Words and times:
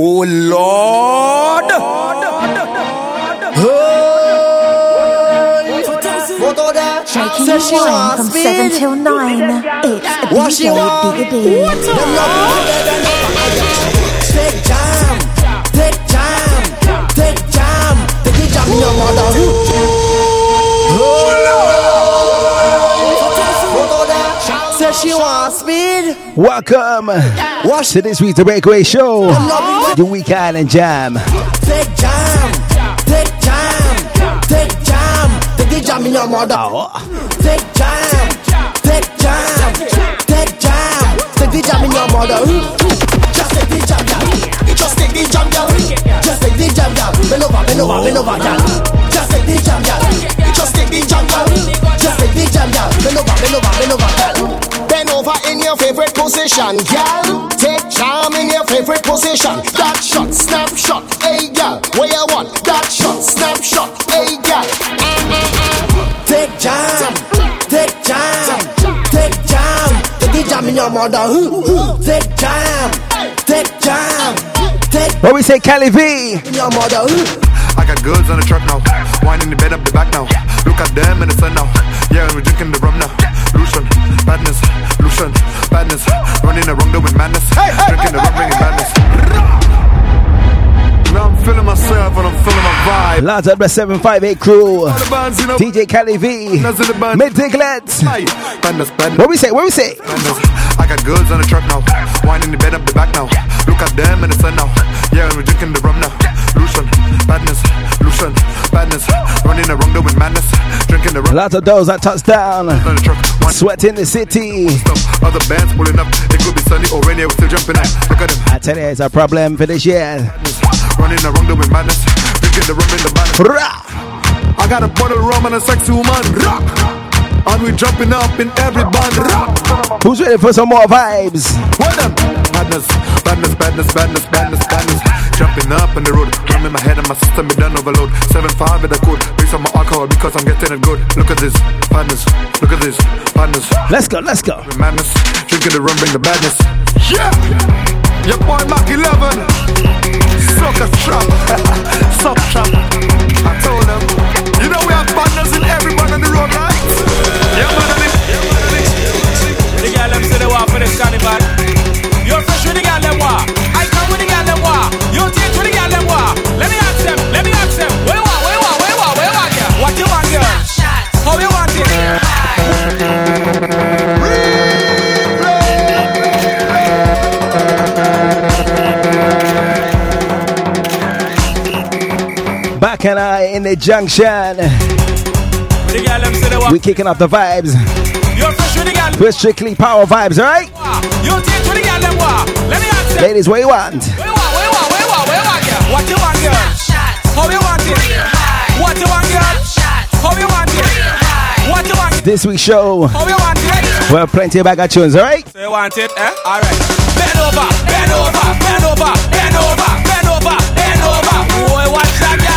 Oh 0.00 0.22
Lord. 0.22 1.64
Shaking 7.08 7.46
your 7.46 7.58
wine 7.58 8.16
from 8.16 8.26
7 8.26 8.70
till 8.78 8.94
9. 8.94 9.64
It's 9.82 10.06
she 10.50 10.64
DJ 10.66 10.76
want? 10.76 11.16
Diggity. 11.16 11.64
Take 14.30 14.62
time, 14.62 15.18
take 15.72 15.98
time, 16.06 16.62
take 17.18 17.40
time. 17.50 17.98
Take 18.22 18.42
in 18.70 18.78
your 18.78 18.94
mother. 18.94 19.57
Welcome 26.38 27.10
Watch 27.66 27.90
to 27.98 28.00
this 28.00 28.20
week's 28.20 28.38
The 28.38 28.44
Breakaway 28.44 28.84
Show, 28.84 29.26
the 29.98 30.06
Weekend 30.06 30.56
and 30.56 30.70
Jam. 30.70 31.18
Take 31.66 31.90
time, 31.98 32.54
take 33.10 33.34
time, 33.42 33.98
take 34.46 34.70
time. 34.86 35.30
Take 35.58 35.66
the 35.66 35.82
jam 35.82 36.06
in 36.06 36.12
your 36.14 36.28
mother. 36.30 36.54
Ah, 36.54 36.94
oh. 36.94 37.28
Take 37.42 37.66
time, 37.74 38.30
take 38.86 39.10
time, 39.18 39.74
take 40.30 40.54
time. 40.62 41.18
Take 41.42 41.50
the 41.50 41.60
jam 41.66 41.82
in 41.82 41.90
your 41.90 42.06
mother. 42.14 42.38
Just 43.34 43.50
take 43.58 43.66
the 43.74 43.82
jam, 43.82 44.06
girl. 44.06 44.22
Just 44.78 44.94
take 44.94 45.10
the 45.10 45.26
jam, 45.26 45.50
girl. 45.50 45.66
Just 46.22 46.38
take 46.38 46.54
the 46.54 46.70
jam, 46.70 46.94
girl. 46.94 47.10
Bend 47.34 47.42
over, 47.42 47.62
bend 47.66 47.82
over, 47.82 47.98
bend 47.98 48.14
over, 48.14 48.38
girl. 48.38 48.62
Just 49.10 49.26
take 49.34 49.42
the 49.42 49.58
jam, 49.58 49.82
girl. 49.82 50.06
Just 50.54 50.70
take 50.70 50.86
the 50.86 51.02
jam, 51.02 51.26
girl. 51.26 51.50
Just 51.98 52.14
take 52.22 52.30
the 52.30 52.46
jam, 52.54 52.70
girl. 52.70 52.86
Bend 53.02 53.18
over, 53.18 53.26
bend 53.26 53.54
over, 53.58 53.72
bend 53.74 53.90
over, 53.90 54.12
girl. 54.22 54.37
Bend 55.58 55.68
over 55.68 55.84
in 55.84 55.94
your 55.94 55.94
favorite 55.94 56.14
position, 56.14 56.76
girl. 56.86 57.48
Take 57.50 57.90
charm 57.90 58.34
in 58.34 58.50
your 58.50 58.64
favorite 58.64 59.02
position. 59.02 59.56
That 59.74 60.00
shot, 60.02 60.32
snapshot, 60.32 61.04
hey 61.22 61.48
girl. 61.52 61.80
Where 61.98 62.08
you 62.08 62.24
want? 62.28 62.52
That 62.64 62.86
shot, 62.90 63.22
snapshot, 63.22 63.90
hey 64.10 64.36
girl. 64.42 64.66
Take 66.26 66.58
jam, 66.58 67.14
take 67.68 67.94
jam, 68.04 68.60
take 69.10 69.34
jam. 69.46 69.90
Take 70.20 70.32
the 70.32 70.44
jam 70.48 70.68
in 70.68 70.76
your 70.76 70.90
mother. 70.90 71.26
Who 71.26 71.62
take 72.04 72.28
jam, 72.36 72.90
take 73.46 73.70
jam, 73.80 74.34
take 74.90 75.12
What 75.22 75.34
we 75.34 75.42
say, 75.42 75.58
Cali 75.58 75.90
V? 75.90 76.34
in 76.34 76.54
your 76.54 76.70
mother. 76.70 77.06
I 77.78 77.84
got 77.86 78.02
goods 78.02 78.28
on 78.30 78.40
the 78.40 78.46
truck 78.46 78.62
now. 78.66 78.82
Wine 79.26 79.42
in 79.42 79.50
the 79.50 79.56
bed 79.56 79.72
up 79.72 79.84
the 79.84 79.92
back 79.92 80.12
now. 80.12 80.26
Look 80.66 80.78
at 80.80 80.90
them 80.94 81.22
in 81.22 81.28
the 81.28 81.34
sun 81.34 81.54
now. 81.54 81.66
Yeah, 82.10 82.26
we're 82.34 82.42
drinking 82.42 82.72
the 82.72 82.78
rum 82.80 82.98
now. 82.98 83.10
Lucian, 83.54 83.84
badness, 84.26 84.58
Lucian, 85.68 85.88
badness. 85.88 86.04
Running 86.42 86.68
around 86.68 86.92
doing 86.92 87.16
madness. 87.16 87.48
Drinking 87.50 88.12
the 88.12 88.18
rum, 88.18 88.34
bringing 88.34 88.58
badness. 88.58 88.90
Now 91.12 91.24
I'm 91.24 91.36
feeling 91.44 91.64
myself 91.64 92.16
and 92.16 92.26
I'm 92.26 92.44
feeling 92.44 92.62
my 92.62 92.74
vibe. 92.86 93.22
Lads 93.22 93.48
of 93.48 93.58
the 93.58 93.68
758 93.68 94.40
crew. 94.40 94.84
The 94.84 95.08
bands, 95.10 95.40
you 95.40 95.46
know. 95.46 95.56
DJ 95.56 95.88
Cali 95.88 96.16
V. 96.16 96.58
That's 96.58 96.80
in 96.80 96.86
the 96.86 96.94
band. 96.94 97.18
Mid 97.18 97.32
Diglets. 97.34 98.04
Aye. 98.04 98.24
Badness, 98.60 98.90
badness. 98.92 99.18
What 99.18 99.28
we 99.28 99.36
say? 99.36 99.50
What 99.50 99.64
we 99.64 99.70
say? 99.70 99.96
Badness. 99.96 100.38
I 100.78 100.86
got 100.86 101.04
goods 101.04 101.30
on 101.30 101.40
the 101.40 101.46
truck 101.46 101.64
now. 101.68 101.80
Wine 102.24 102.42
in 102.44 102.50
the 102.50 102.58
bed 102.58 102.74
up 102.74 102.84
the 102.84 102.92
back 102.92 103.12
now. 103.14 103.24
Look 103.66 103.80
at 103.80 103.92
them 103.96 104.24
in 104.24 104.30
the 104.30 104.36
sun 104.36 104.54
now. 104.56 104.68
Yeah, 105.12 105.32
we're 105.34 105.42
drinking 105.42 105.72
the 105.72 105.80
rum 105.80 105.98
now. 106.00 106.12
Lucian, 106.56 106.84
badness, 107.26 107.60
Lucian, 108.18 108.34
badness. 108.72 109.06
Running 109.44 109.70
around 109.70 109.92
doing 109.92 110.18
madness. 110.18 110.46
Drinking 110.86 111.14
the 111.14 111.22
Lots 111.32 111.54
of 111.54 111.64
those 111.64 111.86
that 111.86 112.02
touch 112.02 112.22
down. 112.22 112.68
Sweat 113.52 113.84
in 113.84 113.94
the 113.94 114.06
city. 114.06 114.66
Other 115.22 115.42
bands 115.46 115.72
pulling 115.74 115.98
up. 115.98 116.08
It 116.30 116.42
could 116.42 116.54
be 116.54 116.62
sunny 116.66 116.88
or 116.90 117.00
rainy. 117.06 117.24
We're 117.24 117.38
still 117.38 117.48
jumping 117.48 117.76
out. 117.78 117.90
Look 118.10 118.20
at 118.20 118.30
them. 118.30 118.38
I 118.54 118.58
tell 118.58 118.76
you, 118.76 118.84
it's 118.90 119.00
a 119.00 119.10
problem 119.10 119.56
for 119.56 119.66
this 119.66 119.86
year. 119.86 120.18
Running 120.98 121.22
around 121.22 121.46
doing 121.46 121.70
madness. 121.70 122.02
Drinking 122.42 122.66
the 122.66 122.74
rum 122.74 122.90
in 122.90 123.00
the 123.06 123.12
madness. 123.14 124.58
I 124.58 124.66
got 124.68 124.82
a 124.82 124.88
bottle 124.88 125.18
of 125.18 125.24
rum 125.24 125.46
and 125.46 125.54
a 125.54 125.60
sexy 125.60 125.92
woman. 125.92 126.22
Rock. 126.42 126.66
And 127.46 127.62
we 127.62 127.72
jumping 127.72 128.12
up 128.12 128.34
in 128.40 128.50
every 128.58 128.84
band. 128.90 129.14
Rock. 129.30 130.02
Who's 130.02 130.20
ready 130.20 130.38
for 130.38 130.52
some 130.52 130.68
more 130.68 130.86
vibes? 130.90 131.54
What 131.78 131.94
them? 131.96 132.14
Badness, 132.52 132.86
badness, 133.22 133.54
badness, 133.54 133.94
badness, 133.94 134.26
badness, 134.26 134.66
badness. 134.66 135.27
Jumping 135.38 135.70
up 135.70 135.94
on 135.94 136.02
the 136.02 136.10
road, 136.10 136.34
rum 136.50 136.66
in 136.66 136.72
my 136.74 136.82
head 136.82 136.98
and 136.98 137.06
my 137.06 137.14
system 137.14 137.46
be 137.46 137.54
done 137.54 137.70
overload. 137.78 138.10
Seven 138.34 138.50
five 138.58 138.82
with 138.82 138.90
the 138.90 138.98
code, 138.98 139.22
bring 139.38 139.46
some 139.46 139.62
more 139.62 139.70
alcohol 139.78 140.10
because 140.10 140.34
I'm 140.34 140.42
getting 140.42 140.74
it 140.74 140.82
good. 140.82 140.98
Look 141.14 141.30
at 141.30 141.38
this, 141.38 141.54
badness. 141.94 142.26
Look 142.58 142.74
at 142.74 142.82
this, 142.82 142.98
badness. 143.38 143.70
Let's 143.86 144.10
go, 144.10 144.18
let's 144.18 144.42
go. 144.42 144.66
Madness, 144.74 145.06
drinking 145.46 145.78
the 145.78 145.80
rum, 145.80 145.94
bring 146.02 146.10
the 146.10 146.18
badness. 146.18 146.58
Yeah, 147.06 147.30
your 148.26 148.42
boy 148.50 148.58
Mac 148.66 148.90
11, 148.90 149.38
sucker 150.58 150.90
trap, 151.06 151.22
suck 152.18 152.38
trap. 152.50 152.66
I 153.46 153.54
told 153.62 153.86
them, 153.86 154.02
you 154.58 154.66
know 154.74 154.82
we 154.82 154.92
have 154.92 155.06
badness 155.14 155.54
in 155.54 155.62
everyone 155.62 156.18
on 156.18 156.18
the 156.18 156.34
road, 156.34 156.50
right? 156.50 156.74
Yeah, 157.54 157.70
man, 157.78 158.07
Back 182.98 183.14
and 183.14 183.20
I 183.20 183.42
in 183.54 183.62
the 183.62 183.76
junction. 183.76 184.58
The 184.58 186.02
girl 186.02 186.18
them 186.18 186.34
say 186.34 186.50
they 186.50 186.58
want. 186.58 186.72
We 186.74 186.80
kicking 186.82 187.06
off 187.06 187.14
the 187.22 187.28
vibes. 187.30 187.70
You're 188.34 188.50
fresh 188.50 188.74
with 188.74 188.90
the 188.90 188.94
girl. 188.98 189.14
We're 189.22 189.30
strictly 189.30 189.78
power 189.78 190.02
vibes, 190.02 190.42
alright? 190.42 190.66
want. 190.74 191.06
You 191.22 191.38
take 191.46 191.62
with 191.62 191.78
the 191.78 191.86
girl 191.86 192.02
them 192.02 192.18
want. 192.18 192.50
Let 192.66 192.82
me 192.82 192.90
ask 192.90 193.14
them. 193.14 193.22
Ladies, 193.22 193.46
what 193.46 193.62
you 193.62 193.70
want? 193.70 194.02
Where 194.02 194.26
you 194.26 194.34
want? 194.34 194.50
Where 194.50 194.98
you 194.98 195.10
want? 195.14 195.30
Where 195.30 195.38
you 195.38 195.46
want? 195.46 195.62
Where 195.62 195.78
you 195.78 195.78
want, 195.78 195.78
girl? 195.78 195.94
What 195.94 196.10
you 196.10 196.18
want, 196.18 196.38
girl? 196.42 196.66
How 197.38 197.46
you 197.46 197.62
want 197.62 197.86
it? 197.86 198.02
What 198.82 198.94
you 198.98 199.06
want, 199.06 199.26
girl? 199.30 199.56
How 200.18 200.34
you 200.34 200.48
want 200.50 200.74
it? 200.74 201.70
What 201.70 201.86
you 201.86 201.94
want? 201.94 202.18
This 202.26 202.42
week's 202.50 202.66
show, 202.66 203.06
How 203.06 203.22
you 203.30 203.38
want 203.38 203.62
it? 203.62 204.10
we 204.10 204.18
have 204.18 204.32
plenty 204.34 204.58
of 204.58 204.64
bag 204.66 204.82
of 204.82 204.90
tunes, 204.90 205.14
alright? 205.14 205.46
So 205.46 205.62
you 205.62 205.70
want 205.70 205.94
it, 205.94 206.10
eh? 206.18 206.34
Alright. 206.42 206.78
Bend 207.14 207.38
over, 207.46 207.62
bend 207.86 208.10
over, 208.10 208.42
bend 208.58 208.82
over, 208.90 209.12
bend 209.30 209.54
over, 209.54 209.86
bend 210.02 210.26
over, 210.34 210.56
bend 210.74 210.98
over. 211.06 211.38
Boy, 211.46 211.86
watch 211.94 212.18
that 212.26 212.47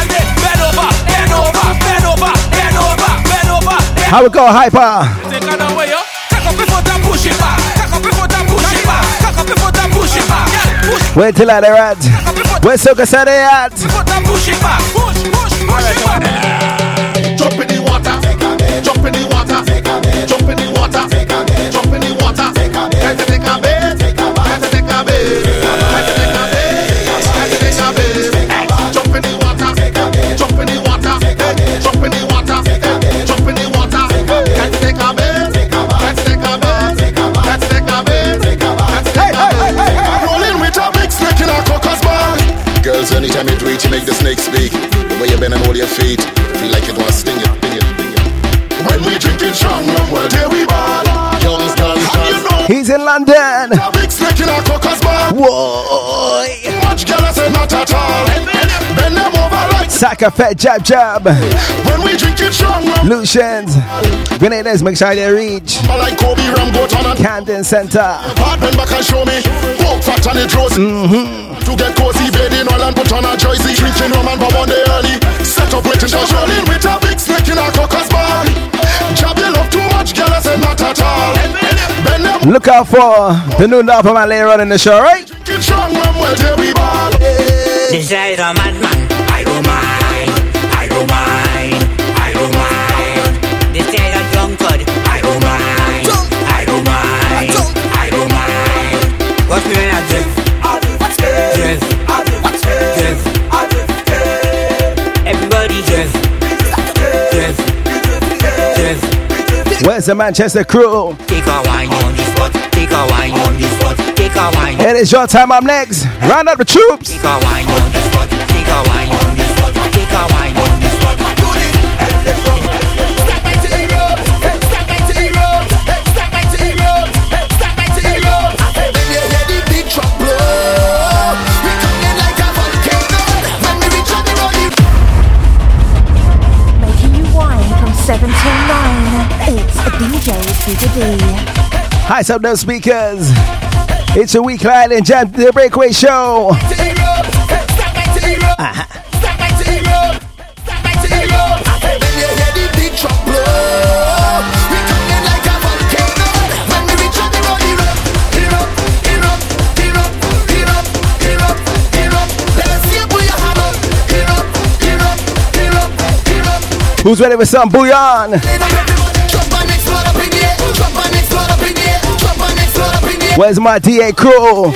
How 4.11 4.22
we 4.22 4.29
go, 4.29 4.44
hyper? 4.44 5.07
Take 5.31 5.47
her 5.47 5.55
down 5.55 5.72
yo. 5.88 5.95
Cock 6.27 6.44
up 6.44 6.59
your 6.59 6.67
foot 6.67 6.83
push 7.07 7.31
it 7.31 7.38
back. 7.39 7.55
Cock 7.79 7.95
up 7.95 8.03
your 8.03 8.11
foot 8.11 8.35
push 8.51 8.75
it 8.75 8.83
back. 8.83 9.07
Cock 9.23 9.39
up 9.39 9.47
your 9.47 9.55
foot 9.55 9.79
push 9.95 10.17
it 10.19 10.27
back. 10.27 10.51
Push 10.83 11.16
Where 11.16 11.31
till 11.31 11.47
they're 11.47 11.79
at? 11.79 11.95
cock 11.95 12.27
up 12.27 12.35
your 12.35 12.44
foot 12.44 12.66
Where 12.66 12.75
Soka 12.75 13.07
said 13.07 13.23
they 13.31 13.39
at? 13.39 13.72
foot 13.72 14.09
and 14.11 14.25
push 14.27 14.49
it 14.51 14.59
back. 14.59 14.83
Push, 14.91 15.16
push, 15.31 15.63
push 15.63 15.88
it 15.95 16.03
back. 16.03 17.39
Jump 17.39 17.55
in 17.55 17.67
the 17.72 17.79
water, 17.88 18.19
jump 18.83 18.99
in 18.99 19.13
the 19.16 19.23
water, 19.31 19.63
jump 20.28 20.41
make 43.91 44.05
the 44.05 44.14
snake 44.16 44.40
speak. 44.40 44.72
The 44.72 45.17
way 45.22 45.28
you 45.28 45.38
bend 45.38 45.53
and 45.53 45.61
hold 45.66 45.76
your 45.76 45.85
feet, 45.88 46.22
feel 46.58 46.72
like 46.72 46.88
it 46.88 46.96
wants 46.97 47.22
to 47.23 47.29
sting 47.29 47.40
you, 47.43 47.52
sting 47.59 47.76
you, 47.76 47.84
sting 47.84 48.11
you. 48.16 48.88
When 48.88 48.99
we 49.03 49.20
drinking 49.20 49.53
strong 49.53 49.84
rum, 49.85 50.08
well, 50.11 50.28
there 50.32 50.47
we 50.49 50.66
ball. 50.66 51.03
Young's 51.43 51.76
done, 51.76 51.99
you 51.99 52.40
know, 52.47 52.66
He's 52.72 52.90
in 52.90 53.03
London. 53.03 53.76
a 53.76 53.91
big 53.91 54.09
snake 54.09 54.40
in 54.40 54.47
a 54.49 54.64
crocus 54.64 54.99
bar. 55.02 55.34
Whoa. 55.35 56.47
Much 56.88 57.05
girl 57.05 57.20
I 57.20 57.32
say 57.35 57.52
not 57.52 57.72
at 57.73 57.93
all. 57.93 58.26
Bend 58.96 59.16
them 59.17 59.34
over 59.35 59.64
like 59.76 59.91
Saka 59.91 60.32
Fed 60.32 60.58
Jab 60.58 60.84
Jab. 60.84 61.26
when 61.26 62.02
we 62.03 62.16
drinking 62.17 62.52
strong 62.52 62.87
rum. 62.87 63.08
Lucians. 63.09 63.76
Grenades, 64.40 64.82
make 64.84 64.96
sure 64.97 65.14
they 65.14 65.29
reach. 65.32 65.78
I 65.84 65.97
like 65.97 66.17
Kobe 66.17 66.41
Ram, 66.55 66.73
go 66.73 66.84
on 67.09 67.17
Camden 67.17 67.64
Center. 67.64 68.02
Hard 68.40 68.59
bend 68.61 68.78
back 68.78 68.91
and 68.91 69.05
show 69.05 69.26
me. 69.26 69.41
Walk 69.84 70.02
fat 70.02 70.26
and 70.28 70.40
it 70.40 70.55
rose. 70.55 71.50
To 71.66 71.75
get 71.78 71.96
cozy, 71.96 72.28
bathing 72.31 72.67
oil 72.72 72.84
and 72.84 72.96
put 72.96 73.11
on 73.13 73.25
a 73.25 73.37
jersey. 73.37 73.73
Drinking 73.75 74.11
rum 74.11 74.28
and 74.28 74.40
bomb 74.40 74.55
on 74.58 74.67
the 74.67 74.79
early. 74.96 75.16
Set 75.46 75.73
up 75.73 75.85
waiting 75.85 76.09
for 76.09 76.25
rolling 76.34 76.66
with 76.67 76.85
a 76.85 76.96
big 77.02 77.19
snake 77.19 77.47
in 77.47 77.58
a 77.58 77.67
crocus 77.72 78.08
bar. 78.09 78.46
Jab 79.16 79.37
you 79.37 79.52
love 79.52 79.69
too 79.69 79.85
much, 79.93 80.16
girl 80.16 80.31
I 80.31 80.40
say 80.41 80.58
not 80.59 80.81
at 80.81 80.99
all. 81.02 81.35
Bend 82.05 82.25
them 82.25 82.49
Look 82.52 82.67
out 82.67 82.87
for 82.87 82.99
uh, 83.02 83.58
the 83.58 83.67
new 83.67 83.81
album 83.90 84.17
I 84.17 84.25
later 84.25 84.47
on 84.47 84.61
in 84.61 84.69
the 84.69 84.78
show, 84.78 84.99
right? 84.99 85.28
drinking 85.28 85.61
strong 85.61 85.93
rum, 85.93 86.16
well 86.16 86.35
there 86.35 86.58
we 86.58 86.73
ball. 86.73 87.11
This 87.91 88.09
is 88.09 88.40
a 88.40 88.53
madman. 88.53 88.99
I 89.29 89.43
don't 89.43 89.66
mind. 89.67 90.31
I 90.73 90.87
don't 90.87 91.08
mind. 91.11 91.81
I 92.17 92.29
don't 92.34 92.53
mind. 92.55 93.75
This 93.75 93.87
is 93.87 94.16
a 94.16 94.23
drunkard. 94.31 94.81
I 95.05 95.22
don't 95.22 95.41
mind. 95.43 96.08
I 96.58 96.63
don't 96.66 96.85
mind. 96.85 97.52
I 97.93 98.09
don't 98.09 98.31
mind. 98.31 99.49
Watch 99.49 99.66
Where's 109.83 110.05
the 110.05 110.16
Manchester 110.16 110.63
crew? 110.63 111.16
Take 111.25 111.45
a 111.47 111.63
wine 111.66 111.89
on 111.89 112.16
this 112.16 112.28
spot. 112.33 112.53
Take 112.72 112.91
a 112.91 113.07
wine 113.09 113.31
on 113.31 113.57
this 113.57 113.72
spot. 113.79 113.97
Take 114.16 114.35
a 114.35 114.51
wine. 114.53 114.79
It 114.79 114.95
is 114.95 115.11
your 115.11 115.25
time 115.25 115.51
up 115.51 115.63
next. 115.63 116.05
Round 116.22 116.47
up 116.49 116.59
the 116.59 116.66
troops. 116.66 117.09
Take 117.11 117.23
a 117.23 117.39
wine 117.43 117.66
on 117.66 117.91
this 117.91 118.05
spot. 118.11 118.29
Take 118.29 118.67
a 118.67 118.83
wine 118.89 119.21
Hi, 142.13 142.19
up 142.19 142.41
those 142.41 142.59
speakers. 142.59 143.29
It's 144.17 144.35
a 144.35 144.41
week 144.41 144.66
live 144.66 144.91
and 144.91 145.05
jam 145.05 145.31
the 145.31 145.49
breakaway 145.53 145.93
show. 145.93 146.52
Who's 167.03 167.22
ready 167.22 167.37
with 167.37 167.47
some 167.47 167.69
bouyon? 167.69 169.00
Where's 173.37 173.59
my 173.59 173.79
DA 173.79 174.11
crew? 174.11 174.72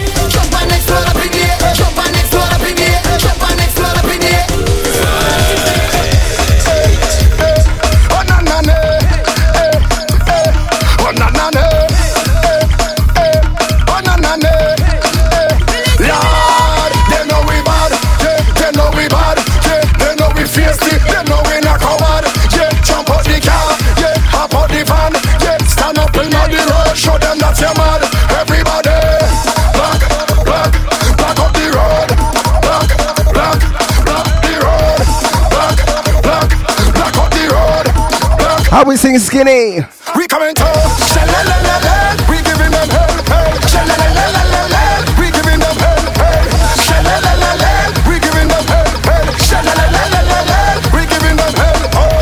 How 38.75 38.83
we 38.83 38.97
sing 38.97 39.17
skinny? 39.19 39.79
We 40.19 40.27
coming 40.27 40.51
to 40.51 40.67
Sha-la-la-la-la. 41.07 42.27
We 42.27 42.43
giving 42.43 42.75
them 42.75 42.89
hell, 42.91 43.15
hell 43.31 43.55
Sha-la-la-la-la-la 43.71 45.15
We 45.15 45.31
giving 45.31 45.63
them 45.63 45.77
hell, 45.79 46.03
hell 46.19 46.43
Sha-la-la-la-la. 46.83 47.71
We 48.03 48.19
giving 48.19 48.51
them 48.51 48.65
hell, 48.67 48.91
hell 49.07 49.27
Sha-la-la-la-la-la 49.47 50.59
We 50.91 51.07
giving 51.07 51.39
them 51.39 51.53
hell, 51.55 51.81
hell 51.95 52.19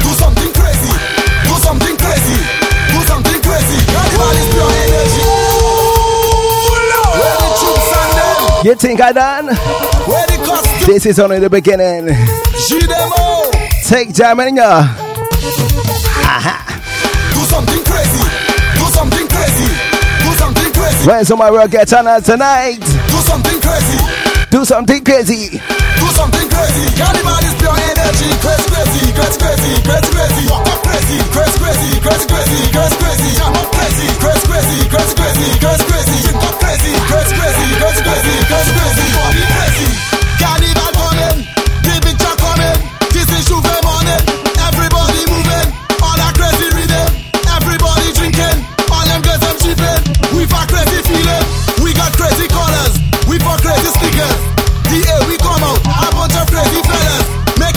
Do 0.00 0.10
something 0.16 0.48
crazy. 0.56 0.96
Do 1.44 1.60
something 1.60 1.96
crazy. 2.00 2.40
Do 2.88 3.00
something 3.04 3.40
crazy. 3.44 3.76
Everybody 3.92 4.40
is 4.40 4.48
pure 4.48 4.72
energy. 4.72 5.24
Where 7.20 7.36
the 7.36 7.48
troops 7.60 7.92
and 8.00 8.12
them 8.16 8.64
You 8.64 8.74
think 8.80 8.98
I 9.04 9.12
done? 9.12 9.46
Where 10.08 10.24
the 10.24 10.40
costume 10.40 10.88
This 10.88 11.04
is 11.04 11.20
only 11.20 11.38
the 11.38 11.50
beginning. 11.50 12.16
G-Demo 12.64 13.52
Take 13.84 14.14
jam 14.14 14.40
Do 17.34 17.42
something 17.44 17.82
crazy 17.84 18.24
Do 18.78 18.86
something 18.90 19.26
crazy 19.28 19.70
Do 20.24 20.30
something 20.38 20.72
crazy 20.72 21.06
Where's 21.06 21.30
all 21.30 21.36
my 21.36 21.50
work 21.50 21.70
get 21.70 21.92
on 21.92 22.22
tonight? 22.22 22.80
Do 23.10 23.18
something 23.22 23.60
crazy 23.60 24.32
Do 24.52 24.66
something 24.66 25.02
crazy. 25.02 25.64
Do 25.96 26.06
something 26.12 26.46
crazy. 26.52 26.84
Carnival 27.00 27.40
is 27.40 27.54
pure 27.56 27.72
energy. 27.72 28.28
Crazy, 28.44 28.68
crazy, 28.68 29.08
crazy, 29.16 29.40
crazy, 29.40 29.72
crazy, 29.80 30.12
crazy. 30.12 30.44
Walk 30.52 30.68
up 30.68 30.84
crazy, 30.84 31.16
crazy, 31.32 31.56
crazy, 31.56 32.00
crazy, 32.04 32.26
crazy, 32.28 32.60
crazy, 32.68 32.96
crazy. 33.00 33.28
Jam 33.40 33.56
up 33.56 33.72
crazy, 33.72 34.06
crazy, 34.20 34.44
crazy, 34.44 34.84
crazy, 34.92 35.14
crazy, 35.16 35.48
crazy, 35.56 35.84
crazy. 35.88 36.18
Drink 36.20 36.44
up 36.44 36.56
crazy, 36.60 36.92
crazy, 37.08 37.32
crazy, 37.32 37.72
crazy, 37.80 38.02
crazy, 38.04 38.34
crazy, 38.44 38.72
crazy. 38.76 39.06
Body 39.16 39.42
crazy. 39.56 40.11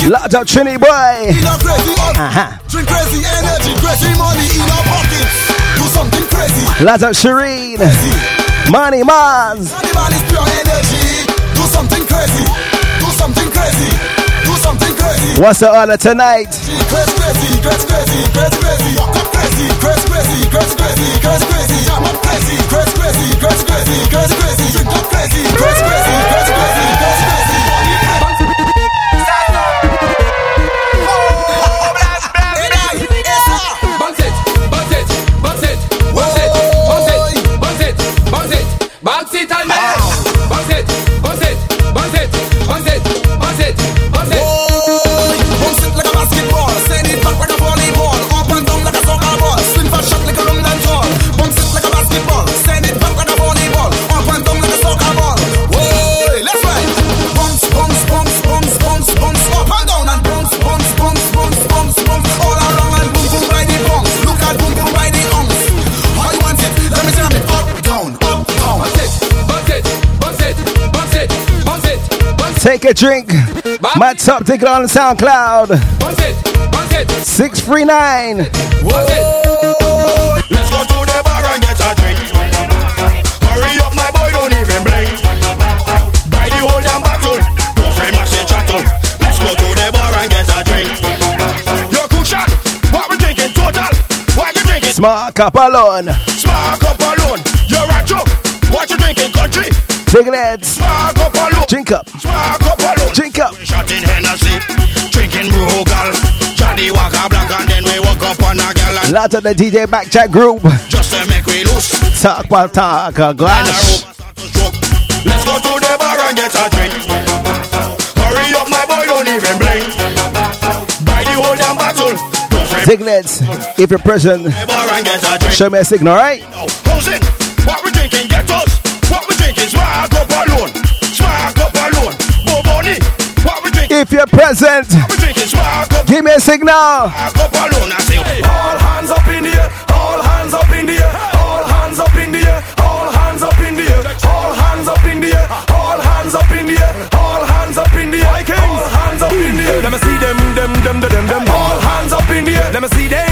Locked 0.06 0.36
up 0.38 0.46
Trini 0.46 0.78
boy. 0.78 1.34
in 1.34 1.42
our 1.50 1.58
crazy. 1.58 1.98
Uh-huh. 1.98 2.54
Drink 2.70 2.86
crazy 2.86 3.26
energy, 3.26 3.74
crazy 3.82 4.14
money 4.22 4.46
in 4.54 4.70
our 4.70 4.86
pockets. 4.86 5.34
Do 5.82 5.86
something 5.90 6.26
crazy. 6.30 6.62
Locked 6.86 7.10
up 7.10 7.18
Shireen. 7.18 7.82
Money 8.70 9.02
Mars. 9.02 9.74
Animal 9.74 10.14
is 10.14 10.22
pure 10.30 10.46
energy. 10.62 11.26
Do 11.58 11.66
something 11.74 12.06
crazy. 12.06 12.46
Do 13.02 13.10
something 13.18 13.50
crazy. 13.50 13.90
Do 14.46 14.54
something 14.62 14.94
crazy. 14.94 15.42
What's 15.42 15.66
the 15.66 15.74
order 15.74 15.98
tonight? 15.98 16.54
Crazy, 16.54 16.86
crazy, 16.86 17.58
crazy, 17.66 17.90
crazy, 17.90 18.22
crazy, 18.30 18.62
crazy. 18.62 18.94
Crazy, 19.02 19.66
crazy, 19.82 20.06
crazy, 20.06 20.46
crazy, 20.54 20.74
crazy, 20.86 21.18
crazy, 21.18 21.46
crazy. 21.50 21.82
Up 21.90 22.14
crazy, 22.22 22.62
crazy, 22.70 22.94
crazy, 22.94 23.34
crazy, 23.42 23.66
crazy, 23.66 24.06
crazy, 24.14 24.38
crazy. 24.38 24.70
Drink 24.70 24.86
up 24.86 25.06
crazy, 25.10 25.42
crazy, 25.50 25.82
crazy, 25.82 25.90
crazy, 25.90 26.30
crazy, 26.30 26.94
crazy, 26.94 27.26
crazy. 27.26 27.55
Take 72.76 72.92
a 72.92 72.94
drink. 72.94 73.32
My 73.96 74.14
top 74.16 74.46
ticket 74.46 74.68
on 74.68 74.84
SoundCloud. 74.84 75.80
bounce 75.98 76.20
it, 76.20 76.36
bounce 76.74 76.92
it, 76.92 77.08
639. 77.24 78.52
bounce 78.84 79.16
it. 79.16 79.24
Let's 80.52 80.68
go 80.68 80.84
to 80.84 80.98
the 81.08 81.22
bar 81.24 81.40
and 81.56 81.64
get 81.64 81.80
a 81.80 81.96
drink. 81.96 82.20
Hurry 83.48 83.80
up, 83.80 83.96
my 83.96 84.12
boy, 84.12 84.28
don't 84.28 84.52
even 84.52 84.84
blink. 84.84 85.08
Buy 86.28 86.52
the 86.52 86.60
whole 86.68 86.84
damn 86.84 87.00
bottle. 87.00 87.40
Go 87.80 87.88
for 87.96 88.12
mash 88.12 88.36
and 88.36 88.44
chattel. 88.44 88.84
Let's 89.24 89.40
go 89.40 89.56
to 89.56 89.68
the 89.72 89.88
bar 89.96 90.12
and 90.20 90.28
get 90.36 90.52
a 90.52 90.60
drink. 90.68 90.92
Yo, 91.96 92.04
cool 92.12 92.28
shot. 92.28 92.52
What 92.92 93.08
we 93.08 93.16
drinking 93.16 93.56
total? 93.56 93.88
What 94.36 94.54
you 94.54 94.68
drinking? 94.68 94.92
Smart 94.92 95.34
Capalon. 95.34 96.12
Spark 96.28 96.84
up 96.84 97.00
alone. 97.00 97.40
You're 97.72 97.88
a 97.88 98.04
joke. 98.04 98.28
What 98.68 98.90
you 98.90 98.98
drinking, 98.98 99.32
country? 99.32 99.72
Spark 100.16 101.18
up. 101.18 101.68
Drink 101.68 101.92
up. 101.92 102.06
Drink 103.14 103.38
up. 103.38 103.54
Shot 103.56 103.92
in 103.92 104.02
Hennessy. 104.02 104.56
Drinking 105.12 105.52
Brugal. 105.52 106.56
Johnnie 106.56 106.90
Walker 106.90 107.28
Black 107.28 107.52
and 107.52 107.68
then 107.70 107.84
we 107.84 108.00
walk 108.00 108.24
up 108.24 108.42
on 108.44 108.56
a 108.56 108.74
gal 108.74 109.12
Lot 109.12 109.34
of 109.34 109.44
the 109.44 109.54
DJ 109.54 109.92
back 109.92 110.10
chat 110.10 110.32
group. 110.32 110.62
just 110.88 111.12
to 111.12 111.30
make 111.30 111.46
we 111.46 111.66
loose. 111.66 112.22
Talk 112.22 112.46
about 112.46 112.74
talk, 112.74 113.20
a 113.20 113.34
glass. 113.34 114.06
Let's 115.26 115.44
go 115.44 115.60
to 115.60 115.80
the 115.84 115.98
bar 116.00 116.18
and 116.18 116.38
get 116.38 116.56
a 116.56 116.70
drink. 116.72 116.94
Hurry 118.16 118.56
up, 118.56 118.70
my 118.70 118.86
boy, 118.88 119.04
don't 119.06 119.28
even 119.28 119.58
blink. 119.60 119.84
Buy 121.04 121.24
the 121.28 121.36
whole 121.44 121.58
damn 121.58 121.76
bottle. 121.76 122.16
Don't. 122.52 122.86
Signets, 122.86 123.42
if 123.78 123.90
you're 123.90 124.00
present, 124.00 124.46
The 124.46 124.66
bar 124.66 124.88
and 124.94 125.04
get 125.06 125.22
a 125.22 125.40
drink. 125.40 125.54
show 125.54 125.70
me 125.70 125.80
a 125.80 125.84
signal, 125.84 126.16
right? 126.16 126.40
Now, 126.52 126.68
how's 126.86 127.08
it? 127.10 127.22
What 127.68 127.84
we 127.84 127.92
drinking? 127.92 128.25
Drinking? 129.46 129.70
Spark 129.70 130.14
up 130.14 130.30
alone. 130.42 130.72
Spark 131.14 131.58
up 131.62 131.74
alone. 131.86 132.14
Boboni. 132.50 132.96
What 133.46 133.64
we 133.64 133.70
drinking? 133.72 133.98
If 133.98 134.12
you're 134.12 134.28
present, 134.28 134.88
What 134.90 135.10
we 135.12 135.18
drinking? 135.18 135.50
Spark 135.54 135.94
up. 135.94 136.08
give 136.08 136.24
me 136.26 136.32
a 136.34 136.40
signal. 136.40 137.10
Spark 137.14 137.38
up 137.38 137.54
alone. 137.54 137.90
I 137.94 138.00
say, 138.10 138.18
all 138.42 138.78
hands 138.78 139.12
up 139.12 139.28
in 139.30 139.44
the 139.46 139.54
air. 139.54 139.70
All 139.94 140.20
hands 140.22 140.54
up 140.54 140.70
in 140.74 140.86
the 140.86 140.98
air. 140.98 141.12
All 141.38 141.64
hands 141.64 142.00
up 142.00 142.16
in 142.16 142.32
the 142.34 142.42
air. 142.42 142.60
All 142.82 143.10
hands 143.14 143.42
up 143.44 143.60
in 143.62 143.74
the 143.78 143.86
air. 143.86 144.06
All 144.26 144.54
hands 144.54 144.88
up 144.90 145.06
in 145.06 145.20
the 145.22 145.30
air. 145.30 145.48
All 145.70 146.00
hands 146.02 146.36
up 146.36 146.54
in 146.54 146.66
the 146.66 146.76
air. 146.82 146.94
All 147.14 147.46
hands 147.46 147.78
up 147.78 147.94
in 147.94 148.10
the 148.12 148.20
air. 148.26 148.46
All 148.66 148.90
hands 148.98 149.22
up 149.22 149.32
in 149.34 149.56
the 149.58 149.64
air. 149.70 149.82
Let 149.86 149.92
me 149.94 150.00
see 150.00 150.18
them, 150.26 150.38
them, 150.58 150.74
them, 150.86 151.00
them, 151.02 151.26
them. 151.28 151.44
All 151.50 151.80
hands 151.80 152.14
up 152.14 152.30
in 152.30 152.46
the 152.46 152.56
air. 152.56 152.72
Let 152.74 152.82
me 152.82 152.88
see 152.90 153.08
them. 153.08 153.25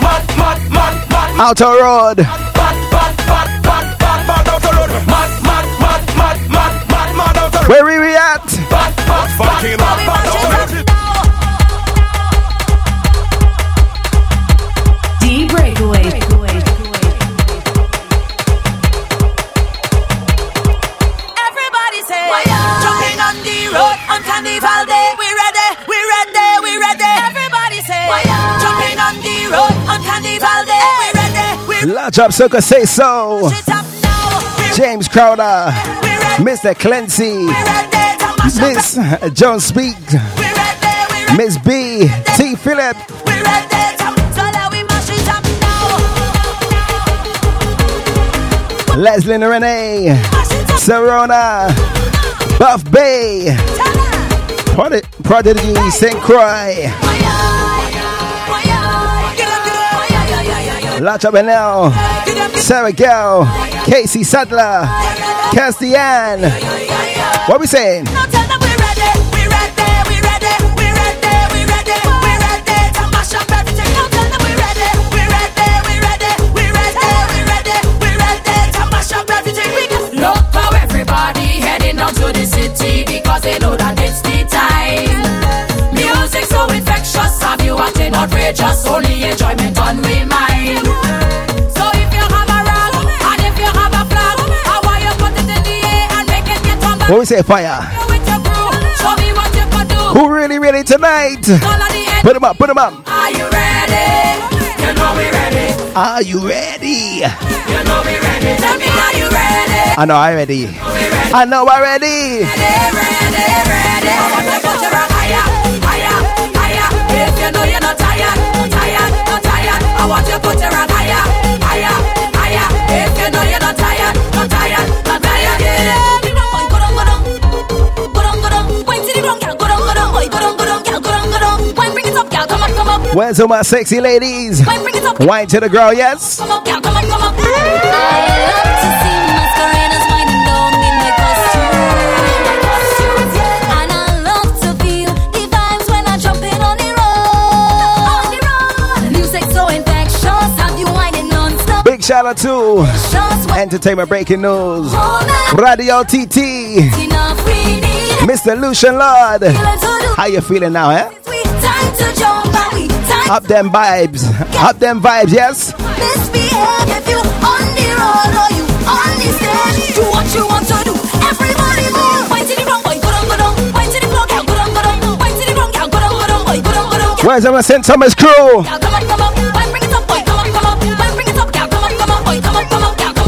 Mad, 0.00 0.28
mad, 0.38 0.70
mad, 0.70 1.10
mad. 1.10 1.40
Outer 1.40 1.74
Road. 1.82 2.18
Large 32.08 32.18
up 32.20 32.32
Circus 32.32 32.64
say 32.64 32.86
so. 32.86 33.50
shit 33.50 33.68
up 33.68 33.84
now. 34.02 34.40
We 34.56 34.74
James 34.74 35.08
Crowder. 35.08 35.70
Mr. 36.42 36.74
Clancy. 36.74 37.24
we 37.36 37.52
ready. 37.52 37.90
to 37.90 38.34
mash 38.38 38.56
up. 38.56 38.62
Miss 38.62 38.96
uh, 38.96 39.28
John 39.34 39.60
Speak. 39.60 39.94
We 40.10 40.16
ready, 40.16 40.24
we 41.12 41.20
ready, 41.26 41.36
Miss 41.36 41.58
B. 41.58 42.08
T. 42.34 42.56
Phillip. 42.56 42.96
we 43.26 43.32
ready. 43.42 43.68
to- 43.68 44.32
So 44.32 44.40
let 44.40 44.72
we 44.72 44.82
mash 44.84 45.10
it 45.10 45.28
up 45.28 45.44
now. 48.88 48.96
Leslie 48.96 49.34
and 49.34 49.44
Renee. 49.44 50.16
Serona. 50.80 51.68
Buff 52.58 52.90
Bay. 52.90 53.54
Prodigy 55.24 55.74
St. 55.90 56.16
Croix. 56.22 56.88
Lacha 61.00 61.30
Benel. 61.30 61.92
Sarah 62.56 62.92
Gell. 62.92 63.46
Casey 63.84 64.24
Sadler. 64.24 64.82
Castian. 65.52 66.40
What 67.48 67.60
we 67.60 67.66
saying? 67.66 68.04
No, 68.04 68.10
tell 68.26 68.44
we 68.60 68.72
ready, 68.76 69.08
we 69.32 69.42
ready, 69.48 69.88
we 70.08 70.16
ready, 70.20 70.52
we 70.76 70.86
ready, 70.92 71.34
we 71.54 71.60
ready, 71.64 71.96
we 72.22 72.32
ready 72.44 72.78
to 72.98 73.04
mash 73.14 73.32
up 73.34 73.50
everything. 73.50 73.88
No, 73.96 74.04
tell 74.12 74.28
them 74.28 74.40
we 74.44 74.52
ready, 74.52 74.88
we 75.14 75.22
ready, 75.24 75.68
we 75.88 75.94
ready, 76.04 76.32
we 76.52 76.64
ready, 76.68 77.06
we 77.32 77.40
ready, 77.48 77.76
we 78.02 78.10
ready 78.20 78.58
to 78.76 78.82
mash 78.92 79.12
up 79.12 79.30
everything. 79.30 80.20
Look 80.20 80.44
how 80.52 80.70
everybody 80.76 81.46
heading 81.64 81.96
down 81.96 82.12
to 82.14 82.32
the 82.32 82.44
city 82.44 83.04
because 83.06 83.42
they 83.42 83.58
know 83.58 83.76
that 83.76 83.97
outrageous? 88.28 88.86
Only 88.86 89.22
enjoyment 89.24 89.78
on 89.78 89.96
we 90.02 90.24
mind. 90.24 90.84
So 91.72 91.84
if 91.96 92.10
you 92.12 92.24
have 92.24 92.48
a 92.48 92.60
rag 92.68 92.94
and 93.28 93.40
if 93.48 93.56
you 93.58 93.68
have 93.68 93.92
a 93.92 94.04
flag, 94.08 94.38
how 94.68 94.80
are 94.84 95.00
you 95.00 95.12
put 95.16 95.32
it 95.32 95.48
in 95.48 95.62
the 95.64 95.76
air 95.88 96.08
and 96.12 96.28
make 96.28 96.48
it 96.48 96.62
get 96.62 96.84
on 96.84 96.98
back 96.98 97.08
What 97.08 97.18
we 97.20 97.24
say? 97.24 97.42
Fire. 97.42 97.80
with 98.08 98.26
your 98.28 98.40
crew? 98.44 98.68
Show 99.00 99.14
me 99.16 99.32
what 99.32 99.50
you 99.56 99.64
can 99.72 99.86
do. 99.88 100.00
Who 100.18 100.28
really, 100.32 100.58
really 100.58 100.84
tonight? 100.84 101.44
All 101.48 101.82
of 101.82 101.88
the 101.92 102.04
end. 102.08 102.22
Put 102.22 102.34
them 102.34 102.44
up, 102.44 102.58
put 102.58 102.66
them 102.68 102.78
up. 102.78 102.92
Are 103.08 103.30
you 103.32 103.48
ready? 103.48 104.44
You 104.82 104.94
know 104.94 105.10
we 105.16 105.24
ready. 105.30 105.66
Are 105.94 106.22
you 106.22 106.46
ready? 106.46 107.24
You 107.24 107.80
know 107.84 108.02
we 108.04 108.14
ready. 108.18 108.56
Tell 108.60 108.76
me, 108.78 108.86
are 108.88 109.14
you 109.16 109.28
ready? 109.28 109.98
I 109.98 110.04
know 110.06 110.16
I'm 110.16 110.34
ready. 110.36 110.68
I 111.34 111.44
know 111.44 111.66
I'm 111.66 111.82
ready. 111.82 112.06
ready, 112.06 112.46
ready, 112.46 113.44
ready. 113.68 114.08
I 114.08 114.30
want 114.32 114.46
to 114.46 114.68
you 114.78 114.90
rock 114.94 115.10
higher, 115.10 115.44
higher, 115.82 116.16
higher. 116.54 116.88
If 117.28 117.34
you 117.42 117.50
know 117.52 117.64
you're 117.64 117.80
not 117.80 117.97
tired, 117.97 117.97
not 117.97 117.97
tired, 117.97 117.97
not 117.97 117.97
tired. 117.97 117.97
I 120.00 120.06
want 120.06 120.26
to 120.26 120.38
put 120.40 120.56
you 120.56 120.68
rock 120.68 120.88
higher, 120.90 121.22
higher, 121.66 121.96
higher. 122.38 122.66
If 123.02 123.18
you 123.18 123.28
know 123.30 123.42
you're 123.42 123.60
not 123.60 123.76
tired, 123.76 124.14
not 124.34 124.48
tired, 124.50 124.88
not 125.06 125.22
tired. 125.22 125.60
Yeah. 125.60 126.18
Where's 133.14 133.40
all 133.40 133.48
my 133.48 133.62
sexy 133.62 134.00
ladies? 134.00 134.64
bring 134.64 134.94
it 134.94 135.02
up, 135.02 135.18
Wine 135.18 135.48
to 135.48 135.58
the 135.60 135.68
girl, 135.68 135.92
yes? 135.92 136.38
come 136.38 136.50
up, 136.52 136.64
girl, 136.64 136.80
come 136.80 136.96
on, 136.96 137.04
come 137.04 137.22
on. 137.22 139.17
Shout 152.08 152.24
out 152.24 152.38
to 152.38 152.86
Entertainment 153.60 154.08
Breaking 154.08 154.40
News. 154.40 154.90
Radio 155.52 156.02
TT. 156.04 156.88
Mr. 158.24 158.58
Lucian 158.58 158.96
Lord. 158.96 159.42
How 160.16 160.24
you 160.24 160.40
feeling 160.40 160.72
now, 160.72 160.88
eh? 160.88 161.04
Up 163.30 163.42
them 163.44 163.68
vibes. 163.68 164.24
Up 164.56 164.78
them 164.78 165.02
vibes, 165.02 165.34
yes? 165.34 165.74
Where's 177.22 177.44
our 177.44 177.62
St. 177.62 177.84
Thomas 177.84 178.14
crew? 178.14 178.64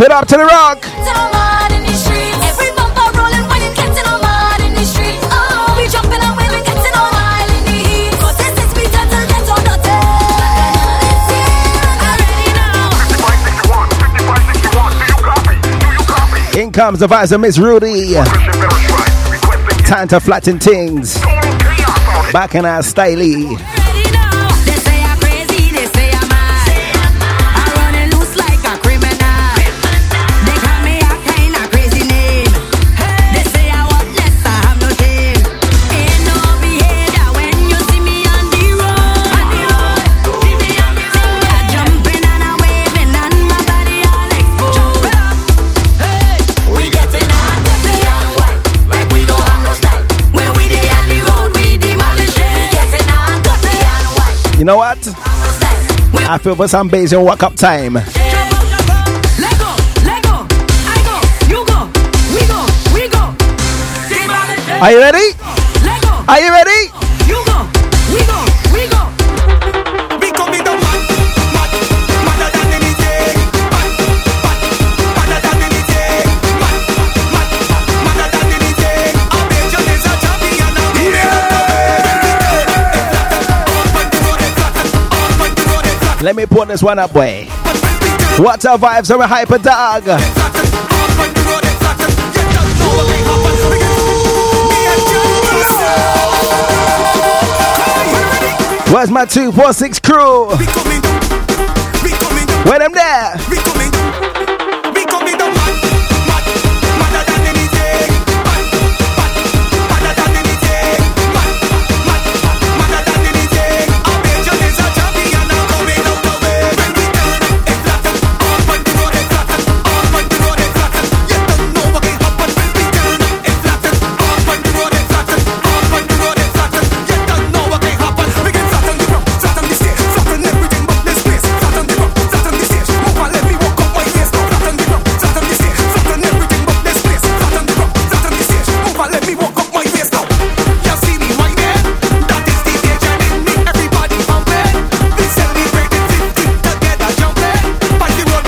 Put 0.00 0.12
up 0.12 0.26
to 0.28 0.36
the 0.38 0.46
rock. 0.46 0.86
In 16.56 16.72
comes 16.72 17.00
the 17.00 17.06
vice 17.06 17.32
of 17.32 17.42
Miss 17.42 17.58
Rudy. 17.58 18.14
Time 19.84 20.08
to 20.08 20.18
flatten 20.18 20.58
things. 20.58 21.20
Back 22.32 22.54
in 22.54 22.64
our 22.64 22.80
styly. 22.80 23.79
You 54.60 54.66
know 54.66 54.76
what? 54.76 54.98
I 56.28 56.36
feel 56.36 56.54
for 56.54 56.68
some 56.68 56.88
bass 56.88 57.12
and 57.12 57.24
wake 57.24 57.42
up 57.42 57.54
time. 57.54 57.96
Are 57.96 58.02
you 64.92 64.98
ready? 64.98 65.32
Are 66.28 66.40
you 66.40 66.50
ready? 66.50 66.99
Let 86.22 86.36
me 86.36 86.44
put 86.44 86.68
this 86.68 86.82
one 86.82 86.98
up, 86.98 87.14
boy. 87.14 87.46
What 88.36 88.62
up, 88.66 88.82
vibes, 88.82 89.10
I'm 89.10 89.22
a 89.22 89.26
hyper 89.26 89.56
dog. 89.56 90.04
Where's 98.92 99.10
my 99.10 99.24
246 99.24 100.00
crew? 100.00 100.48
Where 102.68 102.78
them 102.80 102.92
there. 102.92 103.39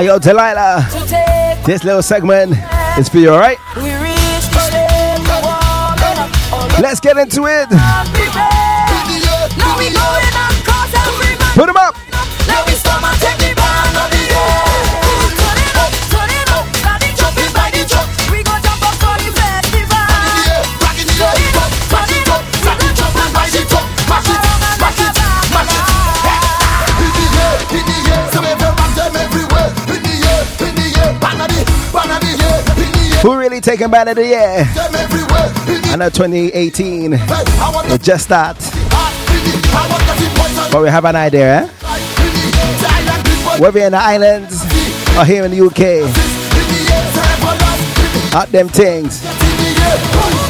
Ayo 0.00 0.16
Delilah. 0.18 0.80
This 1.66 1.84
little 1.84 2.00
segment 2.00 2.56
is 2.96 3.10
for 3.10 3.18
you, 3.18 3.28
alright? 3.28 3.58
Let's 6.80 7.00
get 7.00 7.18
into 7.18 7.44
it. 7.44 7.68
Put 11.54 11.66
them 11.66 11.76
up. 11.76 11.99
we 33.60 33.72
taking 33.72 33.90
back 33.90 34.14
the 34.14 34.24
year. 34.24 34.64
And 35.92 36.02
2018. 36.10 37.10
We 37.10 37.98
just 37.98 38.24
start. 38.24 38.56
But 40.72 40.82
we 40.82 40.88
have 40.88 41.04
an 41.04 41.16
idea, 41.16 41.62
eh? 41.62 41.66
Whether 43.58 43.80
in 43.80 43.92
the 43.92 43.98
islands 43.98 44.62
or 45.16 45.24
here 45.24 45.44
in 45.44 45.50
the 45.50 45.60
UK. 45.60 46.08
At 48.34 48.50
them 48.52 48.68
things. 48.68 50.49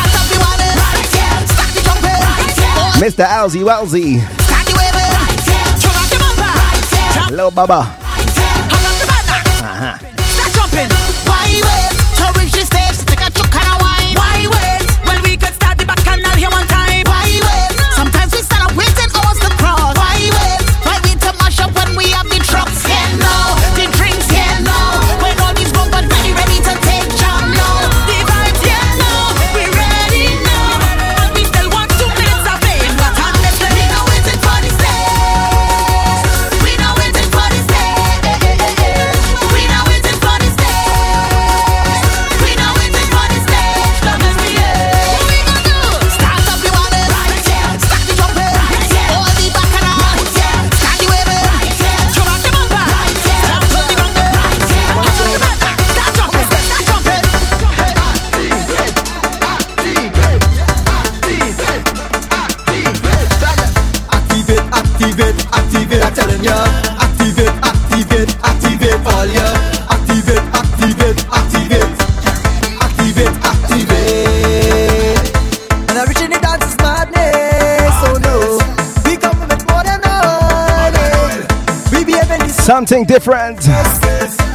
Mr. 3.01 3.25
Alzy 3.25 3.63
Welzy. 3.63 4.21
Right 4.21 4.73
right 4.77 5.41
Hello, 7.25 7.49
Baba. 7.49 8.00
Something 82.87 83.05
different 83.05 83.61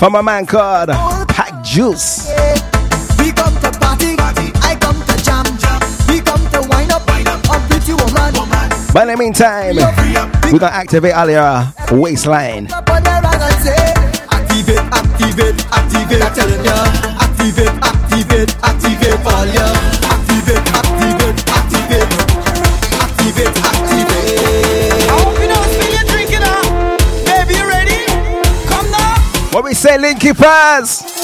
from 0.00 0.16
a 0.16 0.22
man 0.22 0.44
called 0.46 0.88
Pack 1.28 1.62
Juice. 1.62 2.28
We 3.20 3.30
come 3.30 3.54
to 3.60 3.70
party, 3.78 4.16
I 4.66 4.76
come 4.80 4.98
to 5.06 5.16
jam. 5.22 5.44
jam. 5.62 5.78
We 6.08 6.20
come 6.20 6.42
to 6.50 6.66
wind 6.68 6.90
up, 6.90 7.06
a 7.06 7.68
pretty 7.68 7.92
woman. 7.92 8.34
But 8.92 9.02
in 9.02 9.08
the 9.08 9.16
meantime, 9.16 9.76
we're 10.50 10.58
gonna 10.58 10.74
activate 10.74 11.14
all 11.14 11.30
your 11.30 11.72
waistline. 11.92 12.66
Up 12.72 12.90
on 12.90 13.04
the 13.04 13.10
rag 13.10 13.40
and 13.46 13.62
say, 13.62 13.94
activate, 14.34 14.82
activate, 14.90 15.62
activate. 15.70 16.34
Telling 16.34 16.64
ya, 16.64 16.82
activate, 17.22 17.78
activate, 17.80 18.56
activate 18.64 19.24
all. 19.24 19.46
Activate, 19.46 20.05
say, 29.76 29.98
Linky? 29.98 31.15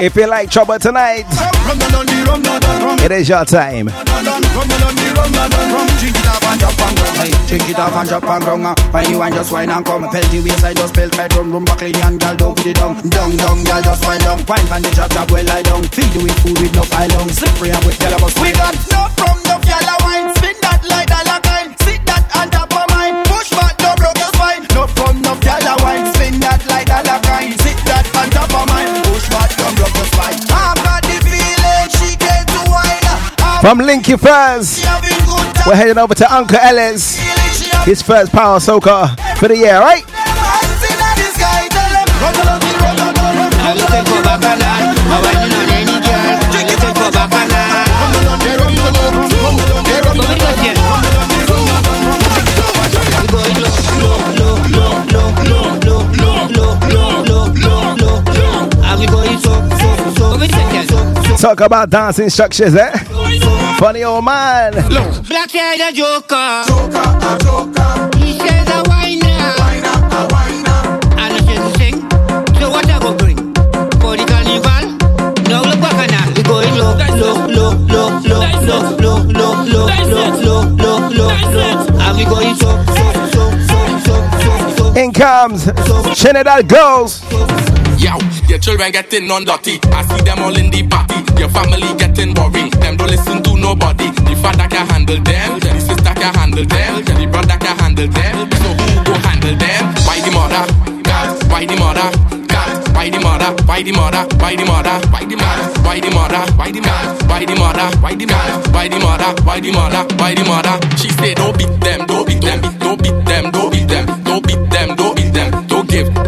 If 0.00 0.16
you 0.16 0.26
like 0.26 0.50
trouble 0.50 0.78
tonight, 0.78 1.26
it 3.04 3.12
is 3.12 3.28
your 3.28 3.44
time. 3.44 3.92
Drink 7.46 7.68
it 7.68 7.78
off 7.78 7.92
and 7.92 8.08
drop 8.08 8.24
and 8.24 8.44
down 8.44 8.74
When 8.92 9.10
you 9.10 9.20
and 9.20 9.34
just 9.34 9.52
wine 9.52 9.68
and 9.68 9.84
come 9.84 10.08
Felt 10.10 10.24
the 10.30 10.40
waist 10.40 10.64
I 10.64 10.72
just 10.72 10.94
felt 10.94 11.16
my 11.16 11.28
drum 11.28 11.52
Room 11.52 11.64
buckling 11.64 11.96
and 11.96 12.18
gal 12.18 12.36
down 12.36 12.54
with 12.54 12.64
the 12.64 12.72
dung 12.72 12.96
dung 13.10 13.36
dung 13.36 13.64
gal 13.64 13.82
just 13.82 14.04
wine 14.06 14.20
dung. 14.20 14.40
Wine 14.46 14.66
from 14.66 14.82
the 14.82 14.90
drop 14.94 15.10
drop 15.10 15.30
well 15.30 15.50
I 15.50 15.62
dung. 15.62 15.82
Feel 15.82 16.08
you 16.14 16.24
way 16.24 16.34
food 16.40 16.58
with 16.58 16.74
no 16.74 16.82
pile 16.88 17.08
dung. 17.08 17.28
Slippery 17.28 17.70
and 17.70 17.84
with 17.84 17.98
gal 17.98 18.14
I 18.14 18.18
We 18.40 18.52
got 18.52 18.74
no 18.88 19.02
from 19.18 19.36
no 19.44 19.69
From 33.60 33.78
Linky 33.78 34.18
First, 34.18 34.86
we're 35.66 35.74
heading 35.76 35.98
over 35.98 36.14
to 36.14 36.34
Uncle 36.34 36.56
Ellis. 36.56 37.18
His 37.84 38.00
first 38.00 38.32
power 38.32 38.58
soca 38.58 39.14
for 39.36 39.48
the 39.48 39.56
year, 39.58 39.78
right? 39.78 40.02
Talk 61.38 61.60
about 61.60 61.90
dancing 61.90 62.28
structures, 62.30 62.74
eh? 62.74 63.09
Funny 63.78 64.04
old 64.04 64.24
man. 64.24 64.72
Black 65.28 65.50
side 65.50 65.80
a 65.80 65.92
joker. 65.92 66.64
He 68.18 68.38
says 68.38 68.68
a 68.68 68.82
whiner. 68.88 69.54
And 71.16 71.32
I 71.32 71.40
says 71.46 71.72
sing. 71.78 71.96
So 72.58 72.70
what 72.70 72.88
I 72.90 72.98
go 73.00 73.14
bring? 73.16 73.36
For 74.00 74.16
the 74.16 74.24
carnival? 74.28 74.84
Now 75.48 75.62
look 75.62 75.80
back 75.80 76.10
and 76.12 76.36
we 76.36 76.42
going 76.42 76.74
low, 76.76 76.94
low, 77.16 77.46
low, 77.46 77.72
low, 77.86 78.10
low, 78.20 78.44
low, 78.66 78.84
low, 79.00 79.18
low, 79.32 79.54
low, 79.64 79.86
low, 79.86 80.26
low, 80.44 80.62
low, 80.76 80.98
low, 81.08 81.08
low. 81.08 81.30
And 82.00 82.16
we 82.18 82.24
going 82.24 82.54
so, 82.56 82.70
so, 82.84 83.04
so, 83.32 83.42
so, 83.68 83.76
so, 84.04 84.14
so, 84.40 84.52
so. 84.76 85.00
In 85.00 85.12
comes 85.12 85.64
Trinidad 86.20 86.68
Girls. 86.68 87.22
Yo, 88.00 88.16
your 88.48 88.58
children 88.58 88.90
getting 88.92 89.30
on 89.30 89.44
dirty. 89.44 89.78
I 89.92 90.00
see 90.08 90.24
them 90.24 90.38
all 90.40 90.56
in 90.56 90.70
the 90.70 90.82
party. 90.88 91.20
Your 91.38 91.50
family 91.50 91.92
getting 92.00 92.32
boring. 92.32 92.70
Them 92.80 92.96
don't 92.96 93.10
listen 93.10 93.42
to 93.42 93.56
nobody. 93.56 94.08
The 94.08 94.34
father 94.40 94.68
can 94.68 94.86
handle 94.88 95.20
them. 95.20 95.60
The 95.60 95.80
sister 95.80 96.14
can 96.16 96.32
handle 96.34 96.64
them. 96.64 97.04
The 97.04 97.26
brother 97.30 97.58
can 97.60 97.76
handle 97.76 98.08
them. 98.08 98.50
So 98.56 98.68
who 98.72 99.04
go 99.04 99.14
handle 99.20 99.56
them? 99.56 99.82
Why 100.08 100.16
the 100.24 100.30
mother? 100.32 100.64
God, 101.04 101.28
why 101.52 101.66
the 101.66 101.76
mother? 101.76 102.08
Why 102.96 103.08
the 103.10 103.20
mother? 103.20 103.52
Why 103.68 103.82
the 103.82 103.92
mother? 103.92 104.24
Why 104.40 104.54
the 104.56 104.64
mother? 104.64 104.96
Why 105.12 105.24
the 105.28 105.36
mother? 105.36 105.72
Why 105.84 106.00
the 106.00 106.10
mother? 106.10 106.40
Why 106.56 106.70
the 106.70 106.80
mother? 106.80 107.20
Why 107.28 107.44
the 107.44 107.54
mother? 107.56 107.88
Why 108.00 108.14
the 108.16 108.26
mother? 108.26 108.70
Why 108.72 108.88
the 108.88 108.98
mother? 108.98 109.30
Why 109.44 109.60
the 109.60 109.72
mother? 109.72 110.02
Why 110.16 110.34
the 110.34 110.44
mother? 110.44 110.74
She 110.96 111.08
say 111.20 111.34
don't 111.34 111.56
beat 111.56 111.80
them, 111.80 112.06
don't 112.06 112.26
beat 112.26 112.40
them, 112.40 112.60
don't 112.78 113.02
beat 113.02 113.24
them, 113.24 113.50
don't 113.50 113.70
beat 113.72 113.88
them, 113.88 114.06
don't 114.24 114.46
beat 114.46 114.56
them, 114.56 114.69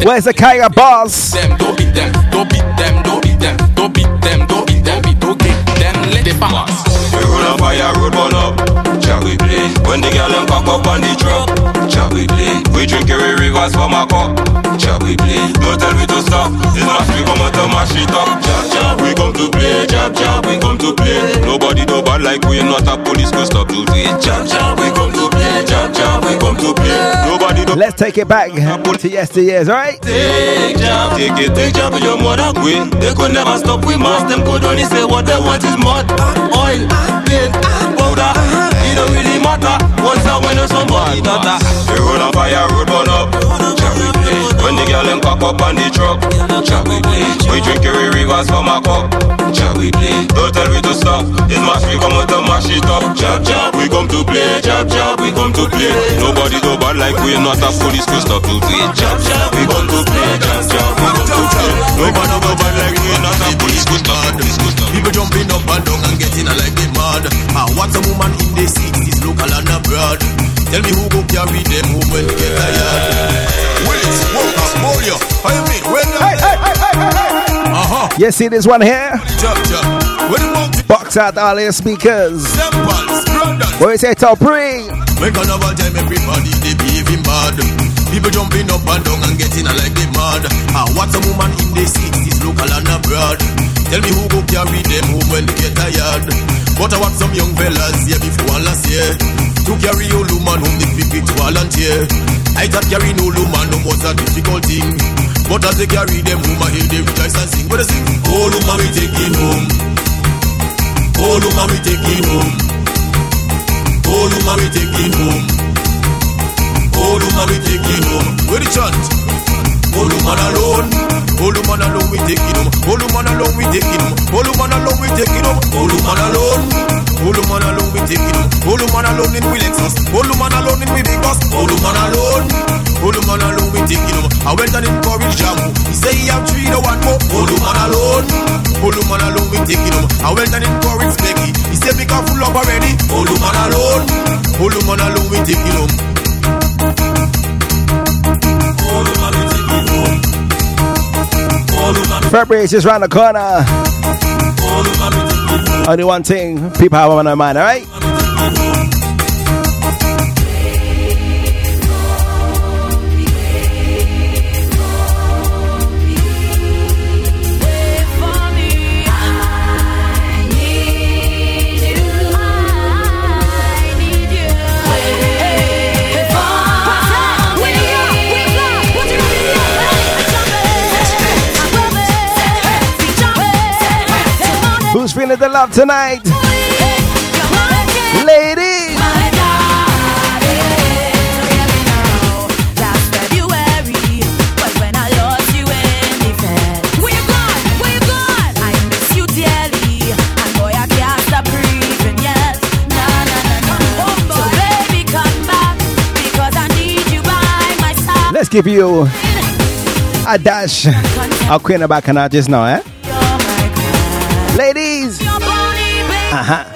Where's 0.05 0.25
the 0.25 0.35
Kaya 0.35 0.69
boss? 0.69 1.31
them, 1.31 1.57
don't 1.59 1.79
beat 1.79 1.95
them, 1.95 2.11
don't 2.31 2.49
beat 2.51 2.67
them, 2.75 3.03
don't 3.03 3.23
beat 3.23 3.39
them, 3.39 3.57
don't 3.75 3.95
beat 3.95 4.11
them, 4.21 4.47
don't 4.51 4.67
beat 4.67 4.83
them, 4.83 5.03
don't 5.23 5.39
give 5.39 5.63
them, 5.79 5.95
let 6.11 6.25
the 6.27 6.35
pass. 6.43 6.83
We 7.15 7.23
roll 7.23 7.55
up 7.55 7.61
fire, 7.61 7.87
road 8.03 8.11
burn 8.11 8.35
up. 8.35 8.83
Shall 8.99 9.23
we 9.23 9.39
play? 9.39 9.63
When 9.87 10.03
the 10.03 10.11
girl 10.11 10.27
them 10.27 10.47
cock 10.51 10.67
up 10.67 10.87
on 10.91 11.07
the 11.07 11.15
truck. 11.23 11.47
Shall 11.87 12.11
we 12.11 12.27
play? 12.27 12.51
We 12.75 12.87
drink 12.87 13.11
every 13.11 13.47
rivers 13.47 13.79
from 13.79 13.95
a 13.95 14.03
cup. 14.11 14.35
Shall 14.83 14.99
we 14.99 15.15
play? 15.15 15.39
Don't 15.63 15.79
tell 15.79 15.95
me 15.95 16.07
to 16.11 16.19
stop. 16.27 16.51
This 16.75 16.83
must 16.83 17.07
we 17.15 17.23
come 17.23 17.39
out 17.39 17.55
to 17.55 17.65
mash 17.71 17.95
it 17.95 18.11
up. 18.11 18.27
Jab 18.43 18.65
jab, 18.75 18.95
we 18.99 19.15
come 19.15 19.33
to 19.39 19.47
play. 19.55 19.87
Jab 19.87 20.15
jab, 20.19 20.47
we 20.47 20.59
come 20.59 20.79
to 20.83 20.91
play. 20.99 21.39
Nobody 21.47 21.87
do 21.87 22.03
bad 22.03 22.23
like 22.23 22.43
we. 22.51 22.59
Not 22.59 22.91
a 22.91 22.99
police 22.99 23.31
could 23.31 23.47
stop 23.47 23.69
to. 23.71 23.87
Jab 24.19 24.51
jab, 24.51 24.51
we 24.51 24.51
come 24.51 24.51
to 24.51 24.51
play. 24.51 24.51
Jab 24.51 24.51
jab, 24.51 24.79
we 24.79 24.91
come 24.91 25.13
to 25.15 25.15
play. 25.15 25.22
Nobody 25.22 25.22
do. 25.22 25.22
Let's 27.83 27.99
take 27.99 28.17
it 28.19 28.29
back 28.29 28.53
to 28.53 29.09
yesteryears, 29.09 29.69
right? 29.69 30.01
Take 30.03 30.77
take 30.77 31.51
it, 31.51 31.55
take 31.55 31.77
your 31.77 32.17
mother 32.17 32.53
queen. 32.61 32.91
They 33.01 33.13
could 33.13 33.33
never 33.33 33.59
stop 33.59 33.85
we 33.85 33.97
mass. 33.97 34.23
Them 34.31 34.45
could 34.45 34.63
only 34.63 34.85
say 34.85 35.05
what 35.05 35.27
they 35.27 35.39
want 35.39 35.65
is 35.65 35.77
mud, 35.79 36.07
oil, 36.55 36.87
paint, 37.27 37.53
powder. 37.99 38.33
It 38.87 38.95
don't 38.95 39.11
really 39.11 39.43
matter. 39.43 39.77
Once 40.03 40.25
I 40.27 40.39
win 40.39 40.69
somebody 40.69 41.23
daughter. 41.23 41.59
We 41.91 41.99
roll 41.99 42.23
on 42.23 42.33
fire, 42.33 42.69
road 42.69 42.87
burn 42.87 43.09
up. 43.09 43.72
The 44.83 44.91
girl 44.91 45.05
them 45.05 45.21
cock 45.21 45.43
up 45.43 45.63
on 45.63 45.75
the 45.79 45.87
truck. 45.95 46.19
Jab 46.67 46.87
we 46.89 46.99
play. 47.03 47.23
We 47.51 47.59
drink 47.63 47.85
every 47.87 48.11
rivers 48.11 48.49
from 48.51 48.67
a 48.67 48.83
cup. 48.83 49.11
Jab 49.55 49.79
we 49.79 49.91
play. 49.95 50.27
Don't 50.35 50.51
tell 50.51 50.69
me 50.71 50.81
to 50.83 50.95
stop. 50.95 51.23
This 51.47 51.63
mash 51.63 51.87
we 51.87 51.95
come 51.99 52.15
to 52.19 52.39
mash 52.47 52.71
it 52.71 52.87
up. 52.91 53.15
Jab 53.15 53.45
jab, 53.45 53.75
we 53.79 53.87
come 53.89 54.09
to 54.11 54.25
play. 54.27 54.61
Jab 54.63 54.89
jab, 54.89 55.21
we 55.21 55.31
come 55.31 55.53
to 55.55 55.65
play. 55.71 55.93
Nobody 56.19 56.59
do 56.59 56.75
bad 56.79 56.97
like 56.99 57.17
we. 57.23 57.39
Not 57.39 57.63
a 57.63 57.71
police 57.79 58.07
could 58.07 58.23
stop 58.27 58.43
to 58.43 58.55
it. 58.59 58.89
Jab 58.99 59.19
jab, 59.23 59.55
we 59.55 59.63
come 59.71 59.87
to 59.87 60.01
play. 60.03 60.31
Jab 60.43 60.63
jab, 60.67 60.91
we 60.99 61.09
come 61.15 61.31
to 61.31 61.43
play. 61.53 61.73
Nobody 62.01 62.37
do 62.43 62.51
bad 62.59 62.75
like 62.83 62.99
we. 62.99 63.11
Not 63.23 63.39
a 63.39 63.49
police 63.59 63.87
could 63.87 64.03
stop. 64.03 64.35
People 64.93 65.13
jumping 65.13 65.49
up 65.53 65.65
and 65.65 65.83
down 65.87 66.01
and 66.05 66.17
getting 66.19 66.47
a 66.49 66.55
like 66.59 66.75
they 66.75 66.91
mad. 66.97 67.25
Ah, 67.55 67.69
what's 67.79 67.97
a 67.97 68.01
woman 68.09 68.33
in 68.45 68.51
the 68.57 68.67
cities, 68.67 69.19
local 69.25 69.49
and 69.49 69.69
abroad? 69.73 70.21
Tell 70.69 70.83
me 70.85 70.93
who 70.97 71.05
go 71.13 71.21
carry 71.29 71.61
them 71.69 71.87
home 71.93 72.09
when 72.13 72.25
they 72.29 72.37
get 72.37 72.53
tired. 72.57 73.73
Willis, 73.89 74.21
Walker, 74.83 74.99
Moria, 74.99 75.17
I 75.45 75.55
mean, 75.71 75.83
when 75.93 76.09
hey, 76.19 76.37
hey, 76.43 76.57
hey, 76.59 76.75
hey, 76.75 77.11
hey. 77.15 77.73
Uh-huh. 77.73 78.09
You 78.19 78.31
see 78.31 78.49
this 78.49 78.67
one 78.67 78.81
here? 78.81 79.15
Jump, 79.39 79.59
jump. 79.71 79.87
When 80.31 80.41
the 80.43 80.51
mountain 80.53 80.87
Box 80.87 81.17
out 81.17 81.39
all 81.39 81.59
your 81.59 81.73
speakers. 81.73 82.45
temples, 82.53 83.25
Brandon. 83.31 83.69
What 83.79 83.93
you 83.93 83.99
say, 83.99 84.15
top? 84.15 84.41
When 84.43 85.33
carnival 85.33 85.73
time, 85.73 85.97
everybody 85.97 86.51
they 86.61 86.75
behaving 86.75 87.23
bad. 87.23 87.57
People 88.11 88.31
jumping 88.31 88.69
up 88.71 88.85
and 88.85 89.05
down 89.05 89.23
and 89.25 89.39
getting 89.39 89.67
a 89.67 89.73
like 89.73 89.95
they 89.95 90.07
mad. 90.13 90.45
Ah, 90.77 90.85
what's 90.99 91.15
a 91.15 91.21
woman 91.31 91.51
in 91.63 91.71
the 91.73 91.87
cities, 91.87 92.43
local 92.45 92.69
and 92.69 92.89
abroad? 92.91 93.72
Tell 93.93 94.01
me 94.01 94.09
who 94.09 94.25
go 94.25 94.41
carry 94.49 94.81
them 94.89 95.05
home 95.13 95.29
when 95.29 95.45
they 95.45 95.53
get 95.61 95.77
tired. 95.77 96.25
But 96.81 96.97
I 96.97 96.99
watch 97.05 97.13
some 97.21 97.29
young 97.37 97.53
fellas 97.53 98.09
here 98.09 98.17
before 98.17 98.57
last 98.65 98.89
year. 98.89 99.05
To 99.69 99.73
carry 99.85 100.09
old 100.17 100.33
woman 100.33 100.65
home, 100.65 100.77
they 100.81 100.89
pick 100.97 101.13
it 101.13 101.29
volunteer. 101.37 102.09
I 102.57 102.73
just 102.73 102.89
carry 102.89 103.13
no 103.21 103.29
woman, 103.29 103.67
no 103.69 103.77
was 103.85 104.01
a 104.09 104.17
difficult 104.17 104.65
thing. 104.65 104.97
But 105.45 105.69
as 105.69 105.77
they 105.77 105.85
carry 105.85 106.25
them 106.25 106.41
home, 106.41 106.63
I 106.65 106.73
hear 106.73 106.89
they 106.89 107.05
rejoice 107.05 107.37
and 107.37 107.51
sing. 107.53 107.69
What 107.69 107.85
they 107.85 107.89
sing? 107.93 108.01
Oh, 108.33 108.49
woman, 108.49 108.77
we 108.81 108.89
taking 108.97 109.35
home. 109.37 109.65
Oh, 111.21 111.37
woman, 111.37 111.67
we 111.69 111.79
taking 111.85 112.25
home. 112.33 112.51
Oh, 114.09 114.25
woman, 114.25 114.57
we 114.57 114.69
taking 114.73 115.13
home. 115.21 115.45
Oh, 116.97 117.21
woman, 117.21 117.45
we 117.45 117.57
taking 117.61 118.05
home. 118.09 118.29
Where 118.49 118.61
the 118.65 118.69
chant? 118.73 119.05
Oh, 119.93 120.09
woman 120.09 120.39
alone. 120.49 121.22
Oh, 121.43 121.51
woman 121.51 121.83
alone, 121.83 122.07
we 122.15 122.19
taking 122.23 122.55
home. 122.55 122.71
Oh, 122.87 122.95
woman 122.95 123.27
alone, 123.35 123.55
we 123.59 123.65
taking 123.75 123.99
home. 123.99 124.15
Oh, 124.31 124.47
woman 124.47 124.73
alone, 124.79 124.99
we 125.03 125.09
taking 125.19 125.43
home. 125.43 125.59
Oh, 125.75 125.91
woman 125.91 126.19
alone. 126.23 126.63
Oh, 127.19 127.35
woman 127.35 127.63
alone, 127.67 127.91
we 127.91 128.01
taking 128.07 128.37
home. 128.39 128.51
Oh, 128.63 128.79
woman 128.79 129.07
alone 129.11 129.35
in 129.35 129.45
we 129.51 129.59
Lexus. 129.59 129.95
Oh, 130.15 130.23
woman 130.23 130.55
alone 130.55 130.83
in 130.87 130.91
we 130.95 131.03
big 131.03 131.19
bus. 131.19 131.39
Oh, 131.51 131.67
woman 131.67 131.97
alone. 131.99 132.47
Oh, 133.03 133.11
woman 133.11 133.43
alone, 133.43 133.71
we 133.75 133.81
taking 133.91 134.19
home. 134.23 134.31
I 134.47 134.55
went 134.55 134.71
and 134.71 134.87
encouraged 134.87 135.39
Jamu. 135.43 135.67
He 135.91 135.95
say 135.99 136.15
he 136.15 136.31
have 136.31 136.47
three, 136.47 136.67
no 136.71 136.79
one 136.79 137.01
more. 137.03 137.19
Oh, 137.35 137.43
woman 137.43 137.77
alone. 137.91 138.25
Oh, 138.79 138.91
woman 138.95 139.23
alone, 139.27 139.49
we 139.51 139.59
taking 139.67 139.95
home. 139.99 140.07
I 140.23 140.31
went 140.39 140.55
and 140.55 140.63
encouraged 140.63 141.19
Becky. 141.27 141.51
He 141.71 141.77
say 141.83 141.91
we 141.99 142.07
can 142.07 142.23
full 142.23 142.39
up 142.47 142.55
already. 142.55 142.95
Oh, 143.11 143.27
woman 143.27 143.57
alone. 143.67 144.03
Oh, 144.63 144.71
woman 144.71 145.01
alone, 145.11 145.27
we 145.27 145.39
taking 145.43 145.75
home. 145.75 145.91
February 152.33 152.65
is 152.65 152.71
just 152.71 152.87
round 152.87 153.03
the 153.03 153.11
corner. 153.11 153.63
Only 155.87 156.03
one 156.03 156.23
thing 156.23 156.71
people 156.71 156.97
have 156.99 157.11
on 157.11 157.27
their 157.27 157.37
mind, 157.37 157.59
alright? 157.59 159.02
The 185.33 185.49
love 185.49 185.73
tonight? 185.73 186.21
Ladies! 188.27 188.99
Let's 208.33 208.49
give 208.51 208.67
you 208.67 209.07
a 210.29 210.39
dash 210.39 210.87
of 211.51 211.63
Queen 211.63 211.81
of 211.81 211.89
Bacchanal 211.89 212.29
just 212.29 212.51
now, 212.51 212.67
eh? 212.67 212.92
Uh-huh. 216.33 216.72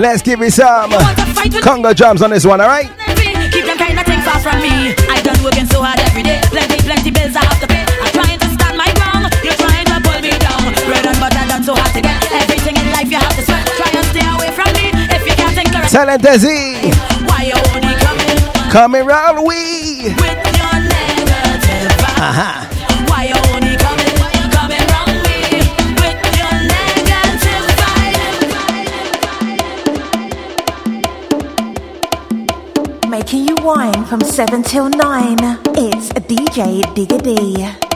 Let's 0.00 0.22
give 0.22 0.40
it 0.40 0.52
some 0.52 0.88
Congo 1.60 1.92
drums 1.92 2.22
on 2.22 2.30
this 2.30 2.46
one, 2.46 2.58
alright? 2.58 2.88
Keep 3.52 3.68
them 3.68 3.76
kind 3.76 4.00
of 4.00 4.06
far 4.24 4.40
from 4.40 4.56
me. 4.64 4.96
I 5.12 5.20
done 5.20 5.36
working 5.44 5.66
so 5.66 5.84
hard 5.84 6.00
every 6.00 6.22
day. 6.22 6.40
Plenty, 6.48 6.80
plenty 6.80 7.10
bills 7.12 7.36
I 7.36 7.44
have 7.44 7.60
to 7.60 7.68
pay. 7.68 7.84
I'm 7.84 8.08
trying 8.16 8.40
to 8.40 8.48
stand 8.48 8.80
my 8.80 8.88
ground. 8.96 9.28
You're 9.44 9.60
trying 9.60 9.84
to 9.92 10.00
pull 10.00 10.16
me 10.24 10.32
down. 10.40 10.72
Bread 10.88 11.04
and 11.04 11.20
butter 11.20 11.44
done 11.52 11.64
so 11.68 11.76
hard 11.76 11.92
to 11.92 12.00
get. 12.00 12.16
Everything 12.32 12.80
in 12.80 12.86
life 12.96 13.12
you 13.12 13.20
have 13.20 13.36
to 13.36 13.44
sweat. 13.44 13.66
Try 13.76 13.92
and 13.92 14.06
stay 14.08 14.24
away 14.24 14.48
from 14.56 14.72
me. 14.72 14.88
If 15.12 15.20
you 15.28 15.36
can't 15.36 15.52
think 15.52 15.68
correct. 15.68 15.92
Why 17.28 17.52
you 17.52 17.56
only 17.76 17.92
coming? 18.00 18.40
Coming 18.72 19.04
round 19.04 19.44
we. 19.44 20.16
With 20.16 20.40
your 20.48 20.76
negative. 20.80 21.92
Uh-huh. 22.16 22.59
from 34.10 34.22
7 34.22 34.64
till 34.64 34.88
9, 34.88 35.38
it's 35.76 36.08
DJ 36.08 36.82
Diggity. 36.96 37.89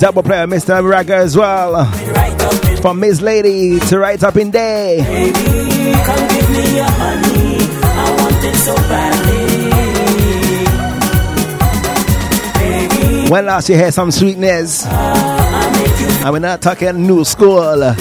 Double 0.00 0.22
player, 0.22 0.46
Mr. 0.46 0.82
Raga 0.82 1.16
as 1.16 1.36
well. 1.36 1.84
From 2.80 3.00
Miss 3.00 3.20
Lady 3.20 3.78
to 3.80 3.98
Right 3.98 4.22
Up 4.24 4.34
in 4.38 4.50
Day. 4.50 4.96
Baby, 5.02 5.32
give 5.34 6.50
me 6.50 6.76
your. 6.76 6.86
I 6.86 8.16
want 8.18 8.42
it 8.42 8.56
so 8.56 8.74
badly. 8.88 9.50
When 13.30 13.44
last 13.44 13.68
you 13.68 13.76
heard 13.76 13.92
some 13.92 14.10
sweetness? 14.10 14.86
Uh, 14.86 16.22
and 16.24 16.32
we 16.32 16.40
not 16.40 16.62
talking 16.62 17.06
new 17.06 17.22
school. 17.26 17.94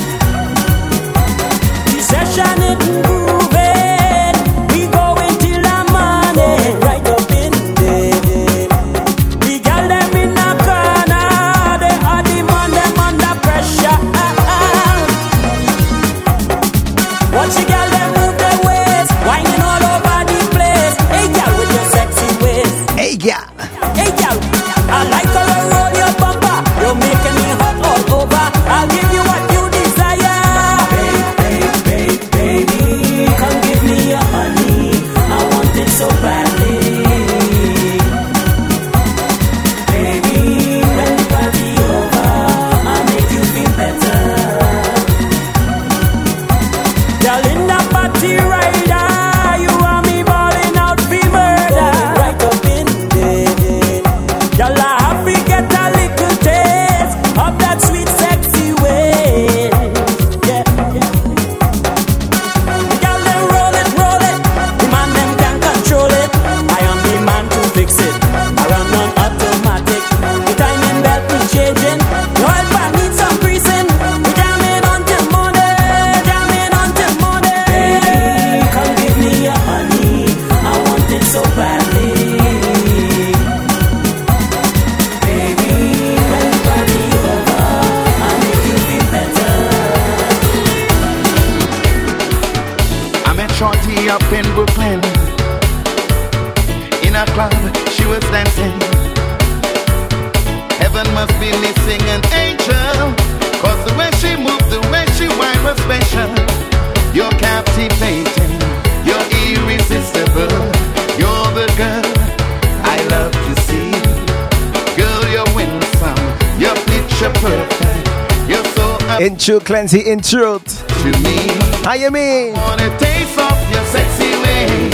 In 119.50 119.56
truth, 119.56 119.66
Clancy, 119.66 120.02
in 120.02 120.22
truth. 120.22 120.86
to 121.02 121.10
me. 121.26 121.50
How 121.84 121.94
you 121.94 122.12
mean? 122.12 122.54
want 122.54 122.80
a 122.82 122.90
taste 123.00 123.34
of 123.40 123.58
your 123.74 123.84
sexy 123.86 124.30
ways. 124.46 124.94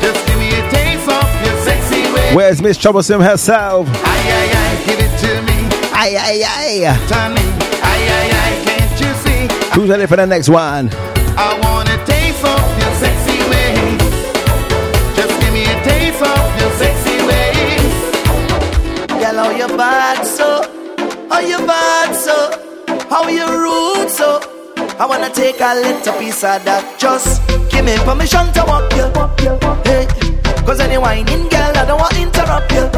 Just 0.00 0.26
give 0.28 0.38
me 0.38 0.50
a 0.54 0.70
taste 0.70 1.08
of 1.08 1.26
your 1.44 1.56
sexy 1.64 2.02
ways. 2.14 2.36
Where's 2.36 2.62
Miss 2.62 2.78
Troublesome 2.78 3.20
herself? 3.20 3.88
Ay, 4.04 4.22
ay, 4.30 4.48
ay, 4.54 4.86
give 4.86 5.00
it 5.00 5.10
to 5.26 5.42
me. 5.42 5.58
Ay, 5.90 6.14
ay, 6.14 6.44
ay. 6.46 6.96
Tony, 7.10 7.42
ay, 7.82 8.02
ay, 8.14 8.30
ay, 8.30 8.52
can't 8.62 9.00
you 9.00 9.12
see? 9.26 9.48
Who's 9.74 9.88
ready 9.90 10.06
for 10.06 10.14
the 10.14 10.26
next 10.26 10.48
one? 10.48 10.88
I 11.34 11.58
want 11.64 11.88
a 11.88 11.98
taste 12.06 12.44
of 12.46 12.62
your 12.78 12.94
sexy 12.94 13.42
ways. 13.50 13.98
Just 15.18 15.34
give 15.42 15.52
me 15.52 15.64
a 15.64 15.82
taste 15.82 16.22
of 16.22 16.46
your 16.62 16.70
sexy 16.78 17.18
ways. 17.26 17.90
Girl, 19.18 19.34
how 19.34 19.50
you 19.50 19.66
bad 19.76 20.22
so? 20.24 20.62
How 21.28 21.40
oh, 21.40 21.40
you 21.40 21.58
bad 21.66 22.14
so? 22.14 22.71
How 23.12 23.28
you 23.28 23.44
rude 23.46 24.08
so? 24.08 24.40
I 24.98 25.04
wanna 25.04 25.28
take 25.28 25.60
a 25.60 25.74
little 25.74 26.14
piece 26.14 26.42
of 26.44 26.64
that. 26.64 26.98
Just 26.98 27.46
give 27.70 27.84
me 27.84 27.94
permission 28.08 28.50
to 28.54 28.64
walk 28.64 28.90
you. 28.96 29.04
Hey, 29.84 30.06
cause 30.64 30.80
any 30.80 30.96
whining 30.96 31.46
girl, 31.52 31.76
I 31.76 31.84
don't 31.84 32.00
want 32.00 32.14
to 32.14 32.22
interrupt 32.22 32.72
you. 32.72 32.88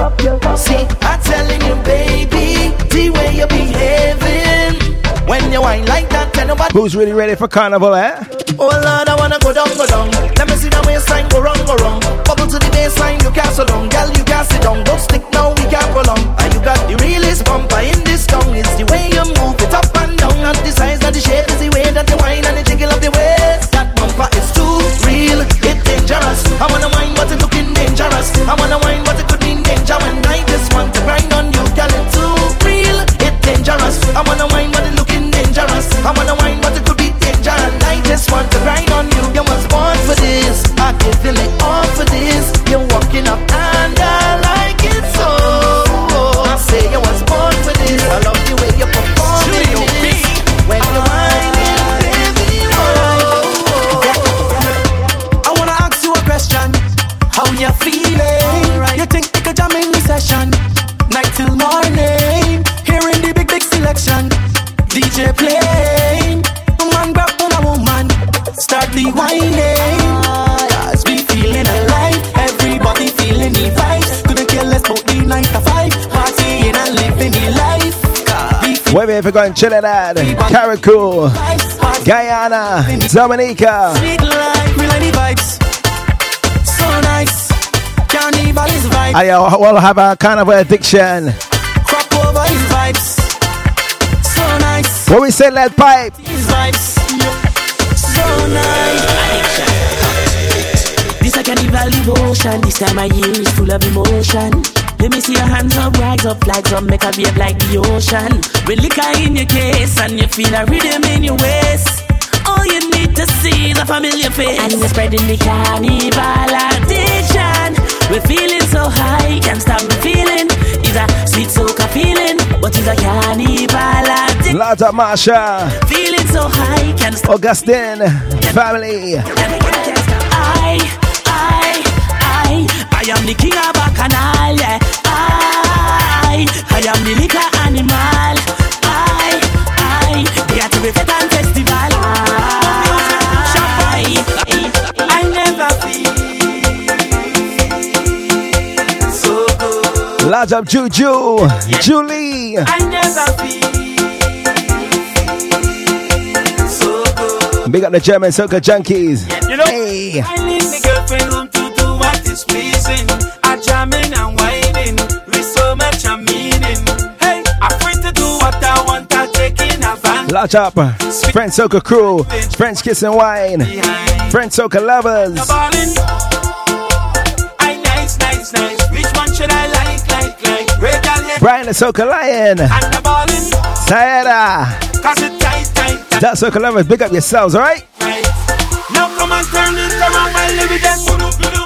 See, 0.56 0.86
I'm 1.02 1.20
telling 1.20 1.62
you, 1.66 1.74
baby, 1.82 2.70
the 2.94 3.10
way 3.10 3.34
you're 3.38 3.48
behaving. 3.48 4.93
When 5.26 5.52
you 5.52 5.60
whine 5.62 5.86
like 5.86 6.08
that, 6.10 6.32
tell 6.34 6.46
nobody. 6.46 6.72
Who's 6.72 6.94
really 6.94 7.12
ready 7.12 7.34
for 7.34 7.48
carnival, 7.48 7.94
eh? 7.94 8.12
Oh 8.58 8.68
Lord, 8.68 9.08
I 9.08 9.14
wanna 9.16 9.38
go 9.40 9.52
down, 9.52 9.68
go 9.76 9.86
down. 9.86 10.10
Let 10.36 10.46
me 10.48 10.54
see 10.56 10.68
the 10.68 10.82
waistline 10.86 11.28
go 11.28 11.40
wrong, 11.40 11.58
go 11.66 11.74
wrong. 11.82 12.00
Bubble 12.24 12.46
to 12.46 12.58
the 12.58 12.70
baseline, 12.70 13.22
you 13.24 13.30
can't 13.32 13.52
sit 13.54 13.66
down, 13.66 13.88
girl, 13.88 14.08
you 14.14 14.24
can't 14.24 14.46
sit 14.46 14.62
down. 14.62 14.84
Don't 14.84 15.00
stick 15.00 15.24
now, 15.32 15.50
we 15.56 15.64
can't 15.72 15.90
prolong. 15.92 16.22
And 16.38 16.54
you 16.54 16.60
got 16.62 16.78
the 16.88 16.96
realest 17.02 17.44
bumper 17.44 17.82
in 17.82 17.98
this 18.04 18.26
town. 18.26 18.46
It's 18.54 18.74
the 18.76 18.86
way 18.92 19.10
you 19.12 19.24
move 19.40 19.58
it 19.58 19.74
up 19.74 19.88
and 20.02 20.14
down, 20.18 20.36
not 20.42 20.56
the 20.62 20.70
size, 20.70 21.00
not 21.00 21.12
the 21.12 21.20
shape, 21.20 21.46
it's 21.48 21.60
the 21.60 21.70
way 21.70 21.88
that 21.90 22.06
you 22.08 22.16
whine 22.20 22.44
and 22.44 22.56
the 22.58 22.64
jiggle 22.64 22.90
of 22.90 23.00
the 23.00 23.10
waist. 23.10 23.72
That 23.72 23.96
bumper 23.96 24.28
is 24.38 24.48
too 24.54 24.74
real, 25.08 25.40
it's 25.44 25.82
dangerous. 25.84 26.40
I 26.60 26.66
wanna 26.70 26.88
whine, 26.94 27.14
but 27.16 27.32
it's 27.32 27.42
looking 27.42 27.72
dangerous. 27.74 28.28
I 28.44 28.54
wanna 28.54 28.78
whine, 28.80 29.03
want 38.34 38.50
to 38.50 38.58
grind 38.58 38.83
Where 78.94 79.08
we 79.08 79.14
ever 79.14 79.32
going 79.32 79.54
chilling 79.54 79.84
at? 79.84 80.14
Caracol, 80.14 81.28
Guyana, 82.04 82.86
Dominica. 83.12 83.92
Sweet 83.98 84.20
life, 84.20 84.76
we 84.76 84.86
like 84.86 85.02
the 85.02 85.10
vibes. 85.10 85.58
So 86.64 86.86
nice. 87.00 87.48
Carnival 88.06 88.66
is 88.66 88.86
vibes. 88.86 89.14
I 89.14 89.30
uh, 89.30 89.40
all 89.40 89.74
have 89.74 89.98
a 89.98 90.14
carnival 90.14 90.54
addiction. 90.54 91.32
Crop 91.84 92.14
over 92.22 92.46
is 92.46 92.62
vibes. 92.70 93.18
So 94.22 94.58
nice. 94.58 95.08
What 95.10 95.22
we 95.22 95.32
say, 95.32 95.50
lead 95.50 95.76
pipe. 95.76 96.14
Is 96.20 96.46
vibes. 96.46 96.94
So 97.98 98.46
nice. 98.46 99.02
This 101.18 101.36
a 101.36 101.42
carnival 101.42 101.90
devotion. 101.90 102.60
This 102.60 102.78
time 102.78 102.98
of 102.98 103.12
year 103.12 103.40
is 103.42 103.50
full 103.54 103.72
of 103.72 103.82
emotion. 103.82 104.83
Let 105.00 105.12
me 105.12 105.20
see 105.20 105.34
your 105.34 105.42
hands 105.46 105.76
up, 105.76 105.92
rise 105.98 106.24
up, 106.26 106.42
flags 106.44 106.72
up, 106.72 106.84
make 106.84 107.04
a 107.04 107.12
wave 107.16 107.36
like 107.36 107.58
the 107.68 107.78
ocean. 107.78 108.32
With 108.66 108.80
liquor 108.80 109.10
in 109.20 109.36
your 109.36 109.46
case 109.46 109.98
and 110.00 110.18
you 110.18 110.26
feel 110.26 110.54
a 110.54 110.64
rhythm 110.64 111.02
in 111.12 111.22
your 111.24 111.36
waist. 111.36 112.02
All 112.46 112.64
you 112.66 112.80
need 112.90 113.14
to 113.16 113.26
see 113.40 113.70
is 113.70 113.78
a 113.78 113.84
familiar 113.86 114.30
face. 114.30 114.58
And 114.60 114.80
we're 114.80 114.88
spreading 114.88 115.26
the 115.26 115.36
carnival 115.36 116.54
addiction. 116.72 117.76
We're 118.10 118.24
feeling 118.28 118.64
so 118.68 118.88
high, 118.88 119.40
can't 119.40 119.60
stop 119.60 119.80
the 119.80 119.96
feeling. 120.00 120.48
It's 120.84 120.96
a 120.96 121.06
sweet 121.28 121.48
soca 121.48 121.88
feeling, 121.92 122.36
but 122.60 122.72
it's 122.76 122.86
a 122.88 122.96
carnival 122.96 124.08
addiction. 124.08 124.56
Lots 124.58 124.82
of 124.82 124.94
Marsha, 124.94 125.68
Feeling 125.88 126.26
so 126.28 126.48
high, 126.48 126.92
can't 126.96 127.16
stop. 127.16 127.34
Augustine, 127.36 128.00
family. 128.56 129.16
I, 129.16 130.80
I, 131.26 131.82
I, 132.16 132.66
I 132.92 133.02
am 133.10 133.26
the 133.26 133.34
king 133.34 133.52
of 133.56 133.73
canal, 134.04 134.56
yeah. 134.56 134.78
I, 135.04 136.44
I 136.70 136.78
am 136.90 137.00
the 137.04 137.14
liquor 137.20 137.48
animal. 137.64 138.36
I, 138.84 139.40
I, 139.80 140.24
here 140.52 140.68
to 140.68 140.78
be 140.80 140.88
Atobe 140.90 140.90
Fetan 140.92 141.24
Festival. 141.32 141.90
I, 143.86 144.04
I, 144.46 144.60
I 145.08 145.20
never 145.38 145.70
feel 145.82 146.14
so 149.10 149.34
good. 149.58 150.30
Large 150.30 150.52
up 150.52 150.64
Juju, 150.66 151.12
yeah. 151.40 151.80
Julie. 151.80 152.58
I 152.58 152.78
never 152.96 153.26
feel 153.40 153.64
so 156.68 156.90
good. 157.16 157.72
Big 157.72 157.84
up 157.84 157.92
the 157.92 158.00
German 158.00 158.30
soca 158.30 158.60
junkies. 158.60 159.28
Yeah. 159.28 159.48
You 159.48 159.56
know, 159.56 159.64
hey. 159.64 160.20
I 160.20 160.36
leave 160.46 160.64
my 160.70 160.80
girlfriend 160.84 161.32
room 161.32 161.48
to 161.48 161.74
do 161.76 161.86
what 161.96 162.28
is 162.28 162.44
pleasing. 162.44 163.33
Jamming 163.66 164.12
and 164.12 164.36
whining 164.38 164.96
with 165.26 165.44
so 165.44 165.74
much 165.76 166.04
a 166.04 166.16
meaning. 166.16 166.84
Hey, 167.20 167.42
I'm 167.60 167.78
free 167.80 167.94
to 168.02 168.12
do 168.12 168.26
what 168.42 168.54
I 168.62 168.84
want. 168.86 169.12
I 169.12 169.26
taking. 169.32 169.80
Large 170.32 170.54
up, 170.56 170.74
French 170.74 171.52
Soca 171.52 171.82
Crew, 171.82 172.24
French 172.56 172.82
Kiss 172.82 173.02
and 173.02 173.14
Wine, 173.14 173.60
French 174.30 174.52
Soca 174.52 174.84
Lovers. 174.84 175.38
I 175.48 175.70
nice, 177.84 178.18
nice, 178.18 178.52
nice. 178.52 178.90
Which 178.90 179.06
one 179.16 179.32
should 179.32 179.50
I 179.50 179.66
like, 179.68 180.06
like, 180.08 180.42
like? 180.42 180.82
Red. 180.82 181.04
Brian 181.40 181.66
the 181.66 181.72
Soca 181.72 182.08
Lion. 182.08 182.56
Sayada. 183.86 184.64
Cause 185.02 185.22
it 185.22 185.38
tight, 185.40 185.66
tight, 185.74 185.98
tight. 186.10 186.20
That 186.20 186.36
Soca 186.36 186.60
Lovers, 186.60 186.86
big 186.86 187.02
up 187.02 187.12
yourselves, 187.12 187.54
alright? 187.54 187.86
right. 188.00 188.24
Now 188.92 189.14
come 189.16 189.32
and 189.32 189.46
turn 189.48 189.74
it 189.76 189.92
around 190.00 190.32
my 190.32 190.48
living 190.56 190.80
then. 190.80 190.98
I'm 191.54 191.63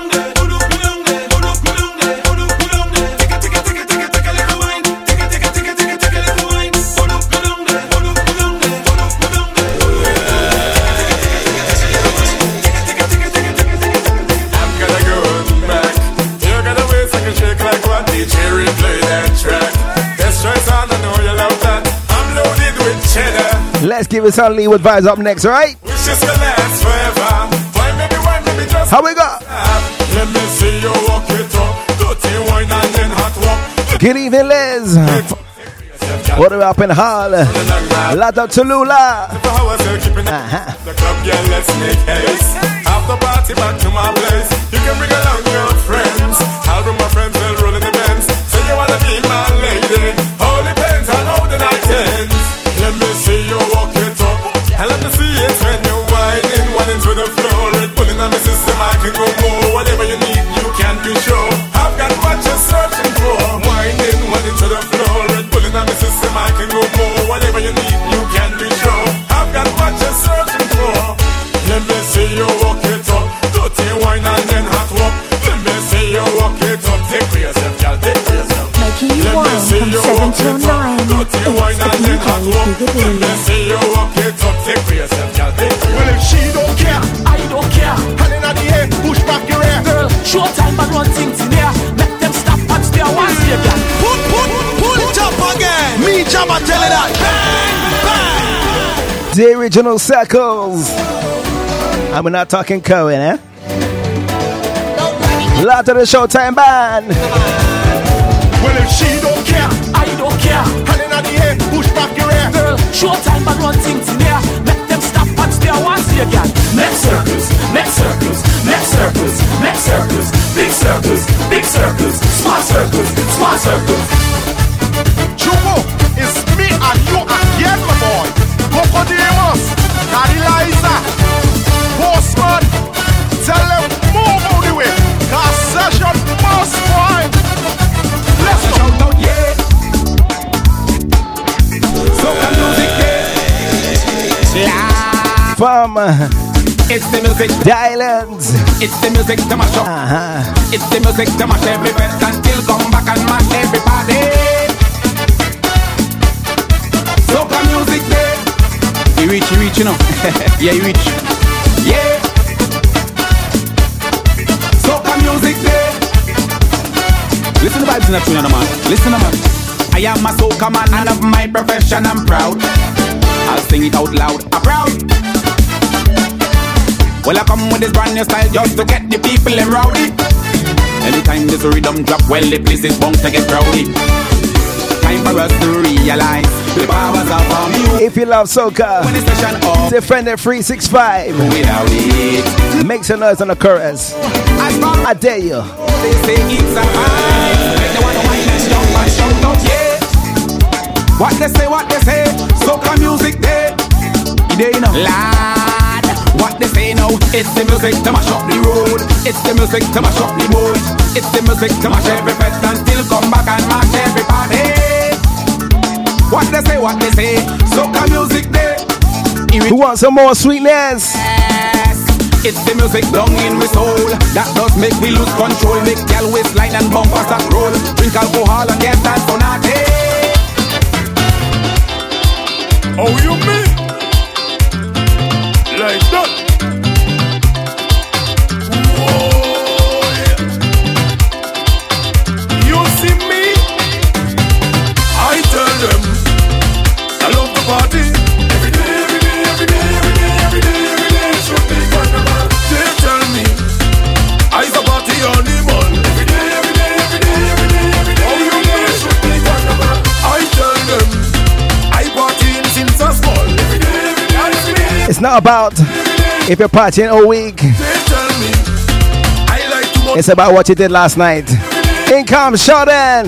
give 24.29 24.35
it 24.35 24.37
some 24.37 24.57
Leeward 24.57 24.81
vibes 24.83 25.07
up 25.07 25.19
next, 25.19 25.45
right? 25.45 25.77
Wishes 25.83 26.23
last 26.23 26.83
forever. 26.83 27.49
Why 27.77 27.97
maybe, 27.97 28.17
why 28.17 28.41
maybe 28.45 28.71
just 28.71 28.91
How 28.91 29.03
we 29.03 29.15
go? 29.15 29.39
Let 30.15 30.29
me 30.29 30.41
see 30.59 30.81
you 30.81 30.93
walk 31.09 31.25
it 31.31 31.55
up. 31.55 31.75
Dirty 31.97 32.39
wine 32.51 32.71
and 32.71 32.95
then 32.95 33.11
hot 33.11 33.35
walk. 33.41 34.01
Good 34.01 34.17
evening, 34.17 34.49
Liz. 34.49 34.97
What 36.37 36.53
are 36.53 36.59
we 36.59 36.65
up 36.65 36.79
in 36.81 36.91
Hall? 36.91 37.31
Lot 37.31 38.39
up 38.39 38.51
to 38.51 38.63
Uh-huh. 40.29 40.77
The 40.85 40.93
club, 40.95 41.17
yeah, 41.25 41.41
let's 41.49 41.69
make 41.81 41.99
haste. 42.05 42.57
After 42.87 43.17
party, 43.25 43.55
back 43.55 43.81
to 43.81 43.89
my 43.91 44.13
place. 44.13 44.51
You 44.73 44.79
can 44.79 44.99
bring 44.99 45.11
along 45.11 45.28
you 80.39 80.59
7 80.59 80.63
walk 80.63 80.89
till 80.89 80.99
it 80.99 81.09
up. 81.09 81.09
9. 81.09 81.09
Dirty 81.09 81.51
wine 81.59 81.79
and 81.79 82.05
then 82.05 82.19
hot 82.23 82.43
DJ 82.43 82.53
walk. 82.53 82.69
Bigger 82.79 83.09
Let 83.09 83.19
me 83.19 83.31
see 83.45 83.63
you 83.69 83.81
walk 83.95 84.17
it 84.17 84.45
up. 84.45 84.57
Take 84.65 84.83
for 84.87 84.95
yourself, 84.95 85.31
y'all. 85.39 85.53
Take 85.59 85.73
for 85.73 85.91
Well, 85.93 86.09
if 86.15 86.23
she 86.23 86.41
don't 86.55 86.75
care, 86.79 87.03
I 87.27 87.39
don't 87.49 87.71
care. 87.73 87.97
the 88.59 88.65
push 89.03 89.21
back 89.29 89.43
hair. 89.63 89.83
Girl, 89.85 90.09
and 90.63 90.91
run 90.95 91.07
things 91.17 91.41
in. 91.49 91.73
Make 91.97 92.15
them 92.21 92.33
stop 92.33 92.61
and. 92.71 93.81
Put, 94.03 94.19
put, 94.31 94.49
pull 94.81 95.01
it 95.03 95.19
up 95.19 95.37
again. 95.57 96.01
Me, 96.07 96.23
that. 96.89 97.11
The 99.35 99.53
original 99.55 99.99
circles. 99.99 100.91
And 102.11 102.25
we're 102.25 102.31
not 102.31 102.49
talking 102.49 102.81
Cohen, 102.81 103.21
eh? 103.21 103.39
Lot 105.65 105.89
of 105.89 105.97
the 105.97 106.03
Showtime 106.03 106.55
band. 106.55 107.09
Well, 107.09 108.77
if 108.83 108.91
she 108.91 109.21
don't 109.21 109.38
hand 111.19 111.27
in 111.27 111.35
the 111.35 111.47
air, 111.47 111.71
push 111.71 111.89
back 111.93 112.17
your 112.17 112.31
hair. 112.31 112.51
Girl, 112.53 112.77
showtime 112.93 113.47
and 113.47 113.59
run 113.61 113.75
things 113.75 114.09
in 114.09 114.21
here. 114.21 114.41
Make 114.65 114.83
them 114.89 115.01
stop 115.01 115.29
and 115.29 115.53
stare 115.53 115.75
one 115.75 115.99
stay 116.03 116.23
again. 116.23 116.49
Make 116.75 116.95
circles, 116.95 117.47
make 117.75 117.91
circles, 117.91 118.39
make 118.65 118.87
circles, 118.87 119.37
make 119.63 119.79
circles, 119.79 120.29
big 120.55 120.71
circles, 120.71 121.23
big 121.51 121.65
circles, 121.65 122.17
small 122.41 122.63
circles, 122.63 123.09
small 123.35 123.57
circles. 123.59 124.05
Chupo, 125.39 125.75
it's 126.15 126.39
me 126.57 126.69
and 126.71 126.99
you 127.09 127.19
again, 127.19 127.81
my 127.87 127.95
boy. 128.03 128.27
Cocodemos, 128.75 129.63
Cariliza, 130.13 130.95
Postman, 131.99 132.63
tell 133.47 133.65
them 133.67 133.91
move 134.15 134.45
out 134.51 134.63
the 134.67 134.73
way. 134.75 134.93
Cause 135.31 135.57
session 135.75 136.15
must 136.43 136.77
find. 136.91 137.31
Let's 138.45 138.63
go. 138.71 138.77
Shout 138.77 139.03
out, 139.03 139.21
yeah. 139.21 139.68
Soca 142.21 142.49
music, 142.59 142.91
yeah. 144.55 145.55
From 145.57 145.97
uh, 145.97 146.29
It's 146.91 147.07
the 147.11 147.21
music, 147.23 147.51
the 147.65 147.73
islands. 147.75 148.55
it's 148.83 148.99
the 149.01 149.11
music 149.11 149.39
to 149.49 149.57
mash 149.57 149.77
up. 149.77 149.87
Uh-huh. 149.87 150.73
It's 150.75 150.87
the 150.91 151.01
music 151.01 151.29
to 151.39 151.47
mash 151.47 151.67
every 151.67 151.93
best 151.93 152.23
until 152.23 152.59
come 152.67 152.91
back 152.91 153.07
and 153.13 153.23
mash 153.29 153.51
everybody. 153.55 154.21
Soca 157.31 157.59
music 157.71 158.03
day. 158.11 158.35
You 159.23 159.31
reach, 159.31 159.51
you 159.53 159.59
reach, 159.59 159.79
you 159.79 159.85
know. 159.85 159.97
yeah, 160.61 160.73
you 160.73 160.83
reach. 160.83 161.05
Yeah. 161.85 162.19
Soca 164.85 165.15
music 165.23 165.57
day. 165.63 165.87
Listen 167.63 167.81
to 167.81 167.87
the 167.87 167.91
vibes 167.91 168.07
in 168.07 168.13
that 168.15 168.23
tune, 168.25 168.43
man. 168.43 168.67
Listen, 168.91 169.13
man. 169.13 169.58
I 169.99 170.03
am 170.03 170.25
a 170.25 170.29
soca 170.31 170.71
man 170.71 170.95
and 170.95 171.09
of 171.09 171.21
my 171.25 171.49
profession 171.49 172.07
I'm 172.07 172.25
proud. 172.25 172.57
I'll 173.51 173.59
sing 173.67 173.83
it 173.83 173.97
out 173.97 174.15
loud. 174.15 174.45
I'm 174.55 174.63
proud. 174.63 174.95
Well, 177.27 177.37
I 177.37 177.43
come 177.45 177.67
with 177.73 177.81
this 177.81 177.91
brand 177.91 178.15
new 178.15 178.23
style 178.23 178.49
just 178.53 178.77
to 178.79 178.85
get 178.85 179.11
the 179.11 179.19
people 179.19 179.59
them 179.59 179.75
rowdy. 179.75 180.15
Anytime 181.03 181.49
this 181.49 181.65
rhythm 181.65 182.05
drop, 182.05 182.23
well, 182.31 182.47
the 182.47 182.63
place 182.63 182.85
is 182.85 182.97
bound 183.01 183.19
to 183.19 183.31
get 183.33 183.51
rowdy. 183.51 183.91
Time 185.03 185.19
for 185.27 185.35
us 185.41 185.51
to 185.67 185.67
realize 185.83 186.47
the 186.79 186.87
powers 186.87 187.27
of 187.27 187.51
our 187.51 187.69
music. 187.69 188.01
If 188.07 188.17
you 188.17 188.27
love 188.27 188.47
soca, 188.47 189.05
When 189.05 189.15
the 189.15 189.21
session 189.35 189.59
up, 189.67 189.91
Defender 189.91 190.37
365. 190.37 191.35
without 191.51 191.89
it. 191.91 192.87
Make 192.87 193.03
some 193.03 193.19
noise 193.19 193.41
on 193.41 193.49
the 193.49 193.57
chorus. 193.57 194.15
I 194.15 195.15
dare 195.19 195.39
you. 195.39 195.59
What 201.19 201.35
they 201.35 201.49
say, 201.49 201.67
what 201.67 201.91
they 201.91 201.99
say, 202.07 202.23
soca 202.63 202.95
music 203.03 203.43
day. 203.43 203.75
They 204.55 204.71
know. 204.79 204.95
Lad, 204.95 206.07
what 206.39 206.55
they 206.63 206.71
say 206.71 206.95
now, 206.95 207.11
it's 207.35 207.51
the 207.59 207.67
music 207.67 207.99
to 208.07 208.13
mash 208.15 208.31
up 208.31 208.47
the 208.47 208.55
road. 208.63 209.03
It's 209.27 209.43
the 209.43 209.51
music 209.59 209.83
to 209.95 210.01
mash 210.01 210.15
up 210.23 210.31
the 210.39 210.47
boat. 210.55 210.79
It's 211.19 211.27
the 211.35 211.43
music 211.43 211.75
to 211.83 211.91
mash 211.91 212.07
every 212.07 212.39
fest 212.39 212.63
and 212.63 212.79
still 212.87 213.03
come 213.11 213.27
back 213.35 213.51
and 213.51 213.67
mash 213.67 213.91
everybody. 213.99 214.63
What 216.31 216.47
they 216.55 216.63
say, 216.63 216.79
what 216.79 217.03
they 217.03 217.11
say, 217.11 217.43
soca 217.75 218.07
music 218.15 218.55
day. 218.55 218.79
Who 219.67 219.75
wants 219.75 220.03
some 220.07 220.15
more 220.15 220.37
sweetness? 220.37 221.19
Yes, 221.19 221.99
It's 222.47 222.63
the 222.63 222.79
music 222.79 223.03
down 223.11 223.35
in 223.43 223.59
my 223.59 223.67
soul 223.75 224.07
that 224.39 224.47
does 224.55 224.71
make 224.79 224.95
me 225.03 225.11
lose 225.11 225.35
control. 225.35 225.83
Make 225.83 225.99
gal 226.07 226.31
waistline 226.31 226.79
and 226.79 226.87
bumpers 226.95 227.27
that 227.27 227.43
roll. 227.51 227.75
Drink 227.99 228.15
alcohol 228.15 228.71
and 228.71 228.79
get 228.79 228.95
that 229.03 229.19
so 229.27 229.35
Oh, 233.01 233.07
you 233.23 233.31
mean? 233.47 233.77
Like 235.79 236.03
that? 236.11 236.28
not 265.29 265.41
about 265.41 265.75
if 266.49 266.59
you're 266.59 266.71
partying 266.71 267.13
all 267.13 267.29
week. 267.29 267.59
It's 270.17 270.29
about 270.29 270.55
what 270.55 270.71
you 270.71 270.75
did 270.75 270.91
last 270.91 271.19
night. 271.19 271.51
In 272.11 272.25
comes 272.25 272.65
Sheldon. 272.65 273.27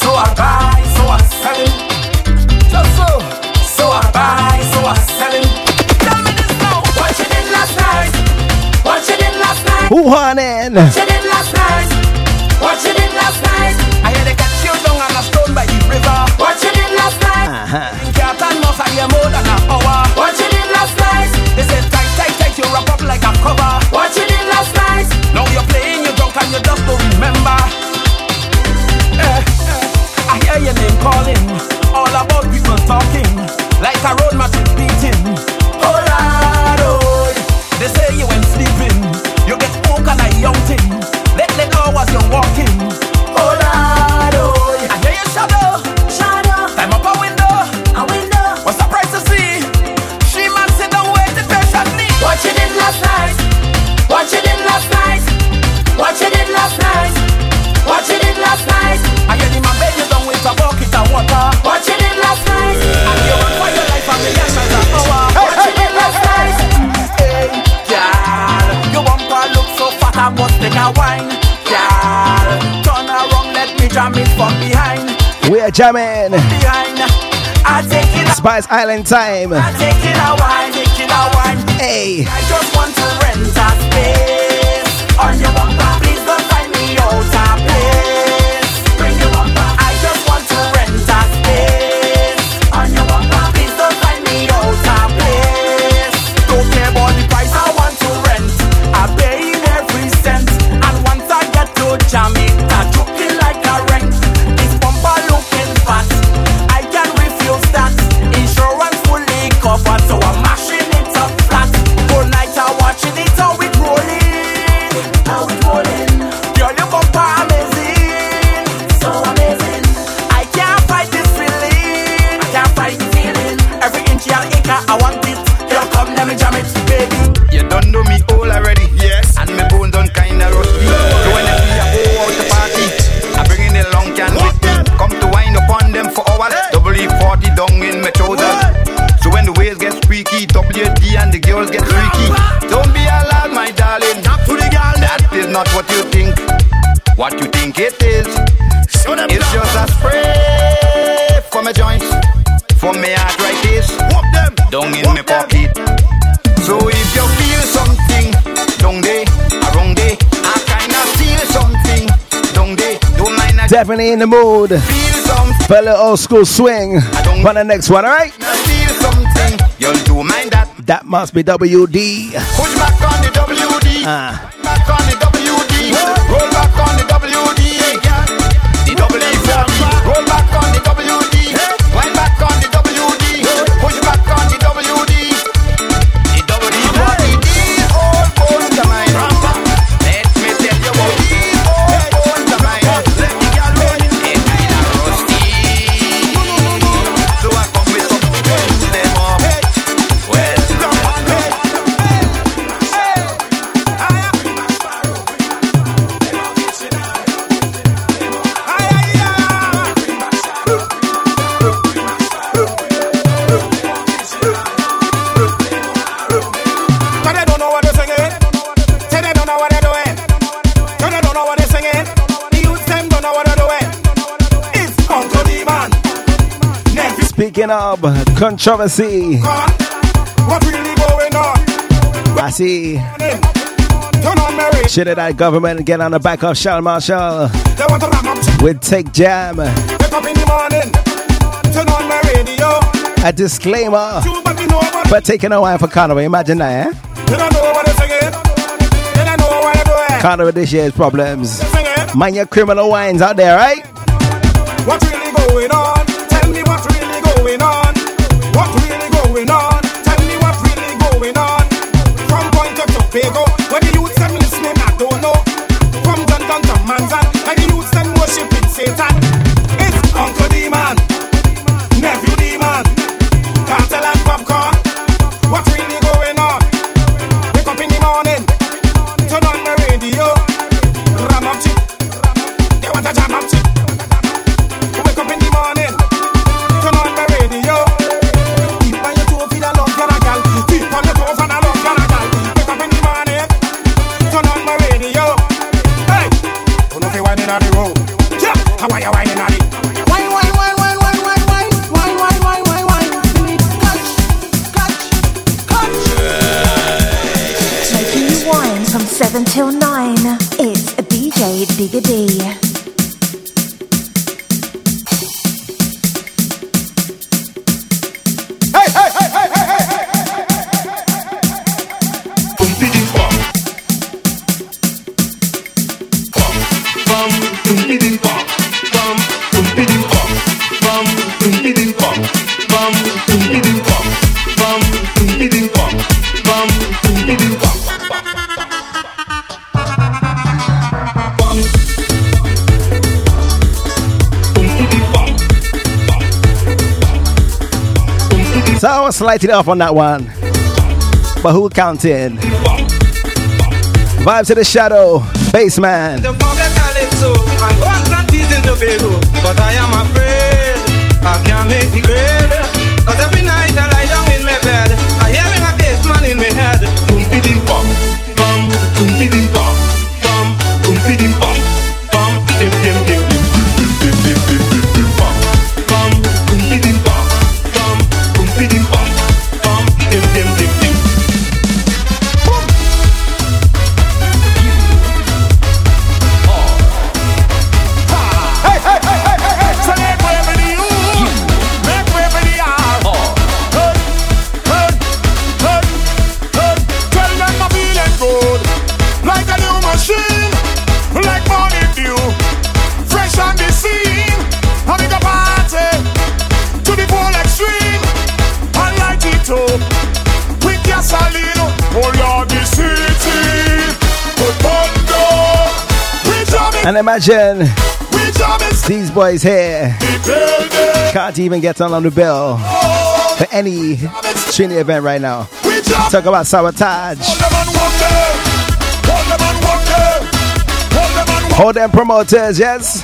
So 0.00 0.08
I 0.16 0.32
buy, 0.34 0.80
so 0.96 1.02
I 1.16 1.20
sell 1.42 1.60
it. 1.60 1.72
So, 2.72 2.80
so 3.76 3.84
I 3.90 4.10
buy, 4.16 4.62
so 4.72 4.80
I 4.80 4.96
sell. 5.12 5.36
Tell 6.04 6.22
me 6.24 6.32
this 6.40 6.54
now. 6.64 6.80
What 6.96 7.12
you 7.18 7.26
did 7.34 7.46
last 7.52 7.76
night? 7.76 8.12
What 8.82 9.06
you 9.08 9.16
did 9.16 9.34
last 9.44 9.62
night? 9.66 9.88
Who? 9.88 11.23
jamming. 75.74 76.38
Spice 78.30 78.66
Island 78.70 79.06
time. 79.06 79.50
Hey. 81.78 82.24
I 82.26 82.40
just 82.48 82.76
want 82.76 82.94
to 82.94 83.02
rent 83.20 83.42
a 83.42 83.68
space 83.90 85.18
on 85.18 85.40
your 85.40 85.52
bumper. 85.52 86.03
definitely 163.84 164.12
in 164.12 164.18
the 164.18 164.26
mood 164.26 164.70
for 165.66 165.76
a 165.76 165.82
little 165.82 165.96
old 165.96 166.18
school 166.18 166.46
swing. 166.46 166.96
On 167.46 167.54
the 167.54 167.62
next 167.62 167.90
one, 167.90 168.06
alright? 168.06 168.32
That. 170.50 170.72
that. 170.86 171.04
must 171.04 171.34
be 171.34 171.44
WD. 171.44 172.32
Push 172.32 172.74
back 172.76 173.02
on 173.02 173.20
the 173.20 173.28
WD. 173.28 174.06
Uh. 174.06 174.53
controversy. 228.44 229.40
What 229.40 230.62
really 230.66 230.94
going 230.96 231.34
on? 231.34 231.56
I 232.38 232.50
see. 232.52 232.96
Should 234.86 235.06
that 235.06 235.34
government 235.38 235.86
get 235.86 236.02
on 236.02 236.10
the 236.10 236.18
back 236.20 236.44
of 236.44 236.54
Charles 236.54 236.84
Marshall? 236.84 237.48
With 238.62 238.82
Take 238.82 239.12
Jam. 239.12 239.60
A 243.26 243.32
disclaimer 243.32 244.20
But 245.08 245.24
taking 245.24 245.52
a 245.52 245.60
while 245.62 245.78
for 245.78 245.88
Conway. 245.88 246.26
Imagine 246.26 246.58
that, 246.58 246.88
eh? 246.88 246.92
Conway 250.20 250.50
this 250.50 250.70
year's 250.70 250.92
problems. 250.92 251.62
Mind 252.14 252.36
your 252.36 252.44
criminal 252.44 252.90
wines 252.90 253.22
out 253.22 253.36
there, 253.36 253.56
right? 253.56 253.93
slightly 349.14 349.50
off 349.52 349.68
on 349.68 349.78
that 349.78 349.94
one. 349.94 350.24
But 351.42 351.52
who 351.52 351.70
counting? 351.70 352.36
Vibes 354.26 354.46
to 354.48 354.54
the 354.56 354.64
shadow, 354.64 355.20
bassman. 355.52 356.22
But 359.42 359.60
I 359.60 359.72
am 359.74 359.92
afraid 360.02 360.76
I 361.24 361.42
can't 361.44 361.68
make. 361.68 362.43
And 416.86 416.98
imagine 416.98 417.60
these 418.86 419.10
boys 419.10 419.42
here 419.42 419.96
can't 421.12 421.38
even 421.38 421.60
get 421.62 421.80
on, 421.80 422.02
the 422.02 422.10
bill 422.10 422.58
for 423.38 423.46
any 423.50 423.96
Trinity 424.52 424.80
event 424.80 425.02
right 425.02 425.20
now. 425.20 425.44
Talk 426.10 426.26
about 426.26 426.46
sabotage. 426.46 427.18
Hold 431.56 431.76
them 431.76 431.90
promoters, 431.90 432.58
yes? 432.58 433.02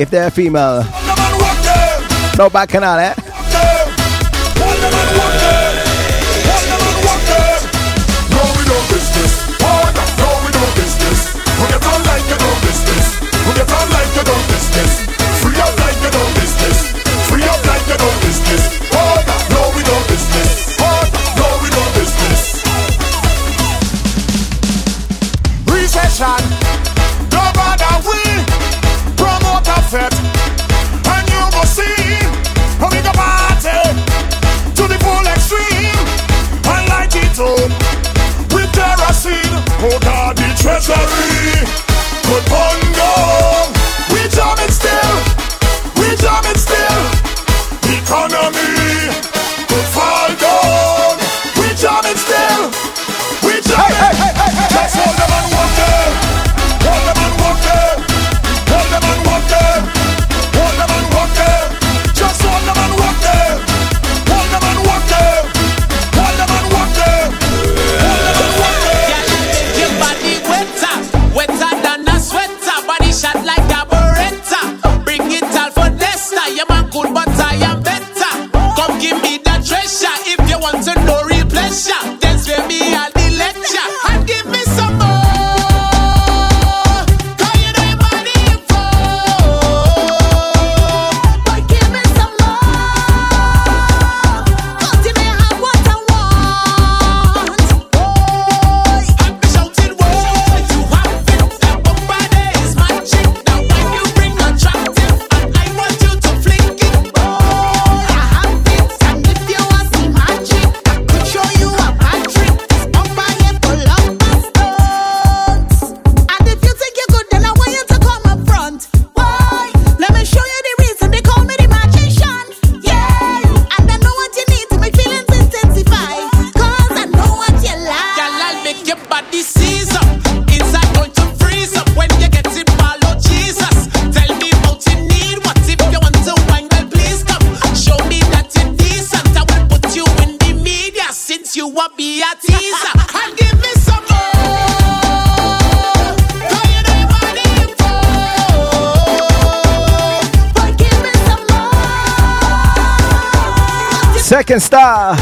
If 0.00 0.10
they're 0.10 0.30
female. 0.30 0.82
No 2.36 2.50
Bacchanal, 2.50 2.98
eh? 2.98 3.14
Aquí 154.48 154.54
está. 154.54 155.14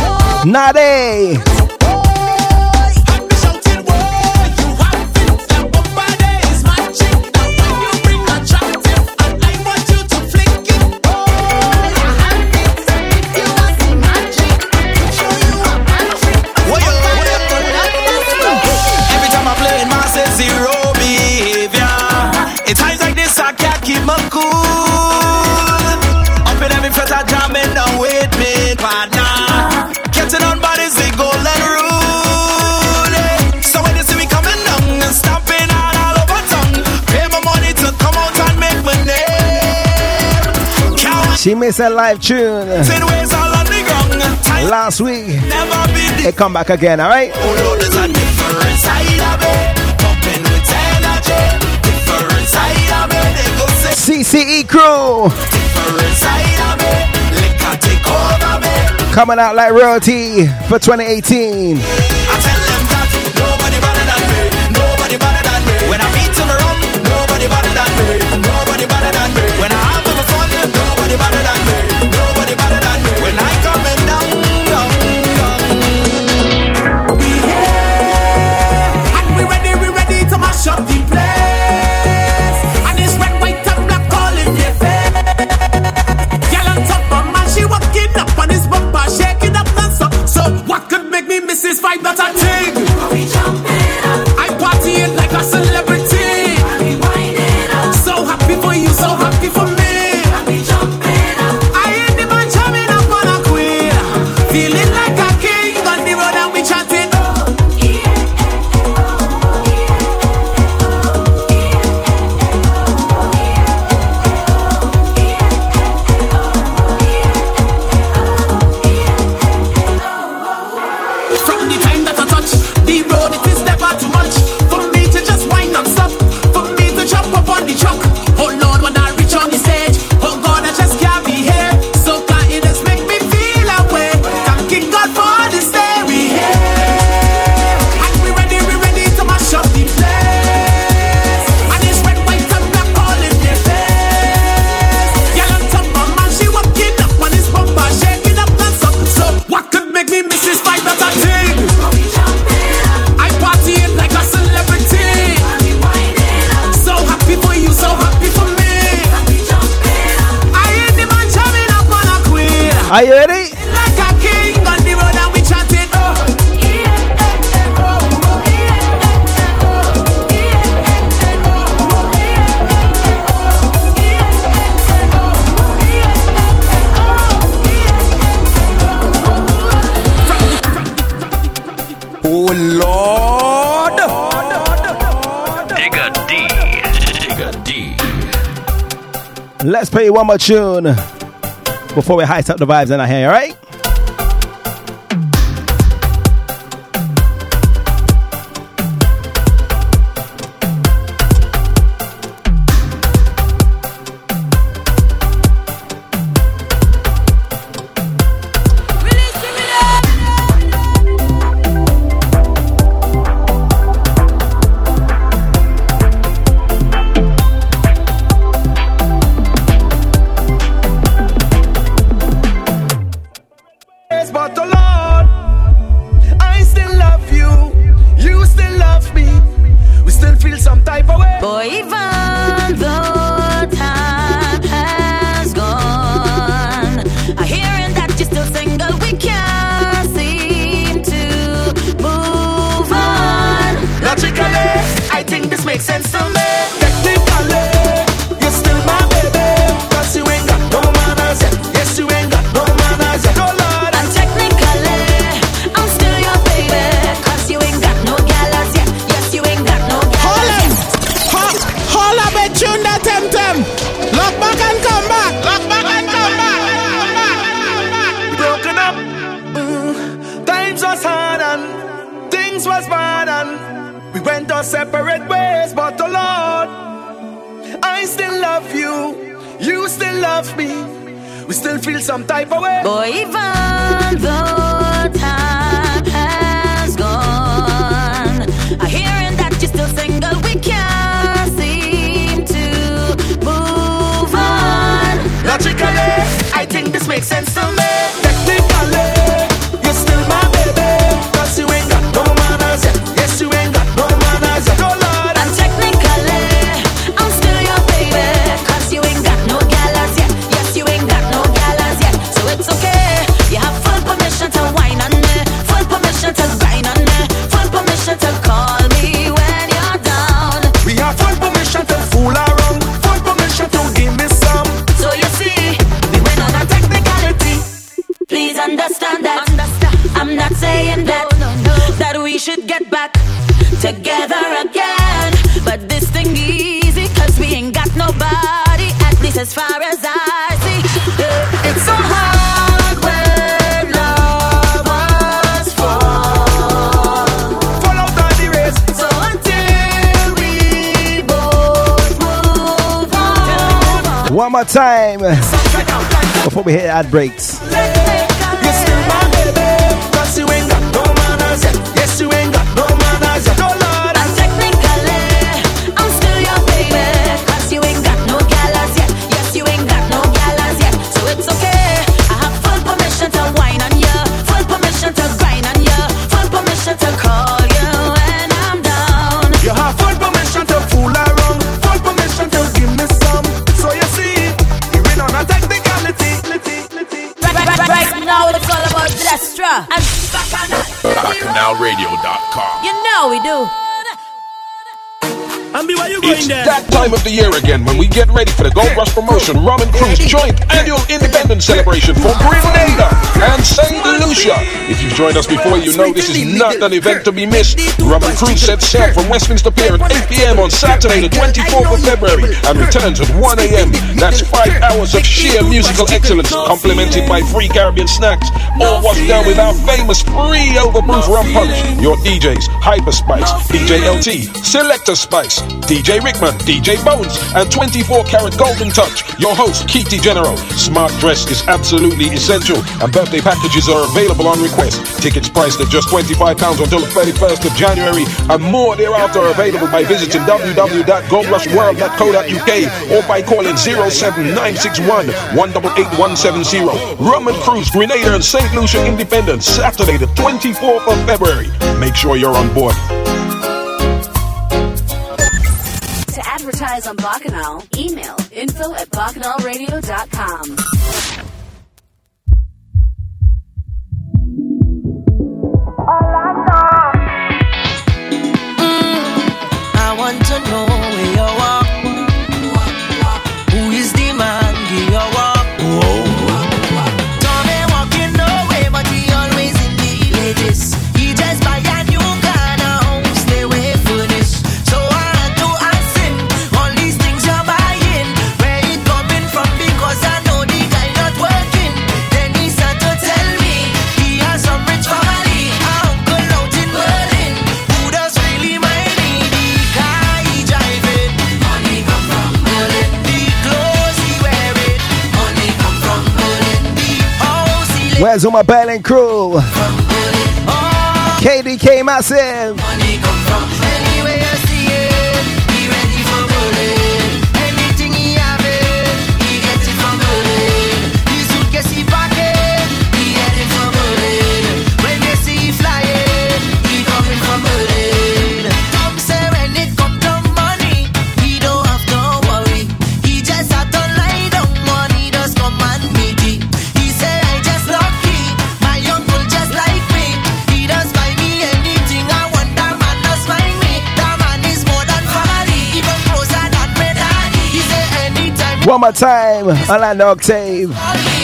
She 41.47 41.55
missed 41.55 41.79
a 41.79 41.89
live 41.89 42.21
tune. 42.21 42.67
Last 44.67 45.01
week. 45.01 45.27
It 45.29 46.35
come 46.37 46.53
back 46.53 46.71
again, 46.71 46.99
all 46.99 47.09
right? 47.09 47.33
CCE 53.95 54.67
crew. 54.67 55.31
coming 59.15 59.39
out 59.39 59.55
like 59.55 59.71
royalty 59.71 60.49
for 60.67 60.81
2018. 60.81 61.77
play 189.97 190.11
one 190.11 190.27
more 190.27 190.37
tune 190.37 190.83
before 191.95 192.19
we 192.19 192.25
heist 192.25 192.51
up 192.51 192.59
the 192.59 192.67
vibes 192.67 192.91
in 192.91 193.01
our 193.01 193.07
hand, 193.07 193.33
alright? 193.33 193.66
love 280.21 280.57
me. 280.57 280.69
We 281.47 281.55
still 281.55 281.79
feel 281.79 282.01
some 282.01 282.27
type 282.27 282.51
of 282.53 282.63
way. 282.63 282.81
Boy, 282.83 283.09
even 283.23 284.21
though 284.21 285.09
time 285.15 286.05
has 286.07 286.97
gone, 286.97 288.43
I 288.81 288.89
hearing 288.89 289.37
that 289.37 289.57
you're 289.61 289.71
still 289.71 289.89
single. 289.89 290.37
We 290.43 290.55
can't 290.61 291.51
seem 291.59 292.45
to 292.45 292.67
move 293.45 294.35
on. 294.35 295.47
Logically, 295.47 296.13
I 296.61 296.67
think 296.69 296.93
this 296.93 297.07
makes 297.07 297.29
sense 297.29 297.55
to 297.55 297.63
me. 297.73 298.26
more 354.57 354.65
time 354.65 355.19
before 356.45 356.63
we 356.63 356.73
hit 356.73 356.87
ad 356.87 357.11
breaks. 357.11 357.56
BacchanalRadio.com. 391.97 392.85
You 392.85 392.93
know 393.03 393.29
we 393.31 393.41
do. 393.41 393.69
It's 395.77 396.49
that 396.49 396.89
time 396.89 397.13
of 397.13 397.21
the 397.21 397.29
year 397.29 397.53
again 397.53 397.85
when 397.85 397.99
we 398.01 398.09
get 398.09 398.33
ready 398.33 398.49
for 398.49 398.65
the 398.65 398.73
Gold 398.73 398.89
Rush 398.97 399.13
promotion 399.13 399.61
Rum 399.61 399.77
and 399.85 399.93
Cruise 399.93 400.17
joint 400.25 400.57
annual 400.73 401.01
independence 401.13 401.69
celebration 401.69 402.17
for 402.17 402.33
Grenada 402.41 403.13
and 403.45 403.61
St. 403.61 404.01
Lucia. 404.25 404.57
If 404.89 405.03
you've 405.05 405.13
joined 405.13 405.37
us 405.37 405.45
before, 405.47 405.77
you 405.77 405.93
know 405.97 406.13
this 406.17 406.33
is 406.33 406.57
not 406.57 406.81
an 406.81 406.97
event 406.97 407.29
to 407.29 407.33
be 407.33 407.45
missed. 407.45 407.77
Rum 408.01 408.25
and 408.25 408.37
Cruise 408.41 408.65
sets 408.65 408.89
sail 408.89 409.13
from 409.13 409.29
Westminster 409.29 409.71
Pier 409.71 410.01
at 410.01 410.01
8 410.01 410.29
p.m. 410.33 410.59
on 410.59 410.71
Saturday, 410.71 411.21
the 411.21 411.29
24th 411.29 411.93
of 411.93 412.01
February, 412.09 412.57
and 412.65 412.75
returns 412.81 413.21
at 413.21 413.29
1 413.37 413.59
a.m. 413.69 413.93
That's 414.17 414.41
five 414.41 414.73
hours 414.81 415.15
of 415.15 415.29
sheer 415.29 415.61
musical 415.63 416.09
excellence, 416.09 416.49
complemented 416.51 417.29
by 417.29 417.43
free 417.53 417.69
Caribbean 417.69 418.09
snacks, 418.09 418.49
all 418.83 419.01
washed 419.03 419.27
down 419.29 419.47
with 419.47 419.59
our 419.59 419.73
famous 419.87 420.23
free 420.23 420.75
overproof 420.77 421.27
rum 421.29 421.47
punch. 421.53 422.01
Your 422.01 422.17
DJs, 422.19 422.67
Hyper 422.83 423.13
Spice, 423.13 423.51
DJ 423.69 424.05
LT, 424.05 424.55
Selector 424.65 425.15
Spice, 425.17 425.61
DJ 425.89 426.21
Rickman, 426.23 426.53
DJ 426.67 427.03
Bones, 427.05 427.39
and 427.55 427.71
24 427.71 428.25
karat 428.25 428.57
Golden 428.59 428.91
Touch. 428.91 429.23
Your 429.39 429.55
host, 429.55 429.87
Keity 429.89 430.21
General. 430.21 430.57
Smart 430.77 431.13
dress 431.21 431.47
is 431.51 431.63
absolutely 431.69 432.27
essential, 432.27 432.77
and 433.03 433.13
birthday 433.13 433.41
packages 433.41 433.89
are 433.89 434.05
available 434.05 434.47
on 434.49 434.61
request. 434.63 435.01
Tickets 435.23 435.49
priced 435.49 435.81
at 435.81 435.89
just 435.89 436.09
£25 436.09 436.81
until 436.83 437.01
the 437.01 437.07
31st 437.07 437.65
of 437.71 437.77
January, 437.77 438.25
and 438.51 438.63
more 438.63 438.97
thereafter 438.97 439.39
are 439.41 439.51
available 439.51 439.87
by 439.89 440.03
visiting 440.05 440.41
www.goldrushworld.co.uk 440.43 443.13
or 443.13 443.23
by 443.29 443.43
calling 443.43 443.77
07961 443.77 445.27
188170. 445.57 446.87
Rum 447.23 447.49
and 447.49 447.57
Cruise, 447.59 447.91
Grenada 447.91 448.35
and 448.35 448.45
St. 448.45 448.66
Lucia 448.75 449.05
Independence, 449.07 449.67
Saturday 449.67 450.17
the 450.17 450.27
24th 450.27 451.07
of 451.07 451.27
February. 451.27 451.69
Make 451.99 452.15
sure 452.15 452.37
you're 452.37 452.57
on 452.57 452.73
board. 452.75 452.95
To 456.35 456.41
advertise 456.45 457.07
on 457.07 457.17
Bacchanal, 457.17 457.83
email 457.97 458.37
info 458.53 458.95
at 458.95 459.11
bacchanalradio.com. 459.11 460.77
I 466.09 467.16
Where's 508.37 508.45
all 508.45 508.51
my 508.53 508.61
Berlin 508.61 509.03
crew? 509.03 509.55
KDK 511.41 512.05
Massive. 512.05 512.77
One 548.97 549.03
more 549.03 549.13
time, 549.13 549.67
Orlando 549.91 550.29
Octave. 550.29 551.36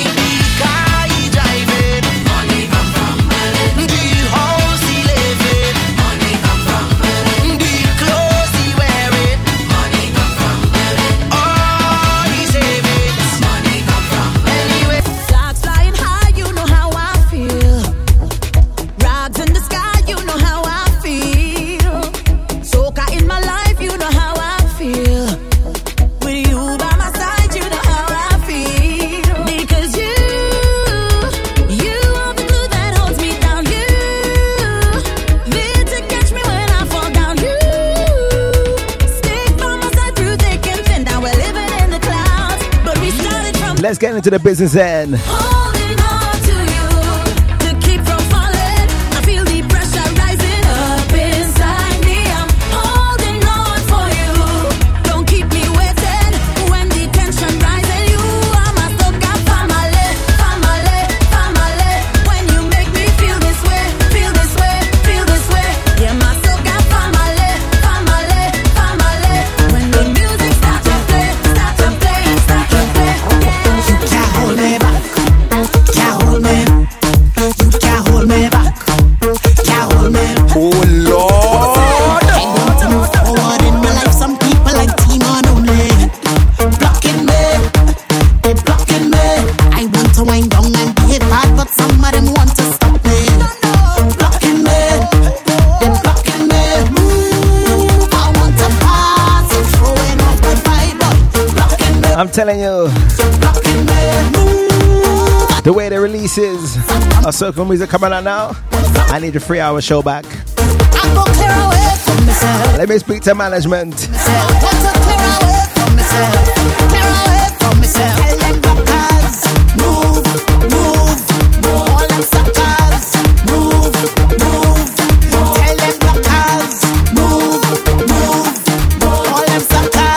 Started 44.02 44.14
get 44.14 44.16
into 44.16 44.30
the 44.30 44.38
business 44.40 44.74
end. 44.74 45.61
Telling 102.32 102.60
you, 102.60 102.88
the 105.64 105.72
way 105.76 105.90
the 105.90 106.00
releases 106.00 106.76
of 107.26 107.34
soca 107.34 107.68
music 107.68 107.90
coming 107.90 108.10
out 108.10 108.24
now, 108.24 108.52
I 109.12 109.18
need 109.20 109.36
a 109.36 109.40
three 109.40 109.60
hour 109.60 109.82
show 109.82 110.00
back. 110.00 110.24
Let 112.78 112.88
me 112.88 112.98
speak 112.98 113.20
to 113.24 113.34
management. 113.34 114.08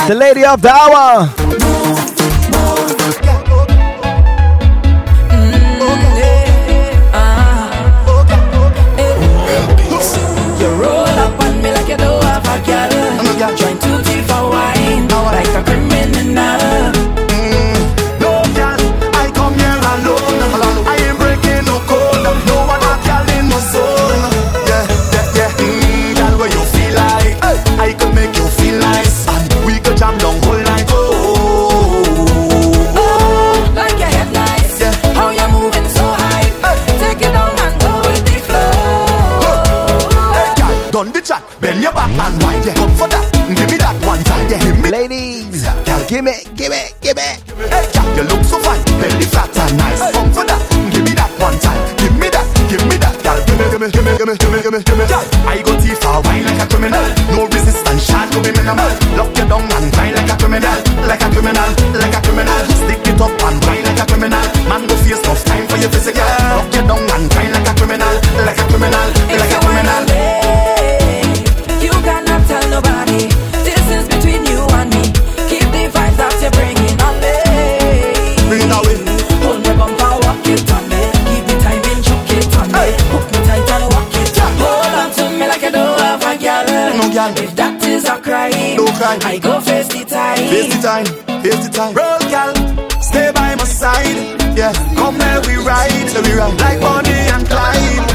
The 0.08 0.14
lady 0.14 0.46
of 0.46 0.62
the 0.62 0.70
hour. 0.70 1.05
Done 40.96 41.12
the 41.12 41.20
chat. 41.20 41.44
Bend 41.60 41.84
your 41.84 41.92
back 41.92 42.08
and 42.08 42.40
wind, 42.40 42.64
yeah. 42.64 42.80
Come 42.80 42.96
for 42.96 43.08
that. 43.12 43.28
Give 43.52 43.68
me 43.68 43.76
that 43.84 44.00
one 44.08 44.24
time, 44.24 44.48
yeah. 44.48 44.64
Give 44.64 44.80
me 44.80 44.88
Ladies, 44.96 45.68
give 46.08 46.24
me, 46.24 46.32
give 46.56 46.72
me, 46.72 46.88
give 47.04 47.20
me. 47.20 47.28
Hey, 47.68 47.84
Jack, 47.92 48.08
you 48.16 48.24
look 48.24 48.40
so 48.48 48.56
fine. 48.64 48.80
Belly 49.04 49.28
fat 49.28 49.52
and 49.60 49.76
nice. 49.76 50.00
Come 50.16 50.32
for 50.32 50.48
that. 50.48 50.62
Give 50.96 51.04
me 51.04 51.12
that 51.20 51.36
one 51.36 51.60
time. 51.60 51.84
Give 52.00 52.16
me 52.16 52.32
that. 52.32 52.48
Give 52.72 52.80
me 52.88 52.96
that, 52.96 53.12
girl. 53.20 53.36
Give 53.44 53.60
me, 53.60 53.66
give 53.76 53.82
me, 53.84 53.88
give 53.92 54.04
me, 54.08 54.12
give 54.16 54.28
me, 54.28 54.36
give 54.40 54.52
me, 54.56 54.60
give 54.64 54.72
me, 54.72 54.80
give 54.88 54.96
me. 54.96 55.06
Girl, 55.12 55.26
I 55.44 55.60
go 55.68 55.76
too 55.76 55.96
far, 56.00 56.24
wine 56.24 56.48
like 56.48 56.64
a 56.64 56.66
criminal. 56.72 57.06
No 57.36 57.44
resistance, 57.52 58.08
to 58.08 58.38
be 58.40 58.56
minimal. 58.56 58.88
Lock 59.20 59.36
you 59.36 59.46
down 59.52 59.68
and 59.68 59.88
cry 59.92 60.16
like 60.16 60.32
a 60.32 60.36
criminal, 60.40 60.80
like 61.12 61.20
a 61.20 61.28
criminal, 61.28 61.70
like 62.00 62.16
a 62.16 62.20
criminal. 62.24 62.62
Stick 62.72 63.04
it 63.04 63.20
up 63.20 63.36
and 63.36 63.58
cry 63.68 63.80
like 63.84 64.00
a 64.00 64.06
criminal. 64.08 64.46
Man, 64.72 64.88
go 64.88 64.96
face 65.04 65.20
tough 65.20 65.44
time 65.44 65.68
for 65.68 65.76
your 65.76 65.92
physical. 65.92 66.24
Lock 66.24 66.72
you 66.72 66.84
down 66.88 67.04
and 67.04 67.26
cry 67.36 67.48
like 67.52 67.68
a 67.68 67.74
criminal, 67.76 68.16
like 68.48 68.60
a 68.64 68.66
criminal, 68.72 69.08
crime. 88.98 89.20
I 89.24 89.38
go 89.38 89.60
face 89.62 89.88
the 89.88 90.06
time. 90.06 90.38
Face 90.50 90.76
the 90.76 90.82
time, 90.82 91.06
face 91.44 91.68
the 91.68 91.72
time. 91.74 91.94
Roll, 91.94 92.20
girl, 92.32 92.54
stay 93.02 93.32
by 93.34 93.56
my 93.56 93.64
side. 93.64 94.18
Yeah, 94.58 94.74
come 94.96 95.16
here 95.20 95.42
we 95.48 95.56
ride, 95.66 96.08
so 96.10 96.22
we 96.22 96.34
ride 96.34 96.60
like 96.60 96.80
Bonnie 96.80 97.28
and 97.36 97.46
Clyde. 97.48 98.08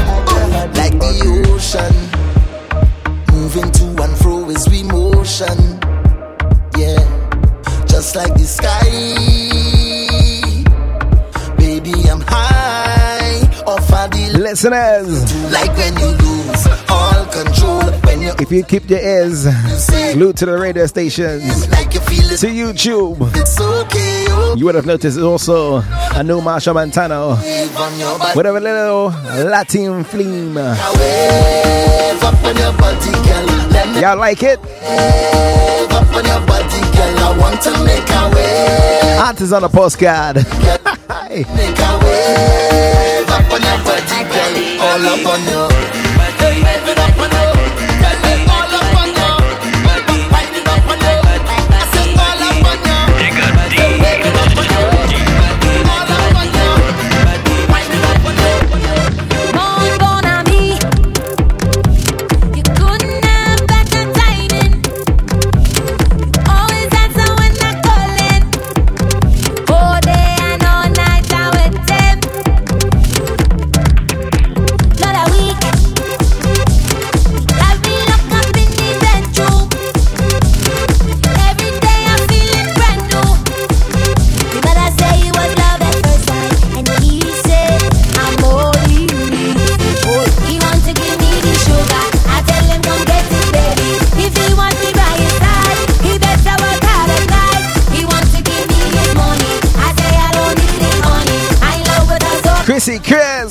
like 0.79 0.95
the 0.99 1.13
ocean. 1.53 1.93
Moving 3.33 3.71
to 3.71 4.03
and 4.03 4.17
fro 4.17 4.49
is 4.49 4.67
we 4.69 4.83
motion. 4.83 5.57
Yeah, 6.77 7.01
just 7.85 8.15
like 8.15 8.33
the 8.33 8.45
sky. 8.45 8.89
Baby, 11.57 11.93
I'm 12.09 12.21
high 12.21 13.41
off 13.67 13.91
of 13.93 14.11
the 14.11 14.39
Listeners, 14.39 15.51
like 15.51 15.71
when 15.77 15.93
you 15.99 16.09
lose 16.25 16.67
all 16.89 17.25
control. 17.25 17.90
If 18.23 18.51
you 18.51 18.63
keep 18.63 18.89
your 18.89 18.99
ears 18.99 19.45
glued 20.13 20.37
to 20.37 20.45
the 20.45 20.57
radio 20.57 20.85
stations, 20.85 21.65
to 21.65 22.47
YouTube, 22.47 23.17
you 24.57 24.65
would 24.65 24.75
have 24.75 24.85
noticed 24.85 25.17
also 25.19 25.77
a 25.77 26.23
new 26.23 26.39
Machel 26.41 26.73
Montano 26.73 27.35
with 28.35 28.45
a 28.45 28.51
little 28.51 29.09
Latin 29.49 30.03
me 30.03 30.53
Y'all 33.99 34.17
like 34.17 34.43
it? 34.43 34.59
up 39.21 39.53
on 39.53 39.63
a 39.63 39.69
postcard. 39.69 40.37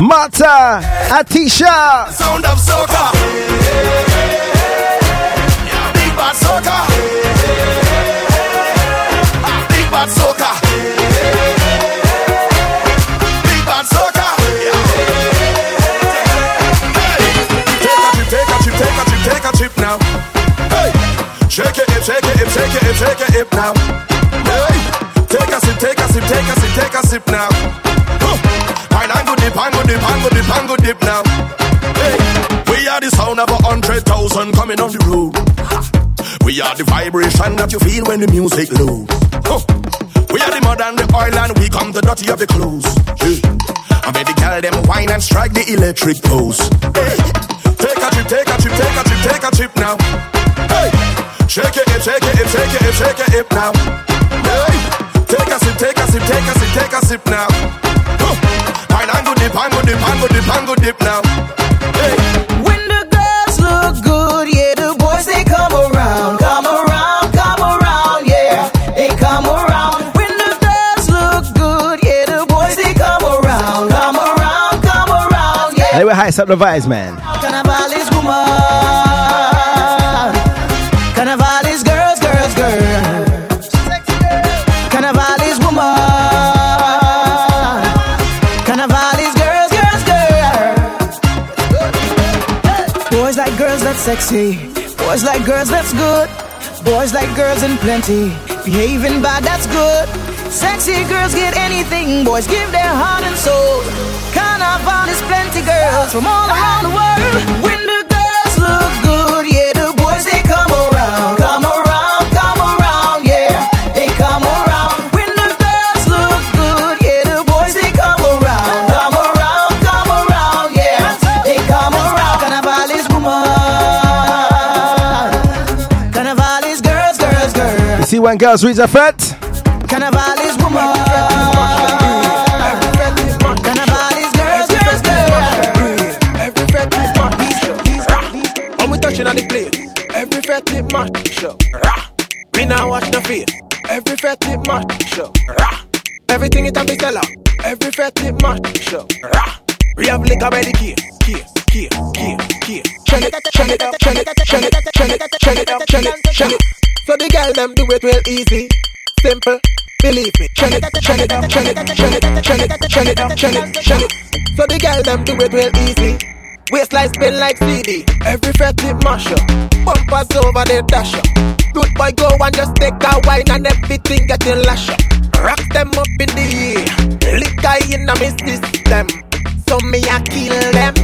Mata. 0.00 0.80
Atisha. 1.10 2.08
sound 2.10 2.44
of 2.46 2.58
soca. 2.58 3.12
Big 5.92 6.16
bad. 6.16 6.36
Big 9.68 9.90
bad. 9.90 10.08
Big 13.44 13.64
bad 13.66 14.10
take 18.30 18.48
a 18.48 18.56
take 18.64 19.44
a 19.44 19.52
take 19.52 19.76
a 19.76 19.80
now. 19.80 19.98
Hey, 20.70 20.90
shake 21.50 21.76
it, 21.76 21.88
shake 22.04 22.24
it, 22.24 22.48
shake 22.48 22.72
shake 22.96 23.20
it, 23.36 23.52
now. 23.52 23.74
Hey, 24.48 24.76
take 25.26 25.50
a 25.50 25.60
sip, 25.60 25.78
take 25.78 25.98
a 25.98 26.08
sip, 26.08 26.24
take 26.24 26.48
a 26.48 26.60
sip, 26.60 26.70
take 26.74 26.94
a 26.94 27.06
sip 27.06 27.26
now. 27.26 27.59
Dip, 29.50 29.74
and 29.74 29.88
dip, 29.88 30.02
and 30.02 30.22
go 30.22 30.28
dip, 30.30 30.56
and 30.56 30.68
go 30.68 30.76
dip 30.76 31.00
now. 31.02 31.22
Hey, 31.98 32.16
we 32.70 32.88
are 32.88 33.00
the 33.00 33.10
sound 33.10 33.40
of 33.40 33.48
a 33.50 33.58
hundred 33.66 34.04
thousand 34.04 34.52
coming 34.52 34.80
off 34.80 34.92
the 34.92 35.02
road. 35.06 35.34
We 36.44 36.60
are 36.60 36.74
the 36.74 36.84
vibration 36.84 37.56
that 37.56 37.72
you 37.72 37.78
feel 37.80 38.04
when 38.06 38.20
the 38.20 38.28
music 38.28 38.70
low. 38.72 39.06
Huh. 39.44 39.60
We 40.32 40.40
are 40.40 40.50
the 40.50 40.60
mud 40.62 40.80
and 40.80 40.98
the 40.98 41.06
oil 41.14 41.34
and 41.34 41.58
we 41.58 41.68
come 41.68 41.92
the 41.92 42.00
dirty 42.00 42.30
of 42.30 42.38
the 42.38 42.46
clothes. 42.46 42.86
Hey. 43.18 43.42
I 44.02 44.10
made 44.14 44.26
the 44.26 44.34
girl 44.38 44.60
them 44.62 44.82
wine 44.86 45.10
and 45.10 45.22
strike 45.22 45.52
the 45.52 45.66
electric 45.66 46.22
pose. 46.22 46.58
Hey. 46.94 47.18
Take 47.78 47.98
a 47.98 48.08
trip, 48.14 48.26
take 48.30 48.48
a 48.48 48.56
trip, 48.58 48.74
take 48.74 48.96
a 48.96 49.02
trip, 49.02 49.20
take 49.26 49.44
a 49.44 49.50
trip 49.50 49.72
now. 49.76 49.96
Hey. 50.70 50.90
Shake 51.50 51.76
it, 51.76 51.88
shake 52.02 52.22
it, 52.22 52.46
shake 52.46 52.74
it, 52.78 52.94
shake 52.94 53.20
it, 53.20 53.30
hip 53.34 53.48
now. 53.50 53.72
Hey. 54.46 54.74
Take 55.26 55.50
a 55.50 55.58
sip, 55.58 55.76
take 55.76 55.98
a 55.98 56.06
sip, 56.06 56.22
take 56.22 56.46
a 56.46 56.54
sip, 56.58 56.70
take 56.78 56.94
a 56.94 57.00
sip 57.06 57.26
now. 57.26 57.89
Huh. 59.12 59.16
Pine 59.16 59.18
and 59.18 59.26
go 59.26 59.34
dip, 59.34 59.54
and 59.56 59.72
go 59.72 59.82
dip, 59.82 59.98
and 60.08 60.20
go 60.20 60.28
dip, 60.28 60.48
and 60.54 60.66
go 60.66 60.74
dip 60.76 61.00
now. 61.00 61.20
Hey. 61.98 62.14
When 62.62 62.82
the 62.86 63.02
girls 63.10 63.56
look 63.58 63.98
good, 64.04 64.46
yeah, 64.54 64.74
the 64.78 64.94
boys 64.98 65.26
they 65.26 65.42
come 65.44 65.72
around, 65.74 66.38
come 66.38 66.66
around, 66.66 67.32
come 67.34 67.60
around, 67.60 68.26
yeah, 68.26 68.70
they 68.94 69.08
come 69.08 69.46
around. 69.46 70.14
When 70.14 70.30
the 70.38 70.52
girls 70.62 71.06
look 71.10 71.44
good, 71.58 71.98
yeah, 72.06 72.24
the 72.30 72.46
boys 72.46 72.76
they 72.76 72.94
come 72.94 73.24
around, 73.26 73.90
come 73.90 74.16
around, 74.16 74.82
come 74.82 75.10
around, 75.10 75.76
yeah. 75.76 75.90
Anyway, 75.98 76.14
high 76.14 76.28
up 76.28 76.46
the 76.46 76.56
vibes, 76.56 76.86
man. 76.86 77.16
Carnival 77.42 77.90
is 77.90 78.08
woman, 78.14 78.46
sexy. 94.10 94.58
Boys 95.04 95.22
like 95.22 95.44
girls 95.46 95.70
that's 95.70 95.92
good. 95.92 96.28
Boys 96.84 97.14
like 97.14 97.30
girls 97.36 97.62
in 97.62 97.76
plenty. 97.78 98.24
Behaving 98.66 99.22
bad, 99.22 99.44
that's 99.44 99.66
good. 99.78 100.06
Sexy 100.50 101.04
girls 101.12 101.32
get 101.32 101.56
anything. 101.56 102.24
Boys 102.24 102.46
give 102.48 102.68
their 102.72 102.92
heart 103.02 103.22
and 103.22 103.36
soul. 103.36 103.76
Carnival 104.34 105.06
is 105.14 105.22
plenty 105.30 105.62
girls 105.62 106.10
from 106.10 106.26
all 106.26 106.48
around 106.50 106.82
the 106.88 106.94
world. 106.98 107.34
When 107.66 107.80
the 107.92 108.00
girls 108.16 108.54
look 108.66 108.92
good, 109.06 109.44
yeah, 109.54 109.72
the 109.78 109.88
boys 110.02 110.24
they 110.24 110.42
come 110.42 110.70
when 128.20 128.38
girls 128.38 128.64
reach 128.64 128.78
a 128.78 128.86
fret. 128.86 129.18
Carnival 129.88 130.40
is 130.40 130.56
woman. 130.58 130.94
Carnival 133.64 134.16
is 134.16 134.32
girls, 134.36 134.68
girls, 134.70 135.02
girls. 135.02 136.16
Every 136.38 136.66
fete 136.66 136.94
is 136.94 137.12
mash. 137.16 137.64
When 138.78 138.90
we 138.90 138.98
touching 138.98 139.26
on 139.26 139.36
the 139.36 139.46
place, 139.48 139.74
every 140.14 140.42
fete 140.42 140.72
is 140.72 140.92
mash. 140.92 141.42
Rah. 141.72 142.08
Me 142.56 142.64
now 142.66 142.88
watch 142.90 143.10
the 143.10 143.20
face. 143.22 143.46
Every 143.88 144.16
fete 144.16 144.48
is 144.48 144.58
mash. 144.66 145.18
Rah. 145.18 145.84
Everything 146.28 146.66
it 146.66 146.76
a 146.76 146.84
be 146.84 146.96
seller. 146.98 147.22
Every 147.64 147.90
fete 147.90 148.22
is 148.22 148.32
mash. 148.42 148.92
Rah. 149.22 149.56
We 149.96 150.06
have 150.06 150.22
liquor 150.22 150.50
by 150.50 150.62
the 150.62 150.72
case, 150.72 151.18
case, 151.18 151.52
case, 151.66 151.90
case, 152.14 152.39
Okay. 152.70 152.78
It, 152.78 152.86
turn 153.04 153.24
it 153.24 153.34
up, 153.34 153.42
it, 153.44 153.52
turn 153.52 153.70
it, 153.70 153.80
turn 153.80 153.90
it, 153.90 154.30
turn 154.46 154.62
it 154.62 155.70
up, 155.70 155.82
it, 155.82 155.88
turn 155.90 156.50
it. 156.52 156.62
So 157.04 157.16
the 157.16 157.28
girl 157.28 157.52
them 157.52 157.74
do 157.74 157.82
it 157.90 158.04
real 158.04 158.22
easy, 158.28 158.68
simple. 159.18 159.58
Believe 159.98 160.30
me. 160.38 160.46
Turn 160.54 160.72
it, 160.74 160.84
turn 161.02 161.18
it 161.18 161.32
up, 161.32 161.42
it, 161.42 161.50
turn 161.50 161.66
it, 161.66 161.74
turn 161.74 162.14
it, 162.14 162.44
turn 162.46 162.60
it 162.60 162.70
up, 162.70 163.32
it, 163.32 163.38
turn 163.38 164.02
it. 164.06 164.12
So 164.54 164.66
the 164.70 164.78
girl 164.78 165.02
them 165.02 165.24
do 165.24 165.34
it 165.34 165.52
real 165.52 165.74
easy. 165.82 166.14
Waistline 166.70 167.12
spin 167.12 167.40
like 167.40 167.58
CD, 167.58 168.06
every 168.24 168.52
fret 168.52 168.78
it. 168.78 169.02
Bumpers 169.02 170.30
over 170.38 170.62
the 170.70 170.84
dasher. 170.86 171.26
Good 171.74 171.90
boy 171.98 172.12
go 172.14 172.30
and 172.38 172.54
just 172.54 172.76
take 172.76 172.94
a 172.94 173.20
wine 173.26 173.50
and 173.50 173.66
everything 173.66 174.28
get 174.28 174.46
in 174.46 174.62
lasher. 174.62 174.94
Rock 175.42 175.58
them 175.74 175.90
up 175.98 176.06
in 176.22 176.30
the 176.38 176.46
air, 176.46 176.86
Lick 177.34 177.50
liquor 177.50 177.82
in 177.90 178.06
a 178.06 178.14
me 178.14 178.30
system. 178.46 179.29
So 179.66 179.78
me 179.86 180.00
I 180.10 180.20
kill 180.28 180.72
them, 180.72 180.94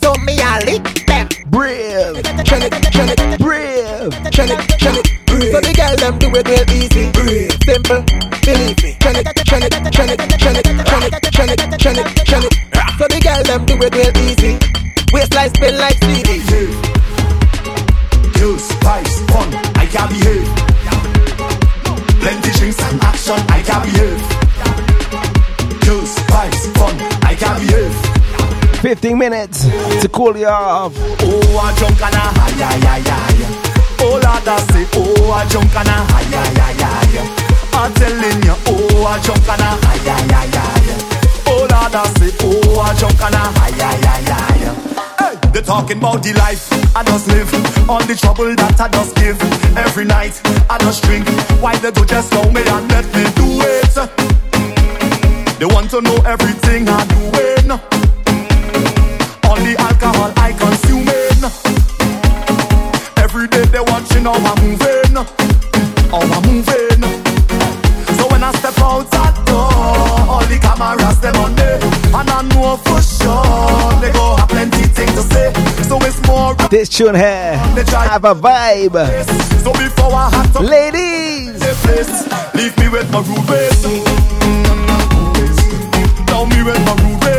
so 0.00 0.14
me 0.24 0.40
I 0.40 0.58
lick 0.64 0.84
them. 1.06 1.28
Brave, 1.50 2.22
Chanic, 2.44 2.70
Chanic, 2.90 3.38
brave, 3.38 4.10
Chanic, 4.34 4.58
Chanic, 4.78 5.26
brave. 5.26 5.52
So 5.52 5.60
the 5.60 5.72
girl 5.74 5.96
them 5.96 6.18
do 6.18 6.28
it 6.34 6.48
real 6.48 6.70
easy, 6.76 7.10
brave, 7.12 7.52
simple, 7.64 8.02
believe 8.44 8.82
me. 8.82 8.96
Chanic, 8.98 9.24
Chanic, 9.46 9.70
Chanic, 9.90 10.18
Chanic, 10.36 10.66
Chanic, 10.84 11.14
Chanic, 11.30 11.60
Chanic, 11.78 12.08
Chanic. 12.26 12.98
So 12.98 13.06
the 13.06 13.20
girl 13.20 13.42
them 13.44 13.64
do 13.66 13.74
it 13.80 13.94
real 13.94 14.16
easy. 14.28 14.58
Waistline 15.12 15.54
spin 15.54 15.78
like 15.78 15.96
CD. 16.04 16.47
15 28.88 29.18
minutes 29.18 29.64
to 30.00 30.08
cool 30.10 30.34
you 30.34 30.46
off. 30.46 30.94
Oh, 30.96 31.60
I 31.60 31.76
drunk 31.76 32.00
and 32.00 32.14
a 32.14 32.24
high, 32.24 32.56
high, 32.56 32.80
high, 32.88 33.04
high. 33.04 33.36
Oh, 34.00 34.16
Lord, 34.16 34.48
I 34.48 34.56
say, 34.72 34.88
oh, 34.96 35.28
I 35.28 35.44
drunk 35.52 35.76
and 35.76 35.88
a 35.88 35.96
high, 36.08 36.24
high, 36.24 36.56
high, 36.56 36.88
high. 36.88 37.84
I'm 37.84 37.92
telling 37.92 38.40
you, 38.40 38.56
oh, 38.64 39.04
I 39.04 39.20
drunk 39.20 39.44
and 39.44 39.60
a 39.60 39.76
high, 39.76 40.00
high, 40.08 40.24
high, 40.32 40.56
high. 40.56 41.04
Oh, 41.52 41.68
Lord, 41.68 41.94
I 41.94 42.08
say, 42.16 42.32
oh, 42.40 42.80
I 42.80 42.96
drunk 42.96 43.20
and 43.20 43.34
a 43.34 43.44
high, 43.60 43.76
high, 43.76 44.00
high, 44.08 44.24
high. 44.24 45.36
Hey, 45.36 45.36
they 45.52 45.60
talking 45.60 45.98
about 45.98 46.22
the 46.22 46.32
life 46.32 46.72
I 46.96 47.04
just 47.04 47.28
live, 47.28 47.52
all 47.90 48.00
the 48.00 48.14
trouble 48.14 48.56
that 48.56 48.80
I 48.80 48.88
just 48.88 49.14
give. 49.16 49.36
Every 49.76 50.06
night 50.06 50.40
I 50.70 50.78
just 50.78 51.04
drink. 51.04 51.28
Why 51.60 51.76
they 51.76 51.90
do 51.90 52.06
just 52.06 52.32
know 52.32 52.50
me 52.50 52.62
and 52.64 52.88
let 52.88 53.04
me 53.12 53.28
do 53.36 53.60
it? 53.68 54.00
They 55.58 55.66
want 55.66 55.90
to 55.90 56.00
know 56.00 56.16
everything 56.24 56.88
I. 56.88 57.28
All 57.80 57.94
the 57.94 58.07
alcohol 59.98 60.32
I 60.36 60.52
consuming. 60.52 61.42
Every 63.16 63.48
day 63.48 63.64
they 63.66 63.80
watching 63.80 64.24
how 64.24 64.34
I'm 64.34 64.58
moving, 64.62 65.14
how 66.10 66.22
I'm 66.22 66.42
moving. 66.46 67.02
So 68.16 68.28
when 68.30 68.42
I 68.42 68.52
step 68.52 68.78
out 68.78 69.10
that 69.10 69.34
door, 69.46 69.72
all 70.30 70.44
the 70.46 70.58
cameras 70.58 71.20
them 71.20 71.36
on 71.36 71.54
me, 71.54 71.70
and 72.14 72.30
I 72.30 72.42
know 72.54 72.76
for 72.76 73.02
sure 73.02 74.00
they 74.00 74.12
go 74.12 74.36
have 74.36 74.48
plenty 74.48 74.84
things 74.84 75.14
to 75.14 75.22
say. 75.34 75.52
So 75.82 75.98
it's 76.02 76.20
more. 76.26 76.54
This 76.70 76.88
tune 76.88 77.14
here 77.14 77.56
have 77.56 78.24
a 78.24 78.34
vibe. 78.34 78.98
So 79.62 79.72
before 79.72 80.14
I 80.14 80.30
had 80.30 80.52
to 80.52 80.60
Ladies, 80.60 81.58
place, 81.82 82.54
leave 82.54 82.76
me 82.78 82.88
with 82.88 83.10
my 83.10 83.20
ways. 83.50 83.82
Now 86.28 86.44
me 86.44 86.62
with 86.62 86.84
my 86.84 86.94
rude 87.02 87.37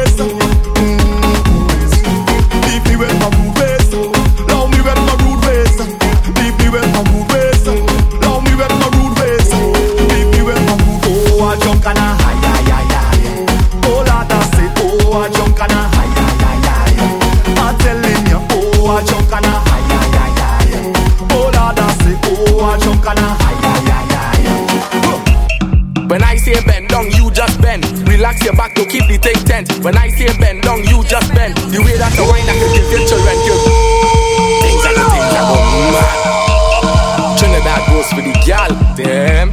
thing 29.34 29.46
tense. 29.46 29.80
When 29.80 29.98
I 29.98 30.10
say 30.10 30.28
bend 30.40 30.64
down, 30.64 30.80
you 30.88 31.04
just 31.04 31.34
bend. 31.34 31.56
The 31.58 31.82
way 31.82 31.98
that 31.98 32.14
the 32.14 32.24
wine 32.24 32.48
I 32.50 32.56
can 32.58 32.70
give 32.74 32.90
your 32.90 33.04
children 33.08 33.38
give. 33.46 33.62
Things 34.64 34.84
are 34.86 34.96
the 34.98 35.06
things 35.14 35.30
that 35.34 35.46
go 35.50 35.58
mad. 35.94 36.18
Trinidad 37.38 37.82
goes 37.90 38.10
for 38.10 38.22
the 38.22 38.34
gal, 38.46 38.72
damn. 38.98 39.50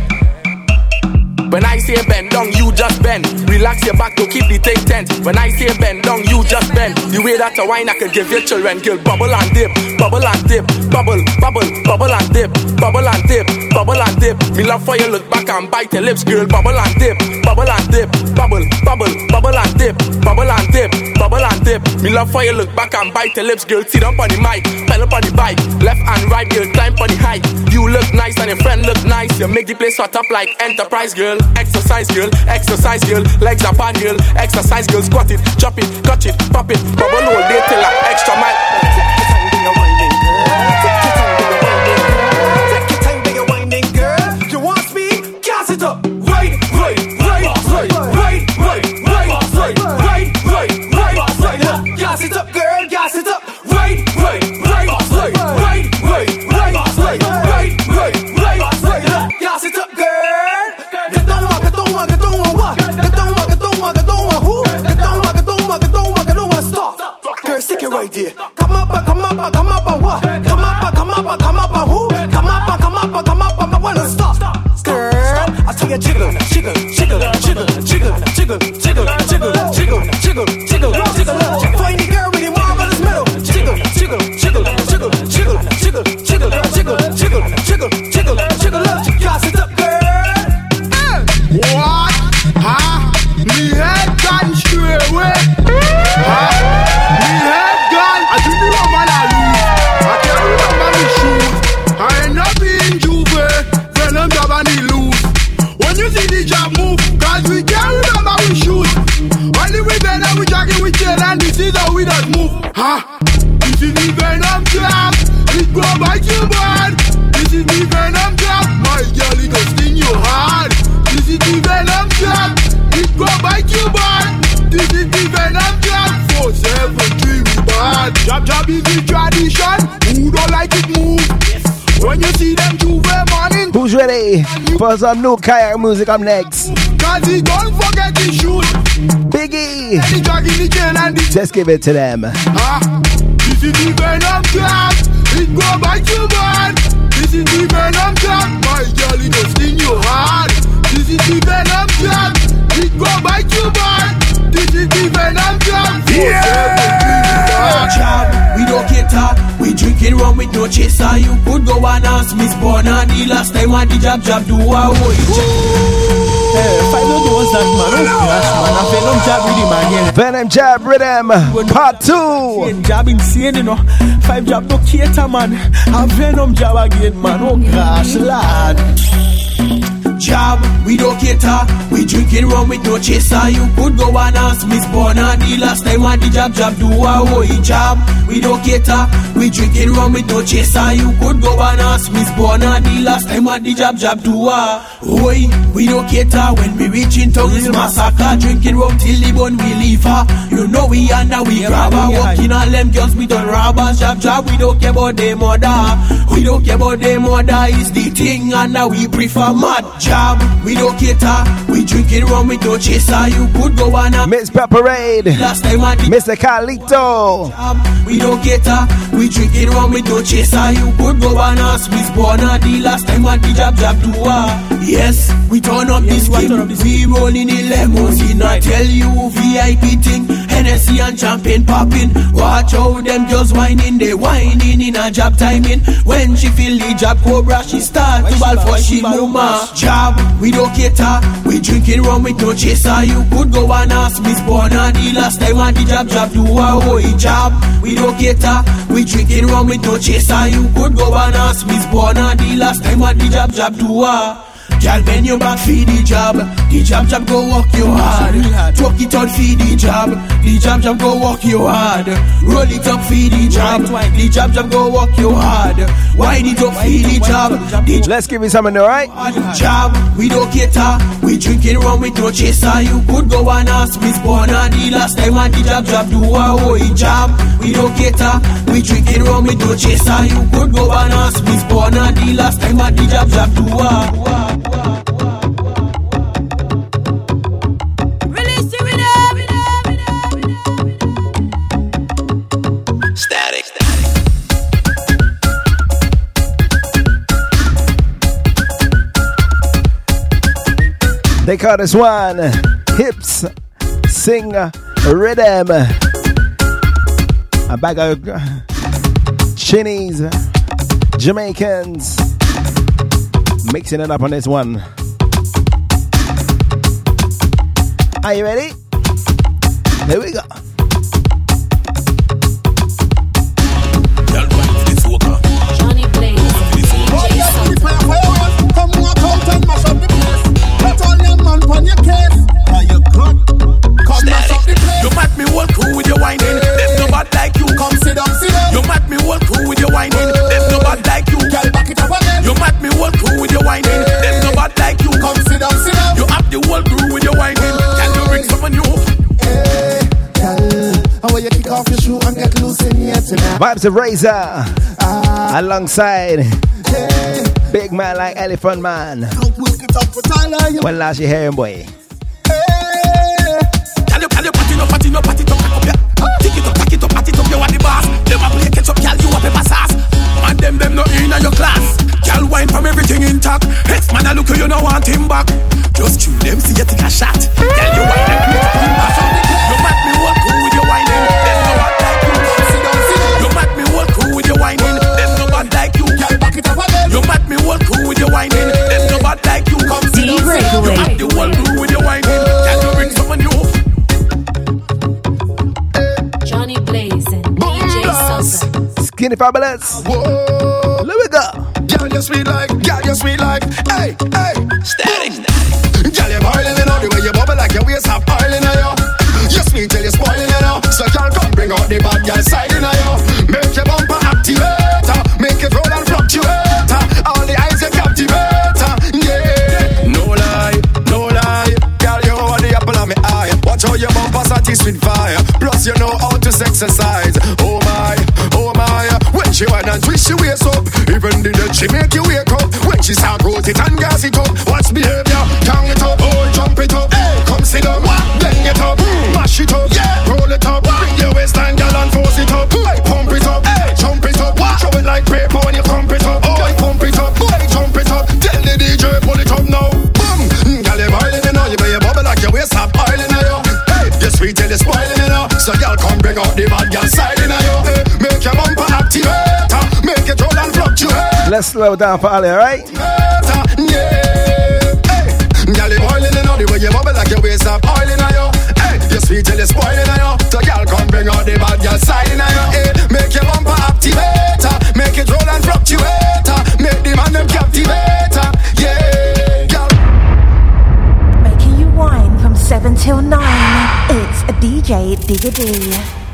When 1.51 1.65
I 1.65 1.79
say 1.79 1.97
bend 2.07 2.31
down, 2.31 2.53
you 2.53 2.73
just 2.73 3.03
bend. 3.03 3.46
Relax 3.57 3.87
your 3.87 3.97
back 3.97 4.15
to 4.17 4.29
keep 4.29 4.45
the 4.53 4.61
thing 4.61 4.77
tense. 4.85 5.09
When 5.25 5.39
I 5.39 5.49
say 5.49 5.73
bend 5.81 6.05
down, 6.05 6.21
you 6.29 6.45
just 6.45 6.69
bend. 6.77 6.93
The 7.09 7.25
way 7.25 7.41
that 7.41 7.57
the 7.57 7.65
wine 7.65 7.89
I 7.89 7.97
can 7.97 8.13
give 8.13 8.29
your 8.29 8.45
children, 8.45 8.85
girl, 8.85 9.01
bubble 9.01 9.33
and 9.33 9.49
dip, 9.57 9.73
bubble 9.97 10.21
and 10.21 10.45
dip, 10.45 10.69
bubble, 10.93 11.17
bubble, 11.41 11.65
bubble 11.89 12.13
and 12.13 12.29
dip, 12.37 12.53
bubble 12.77 13.09
and 13.09 13.25
dip, 13.25 13.49
bubble 13.73 13.97
and 13.97 14.17
dip. 14.21 14.37
Me 14.53 14.61
love 14.69 14.85
for 14.85 15.01
you 15.01 15.09
look 15.09 15.25
back 15.33 15.49
and 15.49 15.73
bite 15.73 15.89
your 15.89 16.05
lips, 16.05 16.21
girl, 16.21 16.45
bubble 16.45 16.77
and 16.77 17.01
dip, 17.01 17.17
bubble 17.49 17.65
and 17.65 17.89
dip, 17.89 18.13
bubble, 18.37 18.61
bubble, 18.85 19.09
bubble 19.33 19.57
and 19.57 19.73
dip, 19.81 19.97
bubble 20.21 20.53
and 20.53 20.69
dip, 20.69 20.93
bubble 21.17 21.41
and 21.41 21.61
dip. 21.65 21.81
Me 22.05 22.13
love 22.13 22.29
for 22.29 22.45
you 22.45 22.53
look 22.53 22.69
back 22.77 22.93
and 22.93 23.09
bite 23.17 23.33
your 23.41 23.49
lips, 23.49 23.65
girl. 23.65 23.81
Sit 23.89 24.05
up 24.05 24.21
on 24.21 24.29
the 24.29 24.37
mic, 24.37 24.69
pedal 24.85 25.09
on 25.09 25.25
the 25.25 25.33
bike, 25.33 25.57
left 25.81 26.05
and 26.05 26.29
right, 26.29 26.45
girl, 26.53 26.69
climb 26.77 26.93
on 27.01 27.09
the 27.09 27.17
height. 27.17 27.41
You 27.73 27.89
look 27.89 28.05
nice 28.13 28.37
and 28.37 28.53
your 28.53 28.61
friend 28.61 28.85
look 28.85 29.01
nice. 29.05 29.33
You 29.41 29.49
make 29.49 29.67
the 29.67 29.75
place 29.75 29.97
hot 29.97 30.15
up 30.15 30.29
like 30.29 30.53
enterprise, 30.61 31.15
girl. 31.15 31.41
Exercise, 31.57 32.09
girl, 32.13 32.29
exercise, 32.45 33.01
girl. 33.05 33.25
Legs 33.47 33.65
up 33.65 33.79
on. 33.79 33.95
Exercise, 34.37 34.89
girl. 34.89 35.03
Squat 35.03 35.31
it, 35.31 35.39
chop 35.57 35.79
it, 35.79 35.87
cut 36.05 36.27
it, 36.27 36.37
pop 36.51 36.69
it, 36.69 36.83
bubble 36.97 37.31
all 37.31 37.49
day 37.49 37.63
till 37.69 37.79
I 37.79 38.11
extra 38.11 38.35
mile. 38.35 39.26
For 134.87 134.97
some 134.97 135.21
new 135.21 135.37
kayak 135.37 135.79
music? 135.81 136.09
I'm 136.09 136.23
next. 136.23 136.71
cause 137.03 137.27
he 137.27 137.43
don't 137.43 137.75
forget 137.75 138.15
to 138.15 138.27
shoot. 138.31 138.67
Biggie. 139.35 139.99
The 139.99 140.21
drag 140.23 140.47
in 140.47 140.55
the 140.63 140.69
chain 140.71 140.95
and 140.95 141.17
the 141.17 141.23
Just 141.27 141.53
give 141.53 141.69
it 141.69 141.83
to 141.83 141.93
them. 141.93 142.23
Ah, 142.25 142.79
this 143.43 143.67
is 143.67 143.75
the 143.75 143.91
venom 143.99 144.43
jab. 144.55 144.95
It 145.35 145.51
go 145.59 145.67
bite 145.83 146.07
you 146.07 146.23
bad. 146.31 146.79
This 147.19 147.35
is 147.35 147.45
the 147.51 147.67
venom 147.67 148.15
jab. 148.23 148.47
My 148.63 148.87
girl, 148.95 149.19
it 149.19 149.33
go 149.35 149.43
sting 149.59 149.79
you 149.83 149.93
hard. 150.07 150.51
This 150.95 151.11
is 151.11 151.23
the 151.27 151.39
venom 151.43 151.89
jab. 151.99 152.33
It 152.79 152.93
go 152.95 153.11
bite 153.27 153.51
you 153.51 153.67
is 154.55 154.89
the 154.89 155.03
venom 155.15 155.57
jab. 155.65 156.03
Jab, 157.97 158.27
we 158.57 158.63
don't 158.67 158.87
cater. 158.89 159.31
We 159.61 159.69
drinking 159.75 160.17
rum 160.17 160.37
with 160.37 160.53
no 160.53 160.67
chaser. 160.69 161.17
You 161.19 161.37
could 161.45 161.65
go 161.67 161.77
and 161.87 162.05
ask 162.05 162.37
Miss 162.37 162.55
Bonner 162.57 163.05
the 163.07 163.27
last 163.29 163.55
time 163.55 163.75
I 163.75 163.85
did 163.85 164.01
jab 164.03 164.23
jab 164.23 164.45
do 164.47 164.57
a 164.57 164.93
I'm 167.59 167.67
yeah. 169.93 170.11
Venom 170.13 170.49
Jab 170.49 170.83
Rhythm 170.83 171.29
Part 171.69 172.01
2. 172.01 172.83
Jab 172.83 173.09
insane, 173.09 173.57
you 173.57 173.63
know. 173.63 173.77
Five 174.23 174.47
jab 174.47 174.69
no 174.69 174.79
cater, 174.79 175.29
man. 175.29 175.53
I 175.55 176.07
venom 176.07 176.55
jab 176.55 176.77
again, 176.77 177.21
man. 177.21 177.41
Oh 177.43 177.57
gosh, 177.57 178.15
lad. 178.17 178.77
Jab, 180.19 180.59
we 180.87 180.97
don't 180.97 181.19
cater. 181.21 181.61
We 181.93 182.05
drinking 182.07 182.47
rum 182.49 182.69
with 182.69 182.83
no 182.85 182.99
chaser. 182.99 183.51
You 183.51 183.67
could 183.77 183.97
go 183.97 184.09
and 184.17 184.37
ask 184.37 184.67
Miss 184.67 184.85
Bonner 184.87 185.37
the 185.37 185.59
last 185.61 185.85
time 185.85 186.05
I 186.05 186.17
did 186.17 186.33
jab 186.33 186.55
jab 186.55 186.77
do 186.79 186.89
a 186.89 187.39
way. 187.39 187.49
Jab, 187.63 187.99
we 188.29 188.41
don't 188.41 188.63
cater. 188.65 189.07
We 189.37 189.51
drinking 189.51 189.91
rum 189.93 190.13
with 190.15 190.27
no 190.27 190.43
chaser. 190.45 190.95
You 190.95 191.13
could 191.21 191.41
go 191.43 191.53
and 191.61 191.81
ask 191.81 192.11
Miss 192.13 192.31
Bonner 192.33 192.81
the 192.81 193.03
last 193.05 193.29
time 193.29 193.49
I 193.49 193.59
did 193.59 193.77
jab 193.77 193.97
jab 193.97 194.23
do 194.23 194.49
a 194.49 194.83
way. 195.03 195.49
We 195.75 195.87
don't 195.87 196.09
cater 196.09 196.49
when 196.57 196.77
we 196.77 196.89
reach 196.89 197.19
in 197.19 197.33
town 197.33 197.51
is 197.53 197.69
massacre. 197.69 198.37
Drinking 198.41 198.77
rum 198.77 198.97
till 198.99 199.21
the 199.21 199.33
bone 199.33 199.57
we 199.57 199.75
leave 199.75 200.05
her. 200.05 200.27
You 200.51 200.67
know 200.69 200.87
we 200.87 201.11
under 201.13 201.43
we 201.43 201.61
grab 201.67 201.93
her. 201.93 202.09
Walking 202.11 202.53
all 202.53 202.71
them 202.71 202.91
girls 202.91 203.15
we 203.15 203.27
done 203.27 203.47
robbers. 203.47 204.01
Jab 204.01 204.19
jab, 204.21 204.47
we 204.49 204.57
don't 204.57 204.81
care 204.81 204.91
about 204.91 205.17
them 205.17 205.39
mother. 205.39 206.35
We 206.35 206.43
don't 206.43 206.65
care 206.65 206.77
about 206.77 207.01
them 207.01 207.23
mother. 207.23 207.67
Is 207.77 207.93
the 207.93 208.11
thing 208.11 208.53
and 208.53 208.73
now 208.73 208.89
we 208.89 209.07
prefer 209.09 209.53
mad 209.53 209.85
jab. 210.07 210.65
We 210.65 210.75
don't 210.75 210.97
cater. 210.99 211.39
We 211.71 211.85
drinking 211.85 212.25
rum 212.25 212.49
with 212.49 212.65
no 212.65 212.79
chaser. 212.79 213.29
You 213.29 213.47
could 213.55 213.77
go 213.77 213.95
and 213.97 214.15
a 214.15 214.27
Miss 214.27 214.51
Parade. 214.51 215.27
Last 215.27 215.65
time 215.65 215.83
I 215.85 215.95
did 215.97 216.11
Mr. 216.11 216.35
Carlito. 216.37 217.51
we 218.07 218.19
don't 218.19 218.43
cater. 218.43 218.81
We 219.17 219.29
drinking 219.29 219.71
rum 219.71 219.93
with 219.93 220.07
no 220.07 220.23
chaser. 220.23 220.73
You 220.73 220.89
could 220.97 221.21
go 221.21 221.39
and 221.39 221.59
ask 221.61 221.91
Miss 221.91 222.11
Bonner 222.11 222.59
the 222.59 222.81
last 222.83 223.07
time 223.07 223.27
I 223.27 223.37
did 223.39 223.57
jab 223.57 223.77
jab 223.77 224.01
do 224.03 224.13
her. 224.13 224.47
Yes, 224.87 225.33
we 225.51 225.61
turn 225.61 225.91
up 225.91 226.03
this 226.05 226.29
game. 226.29 226.69
We 226.83 227.07
rolling 227.07 227.49
in 227.49 227.69
limousine. 227.69 228.43
I 228.43 228.61
tell 228.61 228.87
you 228.87 229.11
VIP 229.31 229.85
thing. 230.03 230.46
Hennessy 230.67 231.01
and 231.01 231.19
champagne 231.19 231.65
popping. 231.65 232.11
Watch 232.33 232.73
how 232.73 233.01
them 233.01 233.29
girls 233.29 233.53
whining. 233.53 233.99
They 233.99 234.15
whining 234.15 234.81
in 234.81 234.97
a 234.97 235.11
jab 235.13 235.39
timing. 235.39 235.81
When 236.03 236.35
she 236.35 236.49
feel 236.49 236.77
the 236.77 236.95
jab 236.99 237.19
cobra, 237.19 237.63
she 237.63 237.79
start 237.79 238.27
to 238.33 238.39
ball 238.41 238.57
for 238.67 238.79
she 238.79 239.01
mama. 239.01 239.69
Jab, 239.77 240.15
we 240.41 240.51
don't 240.51 240.75
cater. 240.75 241.21
We 241.47 241.61
drinking 241.61 242.03
rum 242.03 242.25
with 242.25 242.41
no 242.41 242.53
chaser. 242.53 243.05
You 243.05 243.25
could 243.31 243.53
go 243.53 243.73
and 243.73 243.93
ask 243.93 244.21
Miss 244.23 244.41
Bonner 244.41 244.91
the 244.91 245.13
last 245.15 245.41
time 245.41 245.59
I 245.59 245.71
did 245.71 245.87
jab 245.87 246.09
jab 246.09 246.33
do 246.33 246.43
a 246.43 246.67
hoy 246.83 247.17
jab. 247.17 247.53
We 247.81 247.95
don't 247.95 248.19
cater. 248.19 248.59
We 248.93 249.05
drinking 249.05 249.47
rum 249.47 249.69
with 249.69 249.83
no 249.83 249.99
chaser. 249.99 250.49
You 250.49 250.65
could 250.75 250.97
go 250.97 251.15
and 251.15 251.35
ask 251.37 251.65
Miss 251.67 251.87
Bonner 251.87 252.35
the 252.35 252.57
last 252.57 252.83
time 252.83 253.05
I 253.05 253.13
did 253.13 253.31
jab 253.31 253.53
jab 253.53 253.79
do 253.79 254.03
a. 254.03 254.46
Girl, 254.83 255.03
bend 255.03 255.27
your 255.27 255.39
back 255.39 255.59
for 255.59 255.73
the 255.73 256.03
job. 256.05 256.37
The 256.71 256.83
jab 256.83 257.09
jab 257.09 257.27
go 257.27 257.49
walk 257.49 257.73
you 257.75 257.87
hard. 257.87 258.35
Talk 258.77 259.01
it 259.01 259.15
out 259.15 259.29
for 259.29 259.51
the 259.61 259.77
job. 259.77 260.11
The 260.43 260.59
jab 260.59 260.81
jab 260.83 260.99
go 260.99 261.17
walk 261.17 261.45
you 261.45 261.67
hard. 261.67 262.07
Roll 262.07 262.71
it 262.71 262.87
up 262.87 263.03
for 263.05 263.15
the 263.15 263.49
job. 263.51 263.83
The 263.83 264.29
jab 264.29 264.53
jab 264.53 264.71
go 264.71 264.89
walk 264.89 265.17
you 265.19 265.33
hard. 265.35 265.79
Wind 266.17 266.47
it 266.47 266.63
up 266.63 266.75
for 266.75 266.87
the 266.87 267.21
job. 267.27 267.87
The 267.87 268.07
Let's 268.09 268.27
give 268.27 268.43
you 268.43 268.49
something, 268.49 268.77
alright? 268.77 269.09
Job, 269.57 269.97
we 270.17 270.29
don't 270.29 270.51
cater. 270.53 270.99
We 271.23 271.39
drinking 271.39 271.79
rum 271.79 272.01
with 272.01 272.17
no 272.17 272.31
chaser. 272.31 272.83
You 272.83 273.03
could 273.09 273.29
go 273.29 273.51
and 273.51 273.69
ask 273.69 274.01
Miss 274.01 274.19
Bonner 274.21 274.69
the 274.71 274.91
last 274.93 275.19
time 275.19 275.35
I 275.35 275.49
did 275.49 275.67
jab 275.67 275.85
jab 275.85 276.09
do 276.09 276.23
a 276.23 276.43
hoy 276.63 276.95
job. 276.95 277.31
We 277.61 277.73
don't 277.73 277.95
cater. 277.97 278.41
We 278.71 278.83
drinking 278.83 279.25
rum 279.25 279.45
with 279.45 279.59
no 279.59 279.75
chaser. 279.75 280.25
You 280.27 280.49
could 280.53 280.73
go 280.73 280.93
and 280.93 281.13
ask 281.13 281.43
Miss 281.45 281.65
Bonner 281.65 282.13
the 282.13 282.35
last 282.35 282.61
time 282.61 282.81
I 282.81 282.91
did 282.91 283.11
jab 283.11 283.29
jab 283.29 283.55
do 283.55 283.65
a. 283.67 284.66
Release 288.29 288.69
the 288.71 288.79
rhythm. 288.85 289.37
Static. 293.17 293.67
They 301.47 301.57
call 301.57 301.77
this 301.77 301.95
one 301.95 302.39
Hips 302.97 303.45
Sing 304.09 304.53
Rhythm. 305.07 305.71
A 307.69 307.77
bag 307.77 307.99
of 307.99 308.23
Chinese, 309.57 310.23
Jamaicans 311.19 312.26
mixing 313.73 314.01
it 314.01 314.11
up 314.11 314.23
on 314.23 314.31
this 314.31 314.47
one. 314.47 314.83
Are 318.25 318.35
you 318.35 318.45
ready? 318.45 318.73
Here 320.07 320.21
we 320.21 320.33
go. 320.33 320.41
Vibes 353.59 353.85
of 353.87 353.95
Razor 353.95 354.65
alongside 355.57 356.45
Big 357.73 357.91
Man 357.91 358.17
like 358.17 358.37
Elephant 358.37 358.83
Man. 358.83 359.25
It. 359.25 360.85
When 360.85 360.99
last 360.99 361.19
you 361.19 361.27
hear 361.27 361.47
him, 361.47 361.55
boy? 361.55 361.87
To 365.17 365.23
pack 365.23 365.41
up? 365.41 366.41
Tick 366.41 366.57
it 366.93 367.03
up, 367.03 367.11
pack 367.11 367.29
it 367.29 367.39
up, 367.39 367.49
you 367.49 367.57
are 367.57 367.69
the 367.69 367.79
boss. 367.81 368.07
Them 368.29 368.41
a 368.41 368.49
play 368.51 368.69
catch 368.71 368.89
up, 368.89 368.97
girl, 369.01 369.17
you 369.17 369.29
a 369.29 369.65
sauce. 369.65 369.93
Man, 370.43 370.57
them, 370.57 370.79
them 370.79 370.95
no 370.95 371.05
in 371.17 371.33
your 371.43 371.53
class. 371.53 371.97
Girl, 372.25 372.47
wine 372.49 372.69
from 372.69 372.87
everything 372.87 373.23
intact. 373.23 373.65
Hex 373.89 374.13
man, 374.13 374.27
I 374.27 374.33
look 374.33 374.49
you, 374.49 374.57
you 374.57 374.69
no 374.69 374.83
want 374.83 375.07
him 375.07 375.29
back. 375.29 375.47
Just 375.95 376.21
chew 376.21 376.33
them, 376.45 376.61
see 376.61 376.77
you 376.77 376.85
take 376.85 377.01
a 377.01 377.11
shot. 377.11 377.37
Girl, 377.57 377.93
you 377.97 378.05
wine 378.05 378.27
to. 378.29 379.41
You 379.41 379.46
your 388.27 388.35
whining. 388.35 388.69
Them 388.89 389.11
no 389.11 389.19
bad 389.21 389.45
like 389.47 389.69
you. 389.69 389.77
Come 389.77 390.03
sit 390.03 390.27
down, 390.27 390.39
sit. 390.39 390.63
You 390.73 390.83
have 390.97 391.19
the 391.19 391.27
whole 391.35 391.53
crew 391.53 391.81
with 391.81 391.91
your 391.91 392.03
whining. 392.03 392.43
Can 392.67 392.77
you 392.83 392.91
bring 392.95 393.11
someone 393.11 393.39
new? 393.39 393.51
Johnny 396.47 396.79
Blaze 396.81 397.27
and 397.33 397.45
DJ 397.59 398.03
Sosa. 398.29 399.03
Skinny 399.03 399.37
Fabulous. 399.37 400.05
Let 400.07 401.07
me 401.07 401.29
go. 401.29 401.41
Girl, 401.87 402.09
you 402.09 402.23
sweet 402.23 402.47
like, 402.47 402.71
girl, 402.83 403.01
you 403.05 403.15
sweet 403.15 403.41
like, 403.41 403.63
hey, 403.89 404.17
hey. 404.33 404.55
Static. 404.83 405.56
this 426.59 426.69
exercise. 426.69 427.37
Oh 427.61 427.81
my, 427.85 428.17
oh 428.55 428.73
my. 428.75 429.09
When 429.33 429.53
she 429.53 429.67
wanna 429.67 429.99
twist, 430.01 430.29
she 430.29 430.35
wakes 430.35 430.65
up. 430.65 430.85
Even 431.09 431.43
the 431.43 431.53
dead, 431.53 431.75
she 431.75 431.89
make 431.89 432.15
you 432.15 432.23
wake 432.25 432.51
up. 432.53 432.69
When 432.87 433.01
she 433.03 433.15
start 433.15 433.43
rotate 433.43 433.81
and 433.81 433.97
gas 433.99 434.25
it 434.25 434.37
up. 434.37 434.49
Let's 461.49 461.69
slow 461.69 461.95
down 461.95 462.19
for 462.19 462.27
Ali, 462.27 462.49
alright? 462.49 462.83
You 465.67 465.75
the 466.59 466.67
way 466.73 466.79
you 466.79 466.91
bubble 466.91 467.15
like 467.15 467.31
your 467.31 467.41
waist 467.41 467.67
up 467.67 467.85
on 467.87 468.07
you 469.59 469.67
spoiling 469.67 470.09
on. 470.27 470.39
So 470.51 470.59
come 470.91 471.07
bring 471.09 471.29
out 471.29 471.47
the 471.47 471.55
bad 471.55 471.79
on 471.87 471.99
make 473.15 473.35
your 473.35 473.45
bumper 473.47 473.79
activator, 473.87 474.75
make 474.99 475.19
it 475.19 475.31
roll 475.31 475.49
and 475.49 475.63
make 476.83 477.01
the 477.07 477.15
man 477.15 477.33
captivator. 477.47 478.51
Yeah. 478.83 479.87
Making 481.47 481.79
you 481.79 481.89
wine 481.95 482.39
from 482.39 482.57
seven 482.57 482.97
till 482.97 483.23
nine. 483.23 484.11
It's 484.11 484.43
a 484.51 484.55
DJ 484.59 485.15
Digga 485.15 485.55
D. 485.55 486.26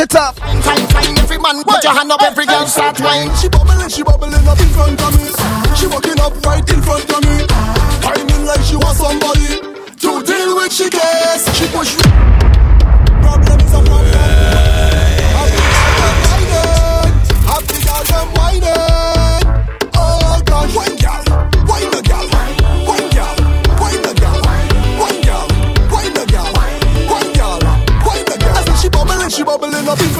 it 0.00 0.14
up. 0.14 0.34
time! 0.36 0.62
fine, 0.62 1.18
every 1.18 1.38
man, 1.38 1.62
put 1.62 1.84
your 1.84 1.92
hand 1.92 2.10
up, 2.10 2.22
every 2.22 2.46
girl 2.46 2.66
start 2.66 2.98
whining. 3.00 3.59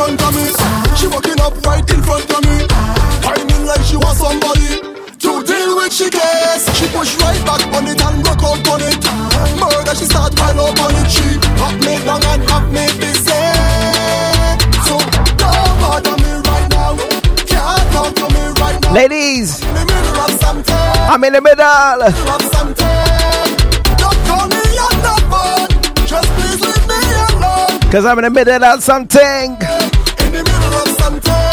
front 0.00 0.22
of 0.24 0.32
me. 0.34 0.48
She 0.96 1.06
walking 1.12 1.40
up 1.40 1.54
right 1.66 1.84
in 1.92 2.00
front 2.02 2.30
of 2.32 2.40
me. 2.48 2.56
Timing 3.20 3.64
like 3.68 3.84
she 3.84 3.96
was 3.96 4.16
somebody. 4.16 4.80
To 5.24 5.30
deal 5.44 5.76
with 5.76 5.92
she. 5.92 6.08
She 6.08 6.86
push 6.88 7.12
right 7.20 7.40
back 7.44 7.60
on 7.76 7.84
it 7.86 8.00
and 8.00 8.24
out 8.24 8.68
on 8.72 8.80
it. 8.80 8.96
Murder, 9.60 9.94
she 9.94 10.06
start 10.08 10.34
pile 10.36 10.60
up 10.60 10.80
on 10.80 10.96
it. 10.96 11.08
She 11.12 11.28
me 11.84 11.94
down 12.08 12.24
and 12.24 12.42
me. 12.72 12.86
So 14.88 14.96
don't 15.36 15.74
bother 15.82 16.16
me 16.24 16.32
right 16.48 16.68
now. 16.72 16.96
Can't 17.44 17.84
talk 17.92 18.14
to 18.20 18.26
me 18.34 18.44
right 18.56 18.80
now. 18.80 18.94
Ladies, 18.94 19.60
I'm 21.12 21.22
in 21.24 21.32
the 21.34 21.42
middle. 21.42 21.60
Cause 27.90 28.04
I'm 28.04 28.18
in 28.18 28.24
the 28.24 28.30
middle 28.30 28.64
of 28.64 28.82
something 28.84 29.89
up 30.72 30.88
some 30.98 31.20
time. 31.20 31.49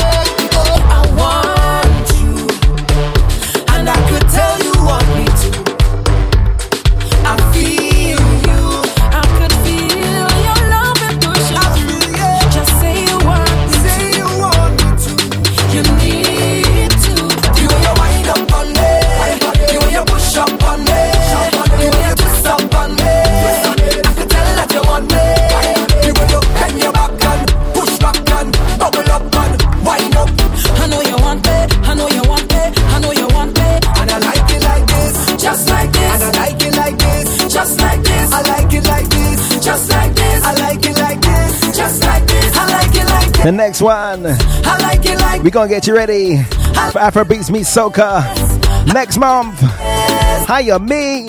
The 43.48 43.54
next 43.54 43.82
one, 43.82 44.24
like 44.24 45.06
like 45.06 45.42
we're 45.42 45.52
gonna 45.52 45.70
get 45.70 45.88
you 45.88 45.96
ready 45.96 46.44
for 46.92 47.00
Afro 47.00 47.24
Beats 47.24 47.50
Meets 47.50 47.74
Soca 47.74 48.22
next 48.94 49.18
month. 49.18 49.58
How 49.62 50.58
you 50.58 50.78
mean? 50.80 51.28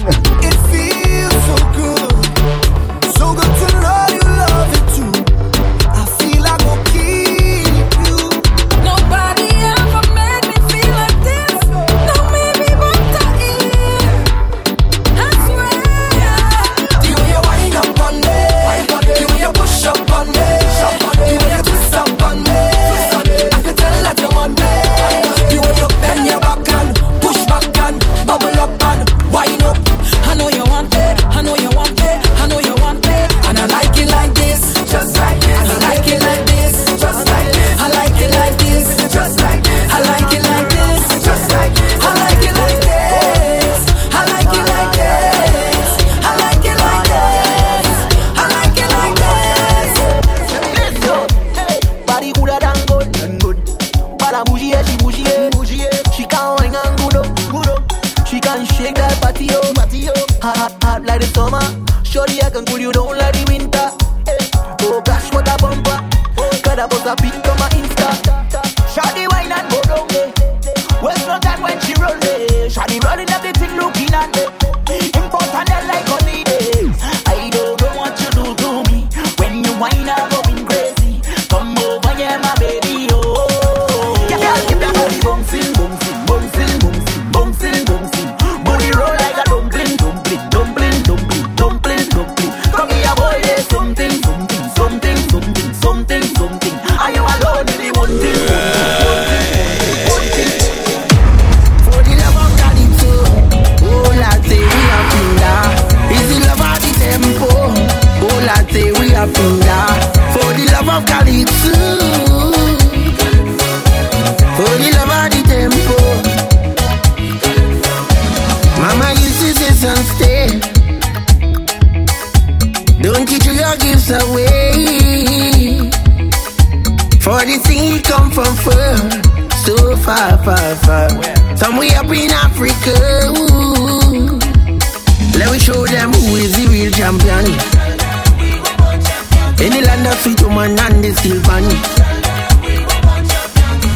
Any 139.60 139.82
land 139.82 140.06
of 140.06 140.14
sweet 140.22 140.40
woman 140.42 140.78
and 140.78 141.04
the 141.04 141.10
silver 141.18 141.58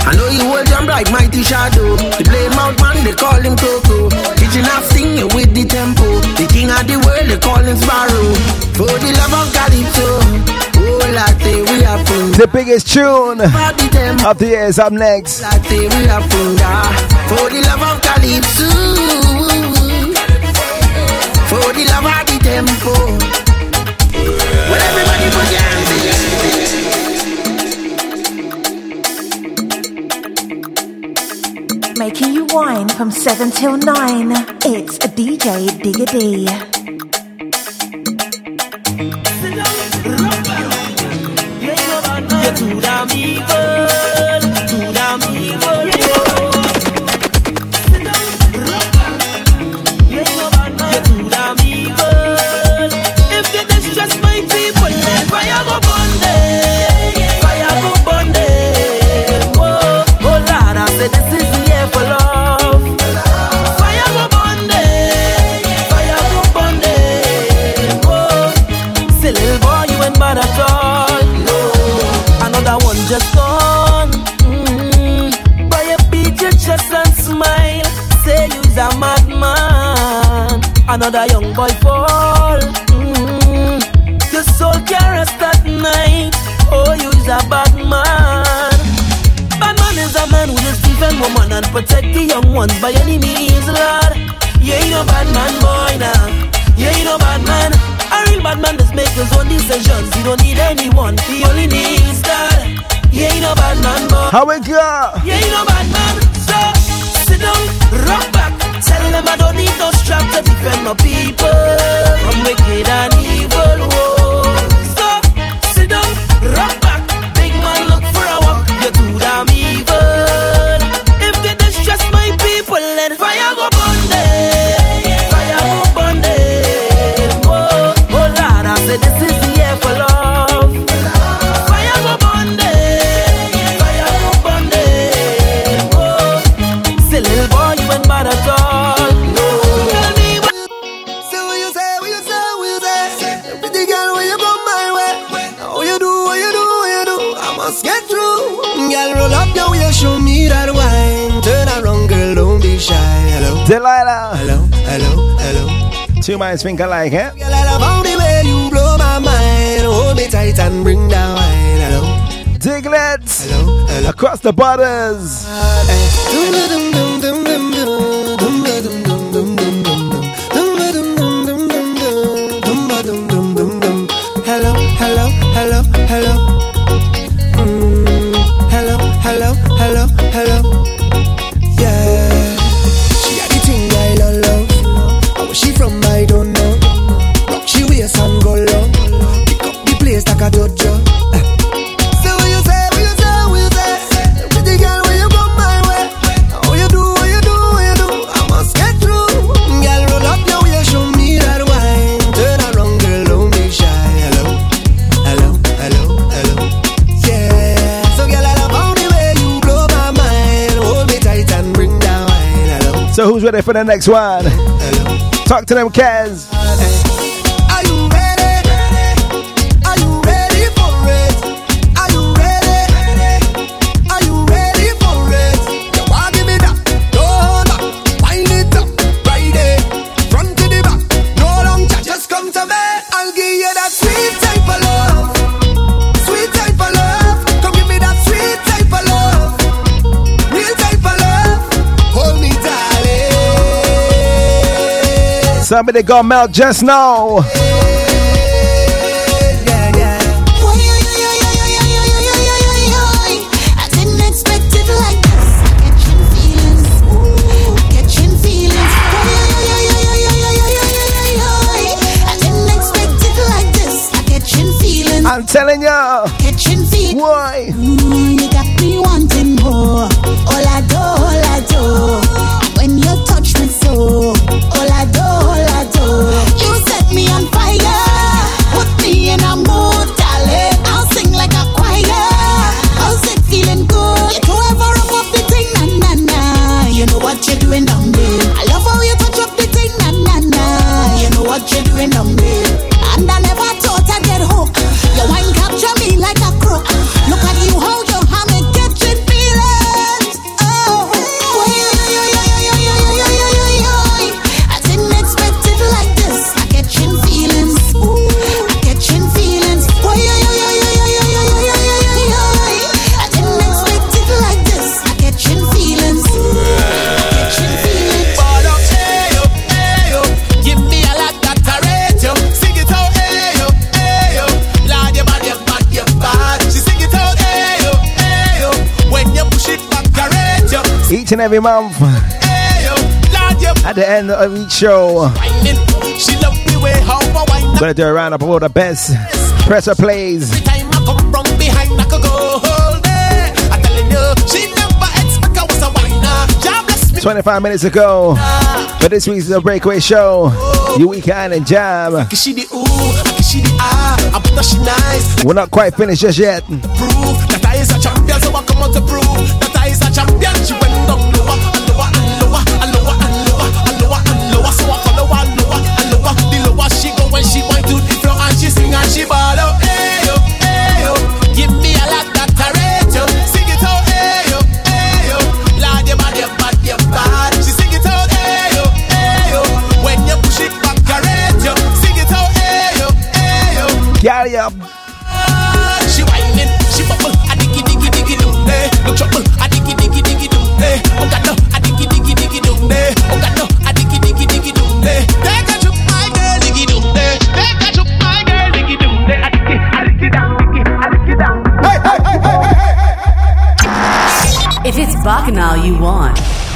I 0.05 0.16
know 0.16 0.28
you 0.28 0.44
hold 0.51 0.66
them 0.66 0.86
like 0.86 1.10
mighty 1.12 1.43
shadow. 1.43 1.94
They 1.97 2.24
blame 2.24 2.52
out 2.59 2.74
man, 2.82 3.05
they 3.05 3.12
call 3.12 3.40
him 3.40 3.56
Coco. 3.56 4.10
Teaching 4.34 4.66
us 4.66 4.90
singing 4.90 5.28
with 5.30 5.55
the 5.55 5.64
tempo. 5.64 6.18
The 6.34 6.47
king 6.51 6.70
of 6.70 6.82
the 6.90 6.98
world, 6.98 7.30
they 7.30 7.39
call 7.39 7.62
him 7.62 7.76
Sparrow. 7.78 8.34
For 8.74 8.90
the 8.90 9.10
love 9.14 9.34
of 9.39 9.48
Calypso. 9.55 10.52
Oh, 10.82 10.98
the 12.36 12.48
biggest 12.52 12.93
tune 12.93 13.40
of 13.40 14.39
the 14.39 14.47
years 14.47 14.78
up 14.80 14.93
next. 14.93 15.40
For 15.40 15.48
the 17.48 17.62
love 17.68 17.82
of 17.82 18.01
Calypso, 18.02 18.66
for 21.48 21.72
the 21.72 21.84
love 21.89 22.06
of 22.10 22.26
the 22.26 22.36
tempo. 22.43 22.93
Well, 24.70 25.11
making 32.02 32.34
you 32.34 32.44
whine 32.46 32.88
from 32.88 33.12
7 33.12 33.52
till 33.52 33.76
9. 33.76 34.32
It's 34.64 34.96
a 34.96 35.08
DJ 35.08 35.80
Digger 35.84 36.06
D. 36.06 36.72
How 104.32 104.46
we 104.46 104.59
go? 104.60 104.72
Yeah, 104.72 105.38
you 105.44 105.50
know 105.52 105.64
bad 105.68 105.92
man. 105.92 106.16
So 106.48 106.56
sit 107.28 107.38
down, 107.38 107.52
rock 108.09 108.32
back. 108.32 108.56
Tell 108.80 109.10
them 109.12 109.28
I 109.28 109.36
don't 109.36 109.56
need 109.56 109.76
no 109.76 109.90
strap 109.92 110.24
to 110.32 110.40
defend 110.40 110.84
my 110.88 110.94
peace. 110.94 111.22
Delilah. 153.73 154.36
Hello, 154.36 154.69
hello, 154.85 155.32
hello. 155.40 156.20
Two 156.20 156.36
minds 156.36 156.62
think 156.62 156.78
alike, 156.81 157.15
eh? 157.15 157.32
Hello. 161.81 162.05
Diglets. 162.61 163.49
Hello, 163.49 163.86
hello. 163.89 164.11
Across 164.11 164.40
the 164.40 164.53
borders. 164.53 165.41
Who's 213.43 213.52
ready 213.52 213.62
for 213.62 213.73
the 213.73 213.82
next 213.82 214.09
one? 214.09 214.44
Talk 215.47 215.66
to 215.66 215.74
them, 215.74 215.89
Kaz. 215.89 216.61
It 245.88 246.06
like 263.50 263.72
this. 263.74 264.10
I'm 264.14 264.24
catching 264.24 264.72
feelings. 264.78 265.26
I'm 265.26 265.46
telling 265.46 265.82
you. 265.82 266.11
Each 331.32 331.40
and 331.40 331.40
every 331.40 331.60
month 331.60 331.96
Ayo, 331.96 332.92
Lord, 333.32 333.62
you 333.62 333.88
at 333.88 333.94
the 333.94 334.06
end 334.06 334.30
of 334.30 334.54
each 334.54 334.70
show, 334.70 335.30
whining. 335.32 335.80
She 336.20 336.36
love 336.36 336.52
the 336.68 336.78
way 336.84 336.92
how 337.09 337.20
I 337.24 337.44
whine. 337.48 337.80
gonna 337.80 337.94
do 337.94 338.04
a 338.04 338.12
roundup 338.12 338.42
of 338.42 338.50
all 338.50 338.60
the 338.60 338.68
best 338.68 339.16
presser 339.64 339.94
plays. 339.94 340.50
Time 340.60 340.90
I 340.92 341.00
come 341.06 341.32
from 341.32 341.44
behind, 341.56 341.98
I 341.98 342.04
could 342.04 342.20
go 342.20 342.60
whole 342.60 343.00
day. 343.00 343.48
I'm 343.72 343.80
you, 344.12 344.28
she 344.44 344.68
never 344.76 345.09
expect 345.24 345.56
I 345.56 345.64
was 345.64 345.80
a 345.80 345.88
whiner. 345.88 346.52
God 346.62 346.84
bless 346.84 347.12
me. 347.14 347.22
25 347.22 347.62
minutes 347.62 347.84
ago, 347.84 348.34
but 349.00 349.09
this 349.09 349.26
week's 349.26 349.48
the 349.48 349.59
breakaway 349.62 350.00
show. 350.00 350.52
You 350.98 351.09
weekend 351.09 351.54
and 351.54 351.66
jam. 351.66 352.12
Can 352.12 352.36
she 352.36 352.52
the 352.52 352.68
ooh, 352.74 352.84
I 352.84 353.22
can 353.24 353.42
she 353.42 353.62
the 353.62 353.74
ah. 353.80 354.36
I 354.36 354.38
put 354.38 354.52
her 354.52 354.62
she. 354.62 355.46
We're 355.46 355.54
not 355.54 355.70
quite 355.70 355.94
finished 355.94 356.20
just 356.20 356.38
yet. 356.38 356.62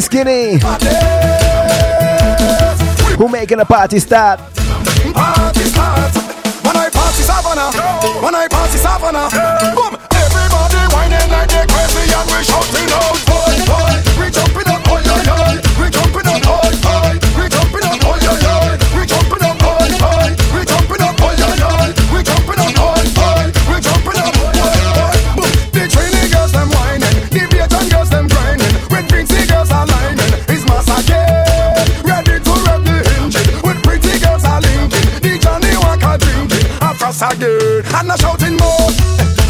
Skinny. 0.00 0.58
Who 3.18 3.28
making 3.28 3.60
a 3.60 3.64
party 3.64 3.98
start? 3.98 4.40
Party 4.40 5.64
start. 5.68 6.14
When 6.64 6.76
I 6.76 6.88
party 6.88 7.20
is 7.20 7.28
When 8.22 8.34
I 8.34 8.48
party 8.48 8.78
is 8.78 8.86
Boom. 9.76 9.92
Everybody 10.16 10.80
whining 10.94 11.30
like 11.30 11.50
they 11.50 11.66
crazy 11.68 12.08
and 12.08 12.26
we 12.30 12.40
shouting 12.42 12.88
out. 12.88 13.20
Boy, 13.28 13.52
boy. 13.68 14.22
reach 14.22 14.38
up! 14.38 14.61
there. 37.42 37.82
And 37.98 38.10
I'm 38.10 38.18
shouting 38.18 38.56
more. 38.56 38.88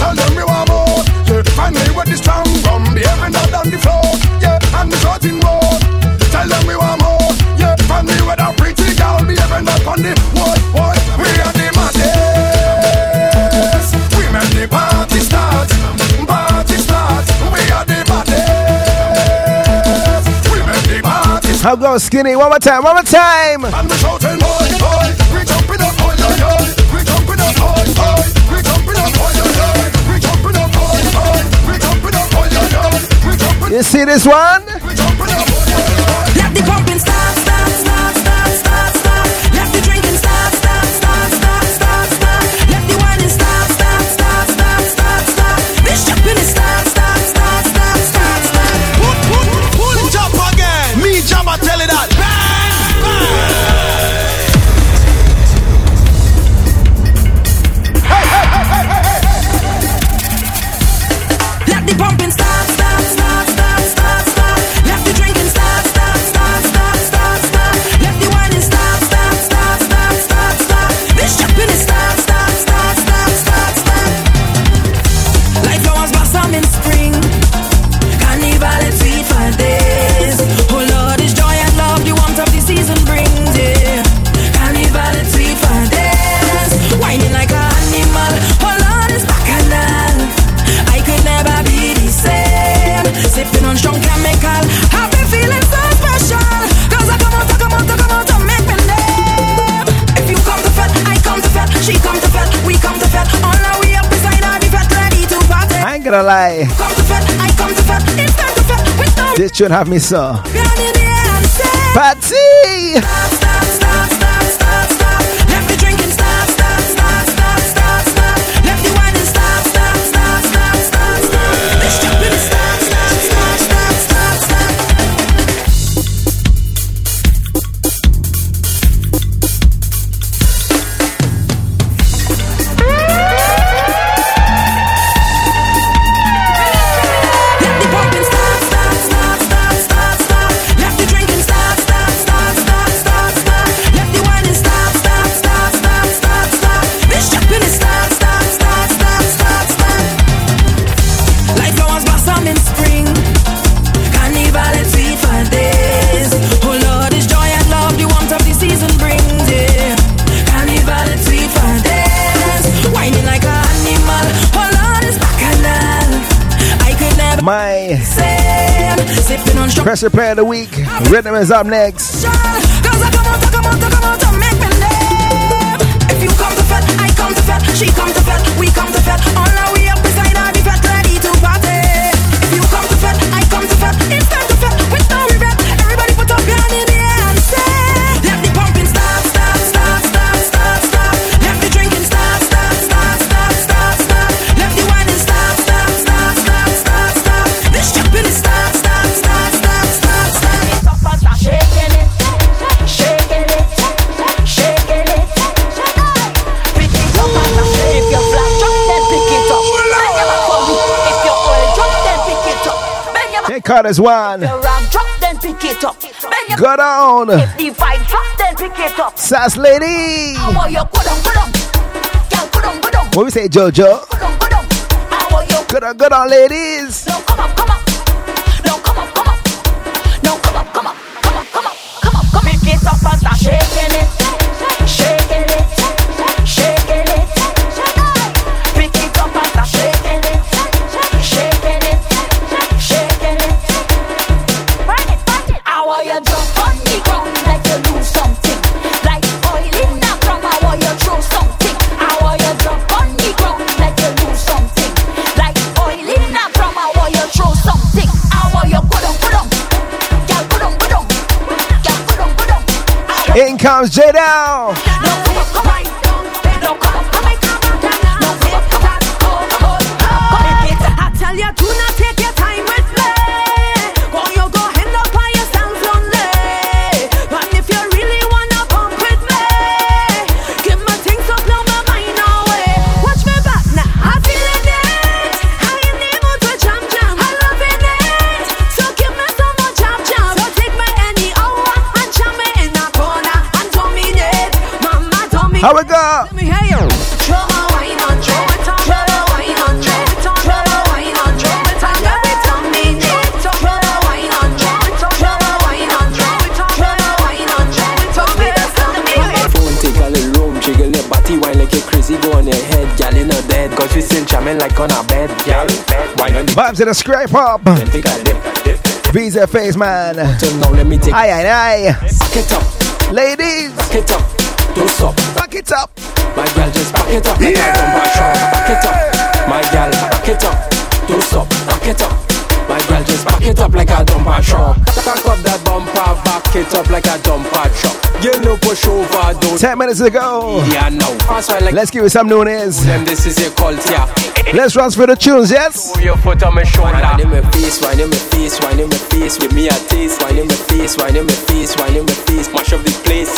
Tell 0.00 0.14
them 0.16 0.34
we 0.34 0.44
want 0.44 0.68
more. 0.68 1.04
Yeah, 1.28 1.42
find 1.52 1.74
me 1.76 1.84
where 1.94 2.06
this 2.06 2.20
town 2.20 2.46
from. 2.64 2.84
The 2.96 3.04
heaven 3.04 3.36
out 3.36 3.52
on 3.52 3.70
the 3.70 3.78
floor. 3.78 4.02
Yeah, 4.40 4.58
and 4.80 4.92
I'm 4.92 5.00
shouting 5.04 5.38
more. 5.44 5.78
Tell 6.32 6.48
them 6.48 6.66
we 6.66 6.74
want 6.76 7.02
more. 7.04 7.28
Yeah, 7.60 7.76
find 7.88 8.08
me 8.08 8.16
where 8.24 8.36
that 8.36 8.56
pretty 8.56 8.96
girl. 8.96 9.20
The 9.20 9.36
heaven 9.36 9.68
up 9.68 9.86
on 9.86 10.00
the 10.00 10.12
what, 10.40 10.58
what? 10.72 10.96
We 11.20 11.28
are 11.44 11.52
the 11.52 11.68
matters. 11.76 12.02
We 14.16 14.24
make 14.32 14.52
the 14.56 14.64
party 14.68 15.20
start. 15.20 15.68
Party 16.26 16.76
start. 16.80 17.26
We 17.52 17.60
are 17.76 17.84
the 17.84 18.00
matters. 18.08 19.04
We 20.48 20.58
make 20.64 20.86
the 20.88 20.98
party 21.04 21.52
start. 21.52 21.62
How 21.62 21.76
go 21.76 21.98
skinny? 21.98 22.34
One 22.36 22.48
more 22.48 22.58
time. 22.58 22.82
One 22.82 22.96
more 22.96 23.04
time. 23.04 23.60
You 33.72 33.82
see 33.82 34.04
this 34.04 34.26
one? 34.26 34.71
gonna 106.12 106.24
lie. 106.24 106.64
This 109.36 109.56
should 109.56 109.70
have 109.70 109.88
me 109.88 109.98
so. 109.98 110.34
Patsy! 111.94 113.41
Pressure 169.82 170.10
Play 170.10 170.30
of 170.30 170.36
the 170.36 170.44
Week. 170.44 170.70
Rhythm 171.10 171.34
is 171.34 171.50
up 171.50 171.66
next. 171.66 172.22
She 172.22 172.28
comes 177.88 178.14
to 178.14 178.22
we 178.60 178.68
come 178.68 178.92
to 178.92 179.00
on 179.36 179.51
Baddest 213.82 213.98
one. 213.98 214.38
The 214.38 214.46
ram 214.46 214.84
drop, 214.92 215.08
then 215.18 215.38
pick 215.38 215.64
it 215.64 215.82
up. 215.82 216.00
Bend 216.00 216.14
your 216.50 216.56
Go 216.56 216.76
down. 216.76 217.30
If 217.30 217.56
the 217.56 217.70
vibe 217.70 218.06
drop, 218.06 218.38
then 218.38 218.54
pick 218.54 218.78
it 218.78 218.96
up. 219.00 219.18
Sass 219.18 219.56
lady. 219.56 220.36
I 220.38 220.52
want 220.54 220.70
you 220.70 220.84
go 220.86 221.02
down, 221.02 221.18
go 221.26 221.34
down. 221.34 221.50
Girl, 222.30 222.46
go 222.52 222.60
down, 222.62 222.80
go 222.80 222.90
down. 222.90 223.06
What 223.10 223.24
we 223.24 223.30
say, 223.32 223.48
Jojo? 223.48 224.06
Go 224.08 224.18
down, 224.18 224.38
go 224.38 224.48
down. 224.48 224.66
I 225.10 225.28
want 225.32 225.50
you. 225.50 225.58
Good 225.66 225.82
on, 225.82 225.96
good 225.96 226.12
on, 226.12 226.30
ladies. 226.30 227.08
No, 227.08 227.18
come 227.22 227.40
up, 227.40 227.56
come 227.56 227.70
up. 227.70 227.82
No, 228.62 228.78
come 228.78 228.98
up, 229.02 229.14
come 229.16 229.26
up. 229.26 229.42
No, 230.22 230.38
come 230.38 230.56
up, 230.62 230.72
come 230.72 230.86
up, 230.86 230.94
come 230.94 231.36
up, 231.42 231.46
come 231.50 231.66
up, 231.66 231.76
come 231.98 232.14
up, 232.14 232.26
come 232.30 232.38
up. 232.38 232.44
Pick 232.44 232.62
it 232.62 232.86
up 232.86 233.02
and 233.02 233.18
start 233.18 233.38
shaking 233.42 233.98
it, 233.98 234.01
down. 264.12 264.61
Vibes 316.72 316.80
in 316.80 316.88
the 316.88 316.94
scrape 316.94 317.34
up. 317.34 317.60
a. 317.66 319.12
Visa 319.12 319.46
face 319.46 319.76
man. 319.76 320.14
Till 320.38 320.56
now, 320.56 320.70
let 320.70 320.86
me 320.86 320.96
take 320.96 321.12
Aye, 321.12 321.30
aye, 321.30 321.46
aye. 321.46 321.92
Back 321.92 322.36
it 322.36 322.52
up, 322.52 323.12
Ladies. 323.12 323.72
back 323.76 323.94
it 323.94 324.10
up, 324.10 324.24
don't 324.74 324.88
stop. 324.88 325.16
Back 325.36 325.54
it 325.54 325.70
up. 325.72 325.90
My 326.34 326.46
gal 326.56 326.70
just 326.72 326.94
back 326.94 327.12
it 327.12 327.26
up, 327.26 327.38
like 327.38 327.52
a 327.52 328.08
truck. 328.16 328.34
Back 328.52 328.70
it 328.70 328.86
up, 328.88 329.48
my 329.48 329.62
gal, 329.68 329.90
back 329.90 330.28
it 330.28 330.44
up, 330.44 330.70
don't 331.08 331.22
stop. 331.22 331.48
Back 331.68 331.86
it 331.88 332.00
up, 332.00 332.68
my 332.68 332.80
gal 332.88 333.04
just 333.04 333.26
back 333.26 333.42
it 333.42 333.58
up 333.60 333.72
like 333.72 333.90
a 333.90 334.04
dumper 334.04 334.42
truck. 334.42 334.76
Back 335.04 335.26
up 335.26 335.38
that 335.44 335.60
bumper, 335.64 335.92
back 336.24 336.56
it 336.56 336.74
up 336.74 336.88
like 336.88 337.04
a 337.04 337.18
dumper 337.20 337.68
truck. 337.80 338.24
You 338.24 338.40
know 338.40 338.56
push 338.56 338.86
over, 338.86 339.38
don't. 339.40 339.58
Ten 339.58 339.76
minutes 339.76 340.00
to 340.00 340.08
go. 340.08 340.64
Yeah, 340.72 340.88
right 340.88 341.62
like 341.62 341.74
Let's 341.74 341.90
give 341.90 342.04
it 342.04 342.10
some 342.10 342.28
Nunes. 342.28 342.82
them. 342.86 343.04
This 343.04 343.26
is 343.26 343.36
a 343.46 343.50
cult, 343.50 343.78
yeah. 343.90 344.31
Let's 344.50 344.76
run 344.76 344.90
for 344.90 345.06
the 345.06 345.16
tunes, 345.16 345.50
yes? 345.50 345.92
Put 345.94 346.04
your 346.04 346.16
foot 346.18 346.42
on 346.42 346.54
my 346.54 346.64
shoulder. 346.64 346.92
Wine 346.92 347.20
in 347.20 347.30
my 347.30 347.40
face, 347.52 347.80
wine 347.80 348.00
in 348.00 348.10
my 348.10 348.16
face, 348.16 348.60
wine 348.60 348.80
in 348.80 348.88
my 348.90 348.96
face. 349.08 349.38
Give 349.38 349.52
me 349.54 349.68
a 349.68 349.76
taste. 349.88 350.20
Wine 350.20 350.38
in 350.38 350.46
my 350.46 350.54
face, 350.68 350.96
wine 350.98 351.16
in 351.16 351.24
my 351.24 351.32
face, 351.32 351.76
wine 351.78 351.96
in 351.96 352.04
my 352.04 352.12
face. 352.28 352.52
Mash 352.52 352.72
up 352.72 352.82
the 352.84 352.92
place. 353.06 353.32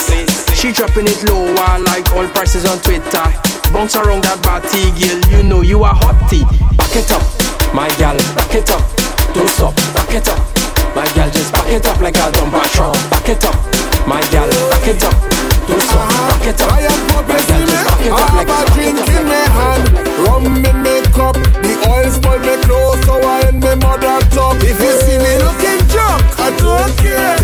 She 0.58 0.72
dropping 0.72 1.06
it 1.06 1.22
low, 1.28 1.54
I 1.54 1.78
like 1.78 2.10
all 2.16 2.26
prices 2.34 2.64
on 2.64 2.78
Twitter. 2.80 3.26
Bounce 3.70 3.94
around 3.94 4.24
that 4.24 4.40
body, 4.42 4.90
girl. 4.96 5.20
You 5.30 5.42
know 5.44 5.60
you 5.60 5.84
are 5.84 5.94
hottie. 5.94 6.42
Back 6.74 6.96
it 6.96 7.10
up, 7.12 7.22
my 7.74 7.86
gal. 8.00 8.16
Back 8.34 8.54
it 8.54 8.70
up, 8.72 8.82
don't 9.36 9.48
stop. 9.48 9.76
Back 9.94 10.18
it 10.18 10.26
up, 10.26 10.40
my 10.96 11.06
gal. 11.14 11.30
Just 11.30 11.52
back 11.52 11.68
it 11.68 11.86
up 11.86 12.00
like 12.00 12.16
a 12.16 12.32
dumper 12.32 12.64
truck. 12.74 12.96
Back 13.12 13.28
it 13.28 13.44
up, 13.44 13.54
my 14.08 14.24
gal. 14.32 14.48
Back 14.72 14.88
it 14.88 15.04
up, 15.04 15.14
don't 15.68 15.84
stop. 15.84 16.08
Back 16.32 16.48
it 16.48 16.60
up, 16.64 16.74
my 17.28 17.38
gal. 17.44 17.60
Just 17.60 17.84
back 17.86 18.02
it 18.02 18.12
up 18.12 18.32
like 18.34 18.48
a 18.48 18.56
Have 18.56 18.68
a 18.68 18.74
drink 18.74 18.98
in 19.04 19.24
my 19.28 19.44
hand, 19.52 19.84
rum 20.26 20.46
in 20.64 20.76
my 20.82 20.93
cup. 21.14 21.34
The 21.62 21.74
oil 21.88 22.10
spoil 22.10 22.40
my 22.40 22.58
clothes, 22.66 23.00
so 23.06 23.14
I 23.22 23.48
in 23.48 23.60
my 23.60 23.74
mother 23.76 24.18
club. 24.34 24.58
If 24.60 24.78
you 24.82 24.92
see 25.06 25.18
me 25.18 25.32
looking 25.46 25.80
drunk, 25.88 26.22
I 26.38 26.50
don't 26.58 26.92
care. 26.98 27.43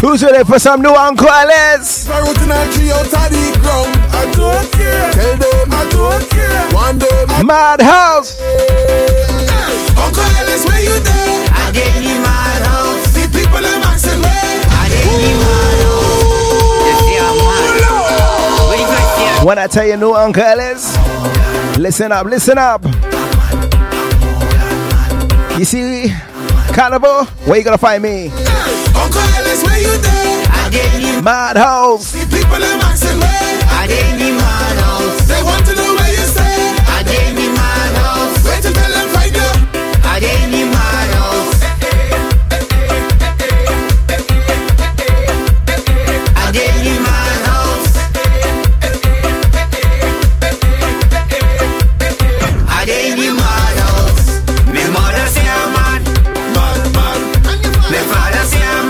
Who's 0.00 0.22
ready 0.22 0.44
for 0.44 0.58
some 0.58 0.80
new 0.80 0.94
Uncle 0.94 1.28
Alice? 1.28 2.06
If 2.06 2.12
I 2.12 2.20
root 2.20 2.40
in 2.40 2.50
a 2.50 2.72
tree 2.72 2.90
out 2.90 3.04
of 3.04 3.10
the 3.10 3.58
ground, 3.60 3.92
I 4.16 4.24
don't 4.32 4.72
care. 4.72 5.12
Tell 5.12 5.36
them 5.36 5.68
I 5.76 5.84
don't 5.92 6.24
care. 6.30 6.74
One 6.74 6.98
them 6.98 7.28
I 7.28 7.42
Madhouse. 7.42 8.40
Uncle 10.00 10.24
Ellis, 10.40 10.64
where 10.64 10.80
you 10.80 10.96
there? 11.04 11.48
I 11.52 11.70
get 11.72 12.00
you 12.00 12.16
my 12.16 12.48
house. 12.64 13.12
The 13.12 13.28
people 13.28 13.60
are 13.60 13.80
maxing 13.84 14.24
way. 14.24 14.64
I 14.72 14.88
get 14.88 15.04
you 15.04 15.60
When 19.44 19.58
I 19.58 19.66
tell 19.66 19.86
you 19.86 19.96
new 19.96 20.14
Uncle 20.14 20.42
Alice, 20.42 20.96
listen 21.78 22.12
up, 22.12 22.26
listen 22.26 22.56
up. 22.58 22.84
You 25.58 25.64
see, 25.64 26.12
Carnival, 26.80 27.26
where 27.44 27.58
you 27.58 27.62
gonna 27.62 27.76
find 27.76 28.02
me? 28.02 28.28
Uncle 28.96 29.20
Ellis, 29.36 29.62
where 29.64 29.80
you 29.82 29.98
there? 30.00 30.46
I 30.48 30.70
get 30.72 31.02
you 31.02 31.20
Madhouse. 31.20 32.12
The 32.12 32.24
people 32.24 32.54
are 32.54 32.80
maxing. 32.80 33.20
I 33.20 33.86
get 33.86 34.18
you 34.18 34.32
my 34.32 34.70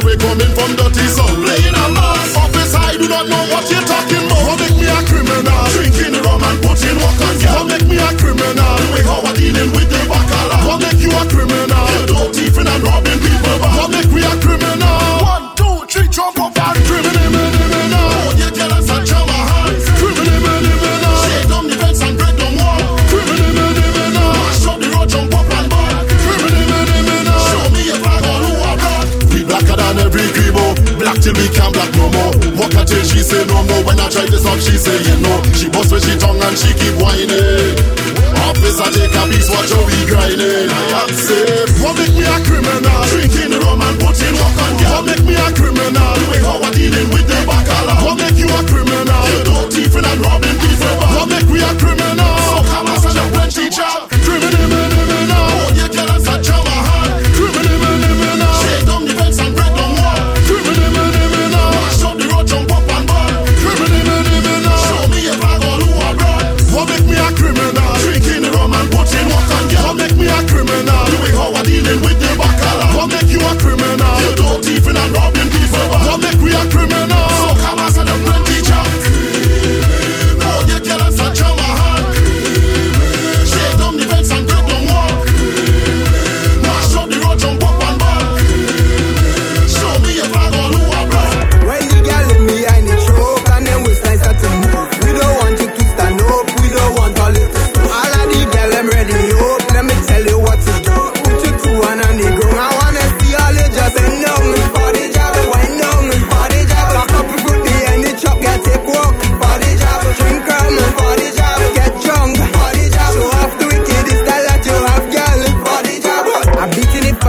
we 0.00 0.16
coming 0.16 0.52
from 0.56 0.76
dirty 0.76 1.06
soul. 1.06 1.28
Playing 1.44 1.81
try 34.12 34.26
this 34.28 34.44
up, 34.44 34.60
she 34.60 34.76
say 34.76 34.98
you 35.08 35.16
know. 35.24 35.38
She 35.56 35.66
bust 35.72 35.90
with 35.90 36.04
she 36.04 36.14
tongue 36.20 36.36
and 36.36 36.56
she 36.56 36.70
keep 36.76 36.94
whining. 37.00 37.72
Officer 38.44 38.88
take 38.92 39.16
a 39.16 39.22
piece, 39.32 39.48
watch 39.48 39.72
how 39.72 39.82
we 39.88 39.96
grinding. 40.04 40.68
I 40.68 40.82
am 41.00 41.10
safe. 41.16 41.72
What 41.80 41.96
make 41.96 42.12
me 42.12 42.24
a 42.28 42.36
criminal? 42.44 43.00
Drinking 43.08 43.56
rum 43.64 43.80
and 43.80 43.96
putting 43.96 44.36
work 44.36 44.58
on 44.60 44.72
girl. 44.76 44.92
What 44.92 45.04
make 45.08 45.24
me 45.24 45.34
a 45.34 45.48
criminal? 45.56 46.12
Doing 46.20 46.30
way 46.30 46.40
how 46.44 46.60
I 46.60 46.70
dealing 46.76 47.08
with 47.08 47.26
the 47.26 47.38
bacala. 47.48 47.94
What 48.04 48.16
make 48.20 48.36
you 48.36 48.48
a 48.52 48.60
criminal? 48.68 49.22
You 49.32 49.40
do 49.48 49.56
thieving 49.72 50.04
and 50.04 50.20
robbing 50.20 50.58
people. 50.60 50.94
What 51.16 51.26
make 51.32 51.48
we 51.48 51.58
a 51.64 51.72
criminal? 51.80 52.21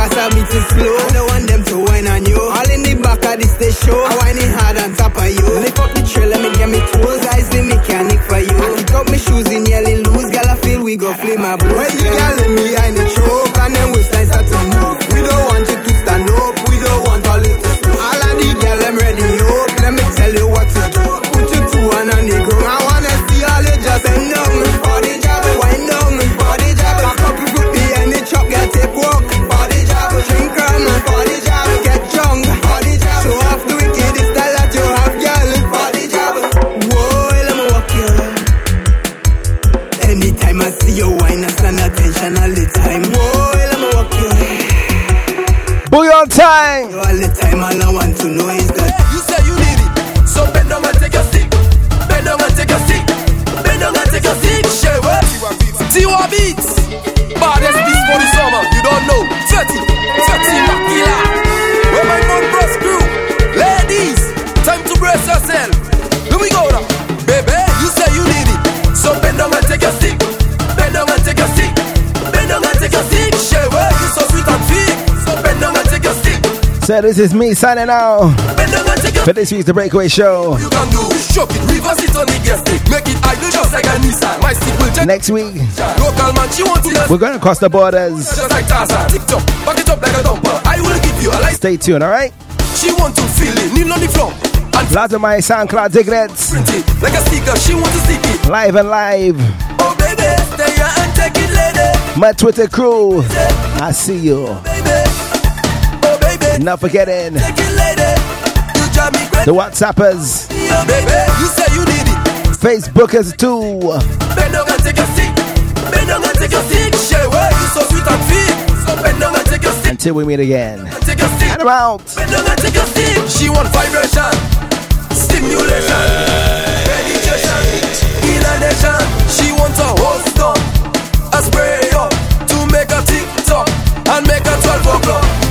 fast 0.04 0.18
and 0.18 0.34
me 0.36 0.42
too 0.52 0.64
slow. 0.76 0.96
I 0.96 1.12
don't 1.14 1.28
want 1.28 1.46
them 1.48 1.64
to 1.64 1.76
whine 1.86 2.08
on 2.08 2.26
you. 2.26 2.40
All 2.40 2.70
in 2.70 2.82
the 2.84 2.96
back 3.02 3.24
of 3.24 3.40
this 3.40 3.54
they 3.56 3.72
show. 3.72 3.96
I 3.96 4.14
whine 4.20 4.38
it 4.38 4.52
hard 4.52 4.78
on 4.78 4.96
top 4.96 5.16
of 5.16 5.30
you. 5.30 5.46
Lift 5.64 5.80
up 5.80 5.92
the 5.94 6.04
trail, 6.04 6.30
let 6.30 6.42
me 6.42 6.50
get 6.58 6.70
me 6.70 6.80
tools. 6.92 7.24
I 7.32 7.40
is 7.40 7.50
the 7.50 7.62
mechanic 7.64 8.20
for 8.28 8.40
you. 8.40 8.56
I 8.58 8.70
kick 8.78 8.92
up 8.92 9.08
my 9.08 9.18
shoes 9.18 9.48
in 9.52 9.66
yelling 9.66 10.04
lose, 10.04 10.30
Girl, 10.32 10.50
I 10.50 10.56
feel 10.58 10.84
we 10.84 10.96
go 10.96 11.14
flame 11.14 11.42
my 11.42 11.56
blue. 11.56 11.76
Where 11.76 11.92
you 11.92 12.04
girl 12.04 12.38
in 12.44 12.52
me? 12.56 12.76
I 12.76 12.90
know. 12.92 13.03
time. 46.44 46.83
So 76.86 77.00
this 77.00 77.18
is 77.18 77.34
me 77.34 77.54
signing 77.54 77.88
out 77.90 78.34
for 79.24 79.32
this 79.32 79.54
week's 79.54 79.64
The 79.64 79.74
Breakaway 79.74 80.10
Show. 80.10 80.58
Next 85.06 85.30
week, 85.30 85.56
we're 87.10 87.18
going 87.18 87.34
to 87.34 87.40
cross 87.40 87.60
the 87.60 87.70
borders. 87.70 88.28
Stay 91.56 91.78
tuned, 91.78 92.04
alright? 92.04 92.34
She 92.76 92.92
want 92.92 93.16
to 93.16 93.22
feel 93.22 93.54
it, 93.56 93.74
kneel 93.74 93.94
on 93.94 94.02
the 94.02 94.10
floor. 94.10 94.34
Lots 94.92 95.14
of 95.14 95.22
my 95.22 95.38
SoundCloud 95.38 95.94
diglets. 95.94 96.52
Like 97.02 97.14
a 97.14 97.60
she 97.60 97.72
to 97.72 98.00
see 98.04 98.16
it. 98.16 98.50
Live 98.50 98.76
and 98.76 98.90
live. 98.90 99.38
Oh 99.80 99.96
baby, 99.98 100.22
stay 100.52 100.76
and 100.84 101.16
take 101.16 101.32
it. 101.38 102.18
My 102.18 102.34
Twitter 102.34 102.68
crew, 102.68 103.22
I 103.24 103.94
see 103.94 104.18
you. 104.18 104.48
Not 106.60 106.80
forgetting. 106.80 107.34
The 109.44 109.52
WhatsAppers. 109.52 110.48
Facebookers 112.58 113.36
too. 113.36 113.92
Until 119.90 120.14
we 120.16 120.24
meet 120.26 120.40
again. 120.40 120.80
And 120.80 121.62
I'm 121.62 121.68
out. 121.68 122.08
She 123.30 123.50
vibration, 123.50 124.34
stimulation, 125.12 126.08
meditation. 128.24 129.02
She 129.28 129.52
wants 129.54 129.80
a 129.80 129.90
whole 130.00 130.20
a 131.34 131.42
spray 131.42 131.90
up 131.96 132.12
to 132.48 132.58
make 132.72 132.90
a 132.92 133.02
tick 133.06 133.28
tock 133.46 133.68
and 134.08 134.28
make 134.28 134.46
a 134.46 134.62
12 134.62 134.96
o'clock. 134.96 135.43